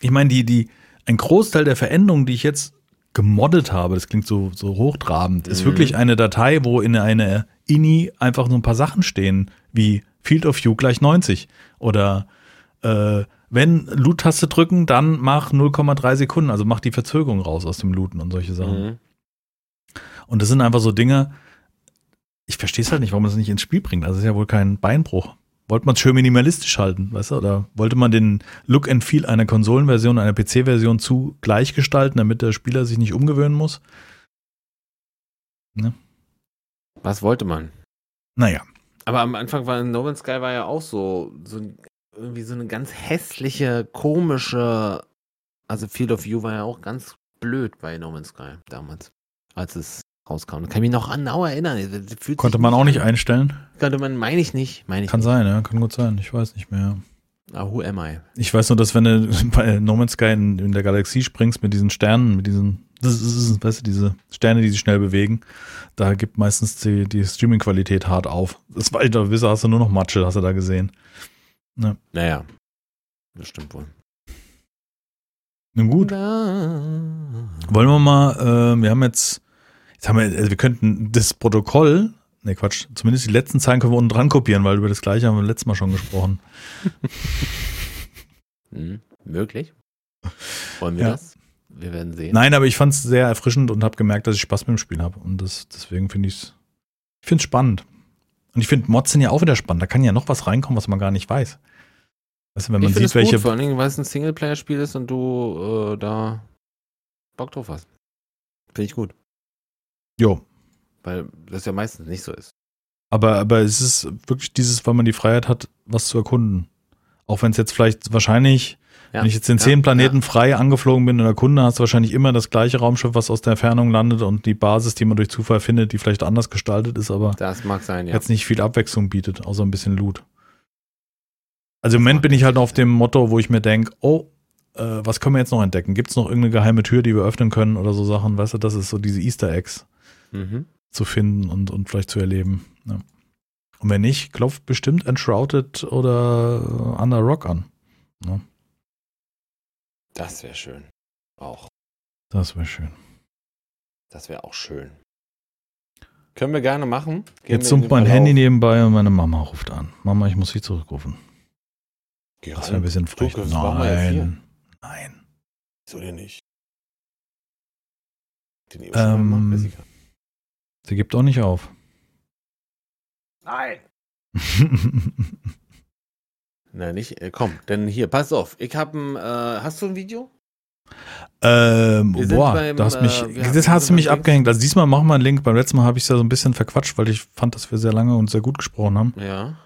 Ich 0.00 0.10
meine, 0.10 0.28
die, 0.28 0.44
die, 0.44 0.68
ein 1.06 1.16
Großteil 1.16 1.64
der 1.64 1.76
Veränderungen, 1.76 2.26
die 2.26 2.32
ich 2.34 2.42
jetzt 2.42 2.74
gemoddet 3.14 3.72
habe, 3.72 3.94
das 3.96 4.08
klingt 4.08 4.26
so, 4.26 4.50
so 4.54 4.76
hochtrabend, 4.76 5.46
ist 5.48 5.60
Mhm. 5.62 5.64
wirklich 5.66 5.96
eine 5.96 6.16
Datei, 6.16 6.64
wo 6.64 6.80
in 6.80 6.96
einer 6.96 7.46
INI 7.66 8.12
einfach 8.18 8.48
nur 8.48 8.58
ein 8.58 8.62
paar 8.62 8.74
Sachen 8.74 9.02
stehen, 9.02 9.50
wie 9.72 10.02
Field 10.22 10.46
of 10.46 10.62
View 10.62 10.74
gleich 10.74 11.00
90 11.00 11.48
oder 11.78 12.26
äh, 12.82 13.24
wenn 13.50 13.86
Loot-Taste 13.86 14.46
drücken, 14.46 14.86
dann 14.86 15.18
mach 15.18 15.52
0,3 15.52 16.16
Sekunden, 16.16 16.50
also 16.50 16.64
mach 16.64 16.80
die 16.80 16.92
Verzögerung 16.92 17.40
raus 17.40 17.66
aus 17.66 17.78
dem 17.78 17.92
Looten 17.92 18.20
und 18.20 18.32
solche 18.32 18.54
Sachen. 18.54 18.82
Mhm. 18.82 18.98
Und 20.26 20.40
das 20.40 20.48
sind 20.48 20.62
einfach 20.62 20.80
so 20.80 20.92
Dinge, 20.92 21.32
ich 22.46 22.56
verstehe 22.56 22.82
es 22.82 22.90
halt 22.90 23.02
nicht, 23.02 23.12
warum 23.12 23.24
man 23.24 23.30
es 23.30 23.36
nicht 23.36 23.50
ins 23.50 23.62
Spiel 23.62 23.80
bringt. 23.80 24.04
Also 24.04 24.14
es 24.14 24.20
ist 24.20 24.26
ja 24.26 24.34
wohl 24.34 24.46
kein 24.46 24.78
Beinbruch. 24.78 25.36
Wollte 25.68 25.86
man 25.86 25.94
es 25.94 26.00
schön 26.00 26.14
minimalistisch 26.14 26.78
halten, 26.78 27.12
weißt 27.12 27.30
du? 27.30 27.36
Oder 27.36 27.68
wollte 27.74 27.96
man 27.96 28.10
den 28.10 28.42
Look 28.66 28.90
and 28.90 29.04
Feel 29.04 29.26
einer 29.26 29.46
Konsolenversion, 29.46 30.18
einer 30.18 30.32
PC-Version 30.32 30.98
zu 30.98 31.36
gleich 31.40 31.74
gestalten, 31.74 32.18
damit 32.18 32.42
der 32.42 32.52
Spieler 32.52 32.84
sich 32.84 32.98
nicht 32.98 33.12
umgewöhnen 33.12 33.56
muss? 33.56 33.80
Was 37.02 37.22
wollte 37.22 37.44
man? 37.44 37.70
Naja, 38.36 38.62
Aber 39.04 39.20
am 39.20 39.34
Anfang 39.34 39.66
war 39.66 39.82
No 39.82 40.02
Man's 40.02 40.20
Sky 40.20 40.40
war 40.40 40.52
ja 40.52 40.64
auch 40.64 40.82
so, 40.82 41.32
so 41.44 41.60
irgendwie 42.16 42.42
so 42.42 42.54
eine 42.54 42.66
ganz 42.66 42.92
hässliche, 42.92 43.84
komische. 43.92 45.02
Also 45.68 45.88
Field 45.88 46.12
of 46.12 46.24
View 46.24 46.42
war 46.42 46.52
ja 46.52 46.62
auch 46.64 46.80
ganz 46.80 47.16
blöd 47.40 47.78
bei 47.80 47.98
No 47.98 48.10
Man's 48.10 48.28
Sky 48.28 48.52
damals, 48.68 49.12
als 49.54 49.76
es 49.76 50.00
rauskam. 50.28 50.66
Kann 50.68 50.80
mich 50.80 50.90
noch 50.90 51.12
genau 51.14 51.44
erinnern. 51.44 52.06
Konnte 52.36 52.58
man 52.58 52.74
auch 52.74 52.84
nicht 52.84 53.00
an. 53.00 53.08
einstellen. 53.08 53.52
Konnte 53.78 53.98
man, 53.98 54.16
meine 54.16 54.40
ich 54.40 54.54
nicht. 54.54 54.88
Meine 54.88 55.04
ich 55.04 55.10
Kann 55.10 55.20
nicht. 55.20 55.24
sein, 55.24 55.46
ja, 55.46 55.60
kann 55.62 55.80
gut 55.80 55.92
sein. 55.92 56.18
Ich 56.20 56.32
weiß 56.32 56.54
nicht 56.54 56.70
mehr. 56.70 56.96
Ah, 57.52 57.66
who 57.70 57.82
am 57.82 57.98
I? 57.98 58.20
Ich 58.36 58.52
weiß 58.54 58.70
nur, 58.70 58.76
dass 58.76 58.94
wenn 58.94 59.04
du 59.04 59.28
bei 59.54 59.78
No 59.80 59.96
Man's 59.96 60.12
Sky 60.12 60.32
in, 60.32 60.58
in 60.58 60.72
der 60.72 60.82
Galaxie 60.82 61.22
springst 61.22 61.62
mit 61.62 61.72
diesen 61.74 61.90
Sternen, 61.90 62.36
mit 62.36 62.46
diesen, 62.46 62.84
weißt 63.02 63.80
du, 63.80 63.82
diese 63.82 64.14
Sterne, 64.30 64.62
die 64.62 64.68
sich 64.70 64.78
schnell 64.80 64.98
bewegen, 64.98 65.40
da 65.96 66.14
gibt 66.14 66.38
meistens 66.38 66.76
die, 66.76 67.04
die 67.04 67.24
Streaming-Qualität 67.24 68.06
hart 68.08 68.26
auf. 68.26 68.58
Das 68.68 68.92
war, 68.92 69.06
da 69.08 69.24
bist 69.24 69.42
du- 69.42 69.48
hast 69.48 69.64
du 69.64 69.68
nur 69.68 69.78
noch 69.80 69.90
Matsche, 69.90 70.24
hast 70.24 70.34
du 70.34 70.40
da 70.40 70.52
gesehen. 70.52 70.92
Naja, 72.12 72.44
das 73.38 73.48
stimmt 73.48 73.72
wohl. 73.74 73.86
Nun 75.74 75.88
gut. 75.88 76.10
Wollen 76.12 77.88
wir 77.88 77.98
mal, 77.98 78.32
äh, 78.76 78.82
wir 78.82 78.90
haben 78.90 79.02
jetzt, 79.02 79.40
jetzt 79.94 80.08
haben 80.08 80.18
wir, 80.18 80.24
also 80.24 80.50
wir 80.50 80.56
könnten 80.58 81.10
das 81.12 81.32
Protokoll, 81.32 82.12
ne 82.42 82.54
Quatsch, 82.54 82.86
zumindest 82.94 83.26
die 83.26 83.30
letzten 83.32 83.58
Zeilen 83.58 83.80
können 83.80 83.92
wir 83.94 83.98
unten 83.98 84.10
dran 84.10 84.28
kopieren, 84.28 84.64
weil 84.64 84.76
über 84.76 84.88
das 84.90 85.00
gleiche 85.00 85.26
haben 85.28 85.36
wir 85.36 85.42
letztes 85.42 85.66
Mal 85.66 85.74
schon 85.74 85.92
gesprochen. 85.92 86.40
Hm, 88.74 89.00
möglich. 89.26 89.74
Wollen 90.80 90.96
wir 90.96 91.04
Ja. 91.04 91.10
das? 91.12 91.31
Wir 91.74 91.92
werden 91.92 92.12
sehen. 92.14 92.32
Nein, 92.34 92.54
aber 92.54 92.66
ich 92.66 92.76
fand 92.76 92.92
es 92.92 93.02
sehr 93.02 93.26
erfrischend 93.26 93.70
und 93.70 93.82
habe 93.82 93.96
gemerkt, 93.96 94.26
dass 94.26 94.36
ich 94.36 94.42
Spaß 94.42 94.62
mit 94.62 94.76
dem 94.76 94.78
Spiel 94.78 95.02
habe. 95.02 95.18
Und 95.18 95.38
das, 95.38 95.68
deswegen 95.68 96.08
finde 96.08 96.28
ich 96.28 96.34
es, 96.34 96.54
ich 97.22 97.28
finde 97.28 97.40
es 97.40 97.44
spannend. 97.44 97.84
Und 98.54 98.60
ich 98.60 98.68
finde 98.68 98.90
Mods 98.90 99.12
sind 99.12 99.20
ja 99.20 99.30
auch 99.30 99.40
wieder 99.40 99.56
spannend. 99.56 99.82
Da 99.82 99.86
kann 99.86 100.04
ja 100.04 100.12
noch 100.12 100.28
was 100.28 100.46
reinkommen, 100.46 100.76
was 100.76 100.88
man 100.88 100.98
gar 100.98 101.10
nicht 101.10 101.28
weiß. 101.28 101.58
Weißt 102.54 102.68
du, 102.68 102.72
wenn 102.72 102.82
man 102.82 102.90
ich 102.90 102.96
sieht, 102.96 103.06
es 103.06 103.14
welche. 103.14 103.36
gut, 103.36 103.42
vor 103.42 103.50
allen 103.52 103.60
Dingen, 103.60 103.78
weil 103.78 103.88
es 103.88 103.98
ein 103.98 104.04
Singleplayer-Spiel 104.04 104.78
ist 104.78 104.94
und 104.94 105.06
du 105.06 105.92
äh, 105.94 105.96
da 105.96 106.42
Bock 107.36 107.50
drauf 107.50 107.68
hast. 107.68 107.88
Finde 108.74 108.84
ich 108.84 108.94
gut. 108.94 109.14
Jo. 110.20 110.44
Weil 111.02 111.28
das 111.46 111.64
ja 111.64 111.72
meistens 111.72 112.06
nicht 112.06 112.22
so 112.22 112.32
ist. 112.32 112.50
Aber, 113.10 113.38
aber 113.38 113.60
es 113.60 113.80
ist 113.80 114.04
wirklich 114.26 114.52
dieses, 114.52 114.86
weil 114.86 114.94
man 114.94 115.04
die 115.04 115.12
Freiheit 115.12 115.48
hat, 115.48 115.68
was 115.86 116.06
zu 116.06 116.18
erkunden. 116.18 116.68
Auch 117.26 117.42
wenn 117.42 117.52
es 117.52 117.56
jetzt 117.56 117.72
vielleicht 117.72 118.12
wahrscheinlich, 118.12 118.78
Ja. 119.12 119.20
wenn 119.20 119.26
ich 119.28 119.34
jetzt 119.34 119.48
den 119.48 119.58
Ja, 119.58 119.64
zehn 119.64 119.82
Planeten 119.82 120.16
ja. 120.16 120.22
frei 120.22 120.56
angeflogen 120.56 121.04
bin 121.04 121.20
und 121.20 121.26
erkunde, 121.26 121.62
hast 121.62 121.78
du 121.78 121.80
wahrscheinlich 121.80 122.12
immer 122.12 122.32
das 122.32 122.48
gleiche 122.50 122.78
Raumschiff, 122.78 123.14
was 123.14 123.30
aus 123.30 123.42
der 123.42 123.52
Entfernung 123.52 123.90
landet 123.90 124.22
und 124.22 124.46
die 124.46 124.54
Basis, 124.54 124.94
die 124.94 125.04
man 125.04 125.16
durch 125.16 125.28
Zufall 125.28 125.60
findet, 125.60 125.92
die 125.92 125.98
vielleicht 125.98 126.22
anders 126.22 126.48
gestaltet 126.50 126.96
ist, 126.96 127.10
aber 127.10 127.32
Das 127.36 127.64
mag 127.64 127.82
sein, 127.82 128.06
ja. 128.06 128.14
jetzt 128.14 128.28
nicht 128.30 128.46
viel 128.46 128.60
Abwechslung 128.60 129.08
bietet, 129.10 129.44
außer 129.46 129.62
ein 129.64 129.70
bisschen 129.70 129.96
Loot. 129.96 130.24
Also 131.82 131.96
im 131.96 132.02
Moment 132.04 132.22
bin 132.22 132.32
ich 132.32 132.44
halt 132.44 132.54
noch 132.54 132.62
auf 132.62 132.72
dem 132.72 132.88
Motto, 132.88 133.30
wo 133.30 133.38
ich 133.38 133.50
mir 133.50 133.60
denke, 133.60 133.92
oh, 134.00 134.28
äh, 134.74 134.82
was 135.04 135.20
können 135.20 135.34
wir 135.34 135.40
jetzt 135.40 135.50
noch 135.50 135.62
entdecken? 135.62 135.94
Gibt 135.94 136.10
es 136.10 136.16
noch 136.16 136.26
irgendeine 136.26 136.50
geheime 136.52 136.82
Tür, 136.82 137.02
die 137.02 137.14
wir 137.14 137.22
öffnen 137.22 137.50
können 137.50 137.76
oder 137.76 137.92
so 137.92 138.04
Sachen? 138.04 138.38
Weißt 138.38 138.54
du, 138.54 138.58
das 138.58 138.74
ist 138.74 138.88
so 138.88 138.98
diese 138.98 139.20
Easter 139.20 139.50
Eggs 139.52 139.86
Mhm. 140.30 140.64
zu 140.90 141.04
finden 141.04 141.50
und, 141.50 141.70
und 141.70 141.90
vielleicht 141.90 142.08
zu 142.08 142.18
erleben. 142.20 142.64
Ja. 142.86 143.00
Und 143.80 143.90
wenn 143.90 144.00
nicht, 144.00 144.32
klopft 144.32 144.64
bestimmt 144.64 145.06
Enshrouded 145.06 145.84
oder 145.84 146.98
Under 146.98 147.18
Rock 147.18 147.44
an. 147.46 147.64
Das 150.14 150.42
wäre 150.42 150.54
schön. 150.54 150.84
Auch. 151.36 151.68
Das 152.30 152.56
wäre 152.56 152.66
schön. 152.66 152.92
Das 154.10 154.28
wäre 154.28 154.44
auch 154.44 154.54
schön. 154.54 154.90
Können 156.34 156.52
wir 156.54 156.60
gerne 156.60 156.86
machen. 156.86 157.24
Gehen 157.44 157.56
Jetzt 157.56 157.68
summt 157.68 157.90
mein 157.90 158.04
Verlauf. 158.04 158.08
Handy 158.14 158.34
nebenbei 158.34 158.84
und 158.84 158.92
meine 158.92 159.10
Mama 159.10 159.40
ruft 159.42 159.70
an. 159.70 159.92
Mama, 160.02 160.28
ich 160.28 160.36
muss 160.36 160.50
sie 160.52 160.60
zurückrufen. 160.60 161.18
Geh 162.40 162.52
Das 162.52 162.68
wäre 162.68 162.76
ein 162.76 162.82
bisschen 162.82 163.06
frech. 163.06 163.36
Nein. 163.36 164.42
Nein. 164.80 165.26
Wieso 165.86 166.00
denn 166.00 166.16
nicht? 166.16 166.40
Den 168.72 168.82
Ähm, 168.82 168.92
gemacht, 168.92 169.52
Jessica. 169.52 169.82
Sie 170.86 170.96
gibt 170.96 171.14
auch 171.14 171.22
nicht 171.22 171.40
auf. 171.40 171.70
Nein. 173.42 173.80
Nein, 176.72 176.94
nicht. 176.94 177.20
Äh, 177.20 177.30
komm, 177.30 177.52
denn 177.68 177.86
hier, 177.86 178.06
pass 178.06 178.32
auf. 178.32 178.56
Ich 178.58 178.74
habe 178.74 178.98
ein. 178.98 179.16
Äh, 179.16 179.60
hast 179.62 179.80
du 179.82 179.86
ein 179.86 179.96
Video? 179.96 180.30
ähm, 181.42 182.12
boah, 182.12 182.52
beim, 182.54 182.76
du 182.76 182.84
hast 182.84 183.00
mich, 183.00 183.22
äh, 183.22 183.52
das 183.52 183.68
hast 183.68 183.90
du 183.90 183.94
mich 183.94 184.10
abgehängt. 184.10 184.46
Also 184.48 184.60
diesmal 184.60 184.86
machen 184.86 185.06
wir 185.06 185.14
einen 185.14 185.22
Link. 185.22 185.42
Beim 185.42 185.56
letzten 185.56 185.76
Mal 185.76 185.84
habe 185.84 185.98
ich 185.98 186.04
es 186.04 186.08
ja 186.08 186.16
so 186.16 186.22
ein 186.22 186.28
bisschen 186.28 186.54
verquatscht, 186.54 186.96
weil 186.98 187.08
ich 187.08 187.22
fand, 187.34 187.54
dass 187.54 187.70
wir 187.70 187.78
sehr 187.78 187.92
lange 187.92 188.16
und 188.16 188.30
sehr 188.30 188.40
gut 188.40 188.58
gesprochen 188.58 188.98
haben. 188.98 189.14
Ja. 189.16 189.56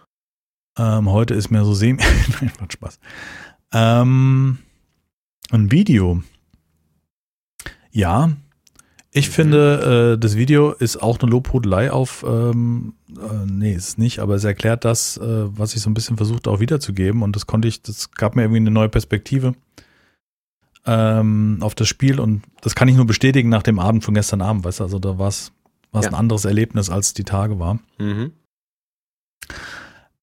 Ähm, 0.79 1.11
heute 1.11 1.35
ist 1.35 1.51
mir 1.51 1.65
so 1.65 1.75
semi. 1.75 2.03
Nein, 2.41 2.53
macht 2.61 2.73
Spaß. 2.73 2.99
Ähm, 3.73 4.59
ein 5.51 5.71
Video. 5.71 6.23
Ja, 7.91 8.31
Ich 9.17 9.29
Mhm. 9.29 9.33
finde, 9.33 10.13
äh, 10.17 10.19
das 10.21 10.37
Video 10.37 10.73
ist 10.73 10.99
auch 11.03 11.19
eine 11.21 11.31
Lobhudelei 11.31 11.91
auf, 11.91 12.23
ähm, 12.29 12.93
äh, 13.17 13.47
nee, 13.47 13.73
ist 13.73 13.89
es 13.89 13.99
nicht, 13.99 14.19
aber 14.19 14.35
es 14.35 14.45
erklärt 14.45 14.85
das, 14.85 15.17
äh, 15.17 15.23
was 15.25 15.75
ich 15.75 15.81
so 15.81 15.89
ein 15.89 15.95
bisschen 15.95 16.19
versucht 16.19 16.47
auch 16.47 16.61
wiederzugeben 16.61 17.23
und 17.23 17.35
das 17.35 17.47
konnte 17.47 17.67
ich, 17.67 17.81
das 17.81 18.11
gab 18.11 18.37
mir 18.37 18.43
irgendwie 18.43 18.59
eine 18.59 18.71
neue 18.71 18.91
Perspektive 18.91 19.55
ähm, 20.85 21.57
auf 21.63 21.75
das 21.75 21.89
Spiel 21.89 22.21
und 22.21 22.43
das 22.61 22.75
kann 22.75 22.89
ich 22.89 22.97
nur 22.97 23.07
bestätigen 23.07 23.49
nach 23.49 23.63
dem 23.63 23.79
Abend 23.79 24.05
von 24.05 24.13
gestern 24.13 24.43
Abend, 24.43 24.65
weißt 24.65 24.81
du, 24.81 24.85
also 24.85 24.99
da 24.99 25.19
war 25.19 25.29
es 25.29 25.51
Ja. 25.95 26.01
ein 26.03 26.15
anderes 26.15 26.45
Erlebnis, 26.45 26.91
als 26.91 27.15
die 27.15 27.25
Tage 27.25 27.59
war. 27.59 27.79
Mhm. 27.99 28.33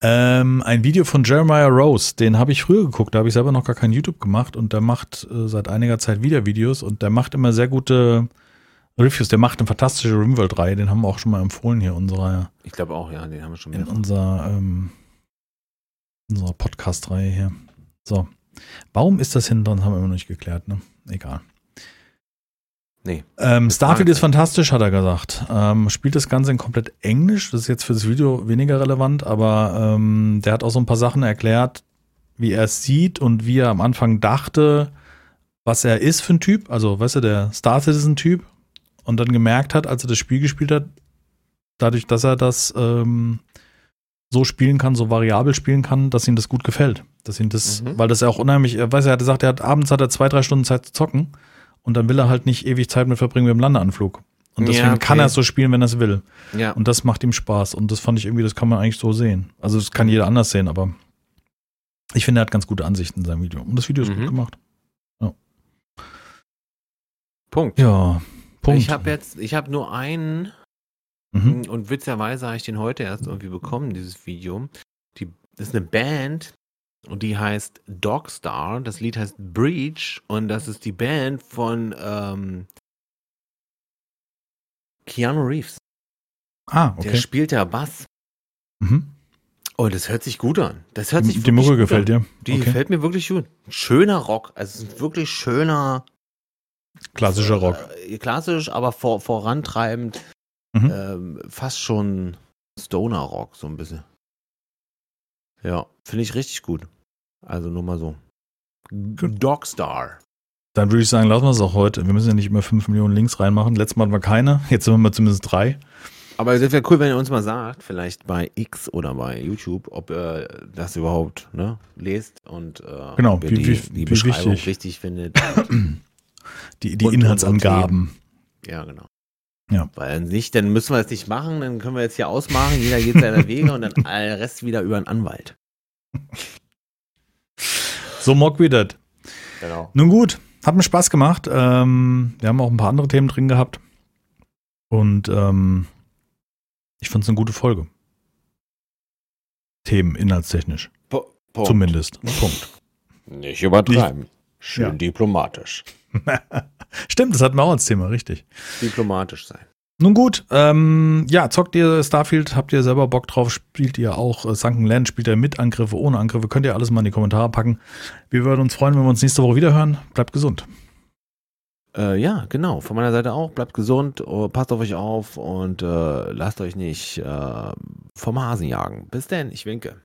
Ähm, 0.02 0.62
ein 0.64 0.84
Video 0.84 1.04
von 1.04 1.24
Jeremiah 1.24 1.68
Rose, 1.68 2.16
den 2.16 2.38
habe 2.38 2.52
ich 2.52 2.62
früher 2.62 2.84
geguckt, 2.84 3.16
da 3.16 3.20
habe 3.20 3.28
ich 3.30 3.34
selber 3.34 3.52
noch 3.52 3.64
gar 3.64 3.76
kein 3.76 3.92
YouTube 3.92 4.20
gemacht 4.20 4.56
und 4.56 4.72
der 4.74 4.82
macht 4.82 5.26
äh, 5.32 5.48
seit 5.48 5.68
einiger 5.68 5.98
Zeit 5.98 6.22
wieder 6.22 6.46
Videos 6.46 6.84
und 6.84 7.02
der 7.02 7.10
macht 7.10 7.34
immer 7.34 7.54
sehr 7.54 7.68
gute 7.70 8.28
Reviews. 9.00 9.28
Der 9.28 9.40
macht 9.40 9.60
eine 9.60 9.68
fantastische 9.68 10.20
Rimworld-Reihe, 10.20 10.76
den 10.76 10.90
haben 10.90 11.02
wir 11.02 11.08
auch 11.08 11.20
schon 11.20 11.32
mal 11.32 11.42
empfohlen 11.42 11.82
hier 11.82 11.96
unserer, 11.96 12.52
Ich 12.64 12.72
glaube 12.72 12.94
auch, 12.94 13.12
ja, 13.12 13.26
den 13.28 13.42
haben 13.42 13.52
wir 13.52 13.58
schon 13.58 13.74
in 13.74 13.80
mehrfach. 13.82 13.96
unserer, 13.96 14.48
ähm, 14.52 14.92
unserer 16.30 16.54
Podcast-Reihe 16.54 17.32
hier. 17.32 17.52
So. 18.04 18.28
Warum 18.94 19.20
ist 19.20 19.36
das 19.36 19.48
hinten 19.48 19.64
dran? 19.64 19.84
Haben 19.84 19.94
wir 19.94 19.98
immer 19.98 20.08
noch 20.08 20.14
nicht 20.14 20.28
geklärt, 20.28 20.68
ne? 20.68 20.80
Egal. 21.10 21.42
Nee. 23.06 23.24
Ähm, 23.38 23.70
Starfield 23.70 24.08
ist 24.08 24.20
fantastisch, 24.20 24.72
hat 24.72 24.82
er 24.82 24.92
gesagt. 24.92 25.44
Ähm, 25.50 25.90
spielt 25.90 26.16
das 26.16 26.30
Ganze 26.30 26.52
in 26.52 26.58
komplett 26.58 26.94
Englisch. 27.02 27.52
Das 27.52 27.62
ist 27.62 27.68
jetzt 27.68 27.84
für 27.84 27.94
das 27.94 28.08
Video 28.08 28.48
weniger 28.48 28.80
relevant, 28.80 29.26
aber 29.26 29.96
ähm, 29.96 30.40
der 30.44 30.54
hat 30.54 30.64
auch 30.64 30.70
so 30.70 30.80
ein 30.80 30.86
paar 30.86 30.96
Sachen 30.96 31.22
erklärt, 31.24 31.84
wie 32.38 32.54
er 32.54 32.64
es 32.64 32.84
sieht 32.84 33.20
und 33.20 33.46
wie 33.46 33.58
er 33.58 33.70
am 33.70 33.82
Anfang 33.82 34.22
dachte, 34.22 34.92
was 35.66 35.84
er 35.84 36.00
ist 36.00 36.22
für 36.22 36.36
ein 36.36 36.40
Typ. 36.40 36.72
Also, 36.72 37.00
weißt 37.00 37.16
du, 37.16 37.20
der 37.22 37.52
Star 37.52 37.82
Citizen-Typ. 37.82 38.46
Und 39.04 39.18
dann 39.20 39.28
gemerkt 39.32 39.74
hat, 39.76 39.86
als 39.88 40.04
er 40.04 40.08
das 40.08 40.18
Spiel 40.18 40.40
gespielt 40.40 40.72
hat, 40.72 40.86
dadurch, 41.78 42.06
dass 42.08 42.24
er 42.24 42.36
das 42.36 42.74
ähm, 42.78 43.40
so 44.32 44.44
spielen 44.46 44.78
kann, 44.78 44.96
so 44.96 45.10
variabel 45.10 45.54
spielen 45.54 45.82
kann, 45.82 46.10
dass 46.10 46.28
ihm 46.28 46.36
das 46.36 46.50
gut 46.50 46.64
gefällt. 46.64 47.04
Dass 47.24 47.40
ihm 47.40 47.50
das, 47.50 47.84
Mhm. 47.84 47.98
weil 47.98 48.08
das 48.08 48.22
ja 48.22 48.28
auch 48.28 48.40
unheimlich, 48.40 48.76
er 48.76 48.92
weiß, 48.92 49.06
er 49.06 49.14
hat 49.14 49.20
gesagt, 49.20 49.44
er 49.44 49.50
hat 49.50 49.62
abends 49.62 49.92
hat 49.92 50.02
er 50.02 50.10
zwei, 50.10 50.30
drei 50.30 50.42
Stunden 50.42 50.66
Zeit 50.66 50.86
zu 50.88 50.94
zocken 50.94 51.28
und 51.84 51.96
dann 51.96 52.08
will 52.10 52.18
er 52.20 52.30
halt 52.30 52.46
nicht 52.46 52.66
ewig 52.66 52.90
Zeit 52.90 53.08
mit 53.08 53.18
verbringen 53.18 53.46
mit 53.48 53.54
dem 53.56 53.60
Landeanflug. 53.60 54.24
Und 54.56 54.66
Ja, 54.66 54.72
deswegen 54.72 54.90
okay. 54.92 55.00
kann 55.00 55.20
er 55.20 55.26
es 55.26 55.34
so 55.34 55.42
spielen, 55.44 55.72
wenn 55.72 55.82
er 55.82 55.86
es 55.86 56.00
will. 56.00 56.22
Ja. 56.58 56.72
Und 56.72 56.88
das 56.88 57.04
macht 57.04 57.24
ihm 57.24 57.34
Spaß. 57.34 57.74
Und 57.76 57.92
das 57.92 58.00
fand 58.00 58.20
ich 58.20 58.26
irgendwie, 58.26 58.44
das 58.44 58.56
kann 58.56 58.70
man 58.70 58.80
eigentlich 58.80 58.98
so 59.00 59.12
sehen. 59.12 59.50
Also 59.60 59.78
das 59.80 59.92
kann 59.92 60.08
jeder 60.08 60.28
anders 60.28 60.52
sehen, 60.52 60.68
aber 60.68 60.94
ich 62.14 62.24
finde, 62.26 62.40
er 62.40 62.44
hat 62.44 62.52
ganz 62.52 62.68
gute 62.68 62.86
Ansichten 62.86 63.22
in 63.22 63.26
seinem 63.26 63.42
Video. 63.42 63.62
Und 63.62 63.76
das 63.76 63.90
Video 63.90 64.04
ist 64.04 64.10
Mhm. 64.10 64.16
gut 64.16 64.26
gemacht. 64.28 64.58
Punkt. 67.52 67.78
Ja, 67.80 68.22
Punkt. 68.64 68.80
Ich 68.80 68.90
habe 68.90 69.10
jetzt, 69.10 69.38
ich 69.38 69.54
habe 69.54 69.70
nur 69.70 69.92
einen 69.92 70.52
mhm. 71.34 71.70
und 71.70 71.90
witzigerweise 71.90 72.48
habe 72.48 72.58
ich 72.58 72.64
den 72.64 72.80
heute 72.80 73.04
erst 73.04 73.28
irgendwie 73.28 73.50
bekommen, 73.50 73.94
dieses 73.94 74.26
Video. 74.26 74.68
Die, 75.18 75.28
das 75.56 75.68
ist 75.68 75.76
eine 75.76 75.86
Band 75.86 76.54
und 77.08 77.24
die 77.24 77.38
heißt 77.38 77.82
Dogstar. 77.88 78.80
Das 78.82 79.02
Lied 79.02 79.18
heißt 79.18 79.36
Breach 79.38 80.22
und 80.28 80.48
das 80.48 80.68
ist 80.68 80.86
die 80.86 80.94
Band 80.94 81.44
von 81.44 81.94
ähm, 82.00 82.68
Keanu 85.06 85.46
Reeves. 85.46 85.78
Ah, 86.72 86.92
Der 86.92 87.12
okay. 87.12 87.18
spielt 87.18 87.52
ja 87.52 87.66
Bass. 87.66 88.06
Mhm. 88.80 89.10
Oh, 89.78 89.90
das 89.90 90.08
hört 90.08 90.24
sich 90.24 90.38
gut 90.38 90.58
an. 90.60 90.86
Das 90.94 91.12
hört 91.12 91.26
sich 91.26 91.44
Die, 91.44 91.52
Mucke 91.52 91.76
gefällt 91.76 92.08
dir. 92.08 92.26
Die 92.48 92.54
okay. 92.54 92.64
gefällt 92.64 92.90
mir 92.90 93.02
wirklich 93.02 93.28
gut. 93.28 93.46
Schöner 93.68 94.18
Rock. 94.18 94.54
Also 94.56 94.78
es 94.78 94.84
ist 94.84 94.94
ein 94.94 95.00
wirklich 95.02 95.30
schöner 95.30 96.06
Klassischer 97.14 97.56
Rock. 97.56 97.78
Äh, 98.08 98.18
klassisch, 98.18 98.70
aber 98.70 98.92
vor, 98.92 99.20
vorantreibend. 99.22 100.22
Mhm. 100.76 100.92
Ähm, 100.92 101.42
fast 101.50 101.80
schon 101.80 102.38
Stoner-Rock, 102.80 103.56
so 103.56 103.68
ein 103.68 103.78
bisschen. 103.78 104.04
Ja, 105.64 105.86
finde 106.06 106.24
ich 106.24 106.36
richtig 106.36 106.62
gut. 106.64 106.88
Also 107.46 107.70
nur 107.70 107.84
mal 107.84 107.98
so. 108.00 108.16
Dogstar. 108.92 110.20
Dann 110.76 110.92
würde 110.92 111.04
ich 111.04 111.10
sagen, 111.10 111.30
lassen 111.30 111.44
wir 111.46 111.52
es 111.52 111.62
auch 111.62 111.74
heute. 111.74 112.06
Wir 112.06 112.14
müssen 112.14 112.30
ja 112.30 112.34
nicht 112.34 112.48
immer 112.48 112.62
5 112.64 112.88
Millionen 112.88 113.14
Links 113.14 113.40
reinmachen. 113.40 113.76
Letztes 113.76 113.96
Mal 113.96 114.04
hatten 114.06 114.12
wir 114.14 114.20
keine. 114.20 114.62
Jetzt 114.70 114.86
sind 114.86 114.94
wir 114.96 114.98
mal 114.98 115.12
zumindest 115.12 115.52
drei. 115.52 115.80
Aber 116.38 116.54
es 116.56 116.72
wäre 116.72 116.82
cool, 116.90 117.00
wenn 117.00 117.10
ihr 117.10 117.18
uns 117.18 117.30
mal 117.30 117.44
sagt, 117.44 117.84
vielleicht 117.84 118.26
bei 118.26 118.50
X 118.56 118.92
oder 118.92 119.14
bei 119.14 119.40
YouTube, 119.40 119.88
ob 119.92 120.10
ihr 120.10 120.48
das 120.74 120.96
überhaupt 120.96 121.48
ne, 121.54 121.78
lest 121.96 122.42
und 122.48 122.80
äh, 122.80 123.16
Genau, 123.18 123.36
ob 123.36 123.44
ihr 123.44 123.52
wie- 123.52 123.56
die, 123.58 123.68
wie- 123.68 123.90
die 123.94 124.06
Beschreibung 124.06 124.54
wichtig. 124.54 124.66
wichtig 124.66 125.00
findet. 125.00 125.40
Die, 126.84 126.98
die 126.98 127.06
Und 127.06 127.14
Inhaltsangaben. 127.14 128.16
ja, 128.66 128.84
genau. 128.84 129.08
Ja. 129.72 129.90
Weil 129.96 130.22
nicht, 130.22 130.54
dann 130.56 130.72
müssen 130.74 130.94
wir 130.94 131.00
es 131.00 131.10
nicht 131.10 131.28
machen, 131.28 131.62
dann 131.62 131.80
können 131.80 131.96
wir 131.96 132.04
jetzt 132.04 132.18
hier 132.18 132.28
ausmachen, 132.28 132.80
jeder 132.80 133.00
geht 133.02 133.14
seiner 133.20 133.48
Wege 133.48 133.74
und 133.74 133.82
dann 133.82 133.94
der 133.94 134.40
Rest 134.40 134.64
wieder 134.64 134.82
über 134.82 134.98
einen 134.98 135.08
Anwalt. 135.08 135.58
So 138.20 138.36
mock 138.36 138.60
wie 138.60 138.70
das. 138.70 138.90
Genau. 139.62 139.90
Nun 139.94 140.10
gut, 140.10 140.40
hat 140.66 140.76
mir 140.76 140.84
Spaß 140.84 141.10
gemacht. 141.10 141.48
Ähm, 141.52 142.34
wir 142.40 142.50
haben 142.50 142.62
auch 142.62 142.70
ein 142.70 142.78
paar 142.78 142.90
andere 142.90 143.08
Themen 143.08 143.28
drin 143.30 143.48
gehabt. 143.48 143.80
Und 144.90 145.28
ähm, 145.30 145.88
ich 147.00 147.10
fand 147.10 147.24
es 147.24 147.30
eine 147.30 147.36
gute 147.36 147.54
Folge. 147.54 147.88
Themen, 149.86 150.16
inhaltstechnisch. 150.16 150.92
Po 151.10 151.26
Punkt. 151.52 151.68
Zumindest. 151.68 152.22
Punkt. 152.22 152.70
Nicht 153.26 153.64
übertreiben. 153.64 154.28
Schön 154.66 154.86
Ja. 154.86 154.92
diplomatisch. 154.92 155.84
Stimmt, 157.10 157.34
das 157.36 157.42
hatten 157.42 157.58
wir 157.58 157.64
auch 157.64 157.72
als 157.72 157.84
Thema, 157.86 158.08
richtig. 158.08 158.46
Diplomatisch 158.82 159.46
sein. 159.48 159.60
Nun 160.02 160.14
gut, 160.14 160.46
ähm, 160.52 161.26
ja, 161.30 161.50
zockt 161.50 161.76
ihr 161.76 162.02
Starfield, 162.04 162.56
habt 162.56 162.72
ihr 162.72 162.82
selber 162.82 163.08
Bock 163.10 163.28
drauf, 163.28 163.52
spielt 163.52 163.98
ihr 163.98 164.18
auch 164.18 164.46
äh, 164.46 164.56
Sunken 164.56 164.86
Land, 164.86 165.10
spielt 165.10 165.28
ihr 165.28 165.36
mit 165.36 165.60
Angriffe, 165.60 165.98
ohne 165.98 166.18
Angriffe, 166.18 166.48
könnt 166.48 166.66
ihr 166.66 166.76
alles 166.76 166.92
mal 166.92 167.02
in 167.02 167.06
die 167.06 167.12
Kommentare 167.12 167.50
packen. 167.50 167.80
Wir 168.30 168.46
würden 168.46 168.62
uns 168.62 168.74
freuen, 168.74 168.96
wenn 168.96 169.04
wir 169.04 169.10
uns 169.10 169.22
nächste 169.22 169.44
Woche 169.44 169.56
wieder 169.58 169.74
hören. 169.74 169.98
Bleibt 170.14 170.32
gesund. 170.32 170.66
Äh, 171.96 172.16
ja, 172.20 172.46
genau. 172.48 172.80
Von 172.80 172.96
meiner 172.96 173.12
Seite 173.12 173.34
auch. 173.34 173.52
Bleibt 173.52 173.74
gesund, 173.74 174.26
oh, 174.26 174.48
passt 174.48 174.72
auf 174.72 174.80
euch 174.80 174.96
auf 174.96 175.36
und 175.38 175.82
äh, 175.82 176.32
lasst 176.32 176.62
euch 176.62 176.76
nicht 176.78 177.18
äh, 177.20 177.72
vom 178.16 178.42
Hasen 178.42 178.68
jagen. 178.68 179.08
Bis 179.12 179.28
denn, 179.28 179.52
ich 179.52 179.66
winke. 179.66 180.02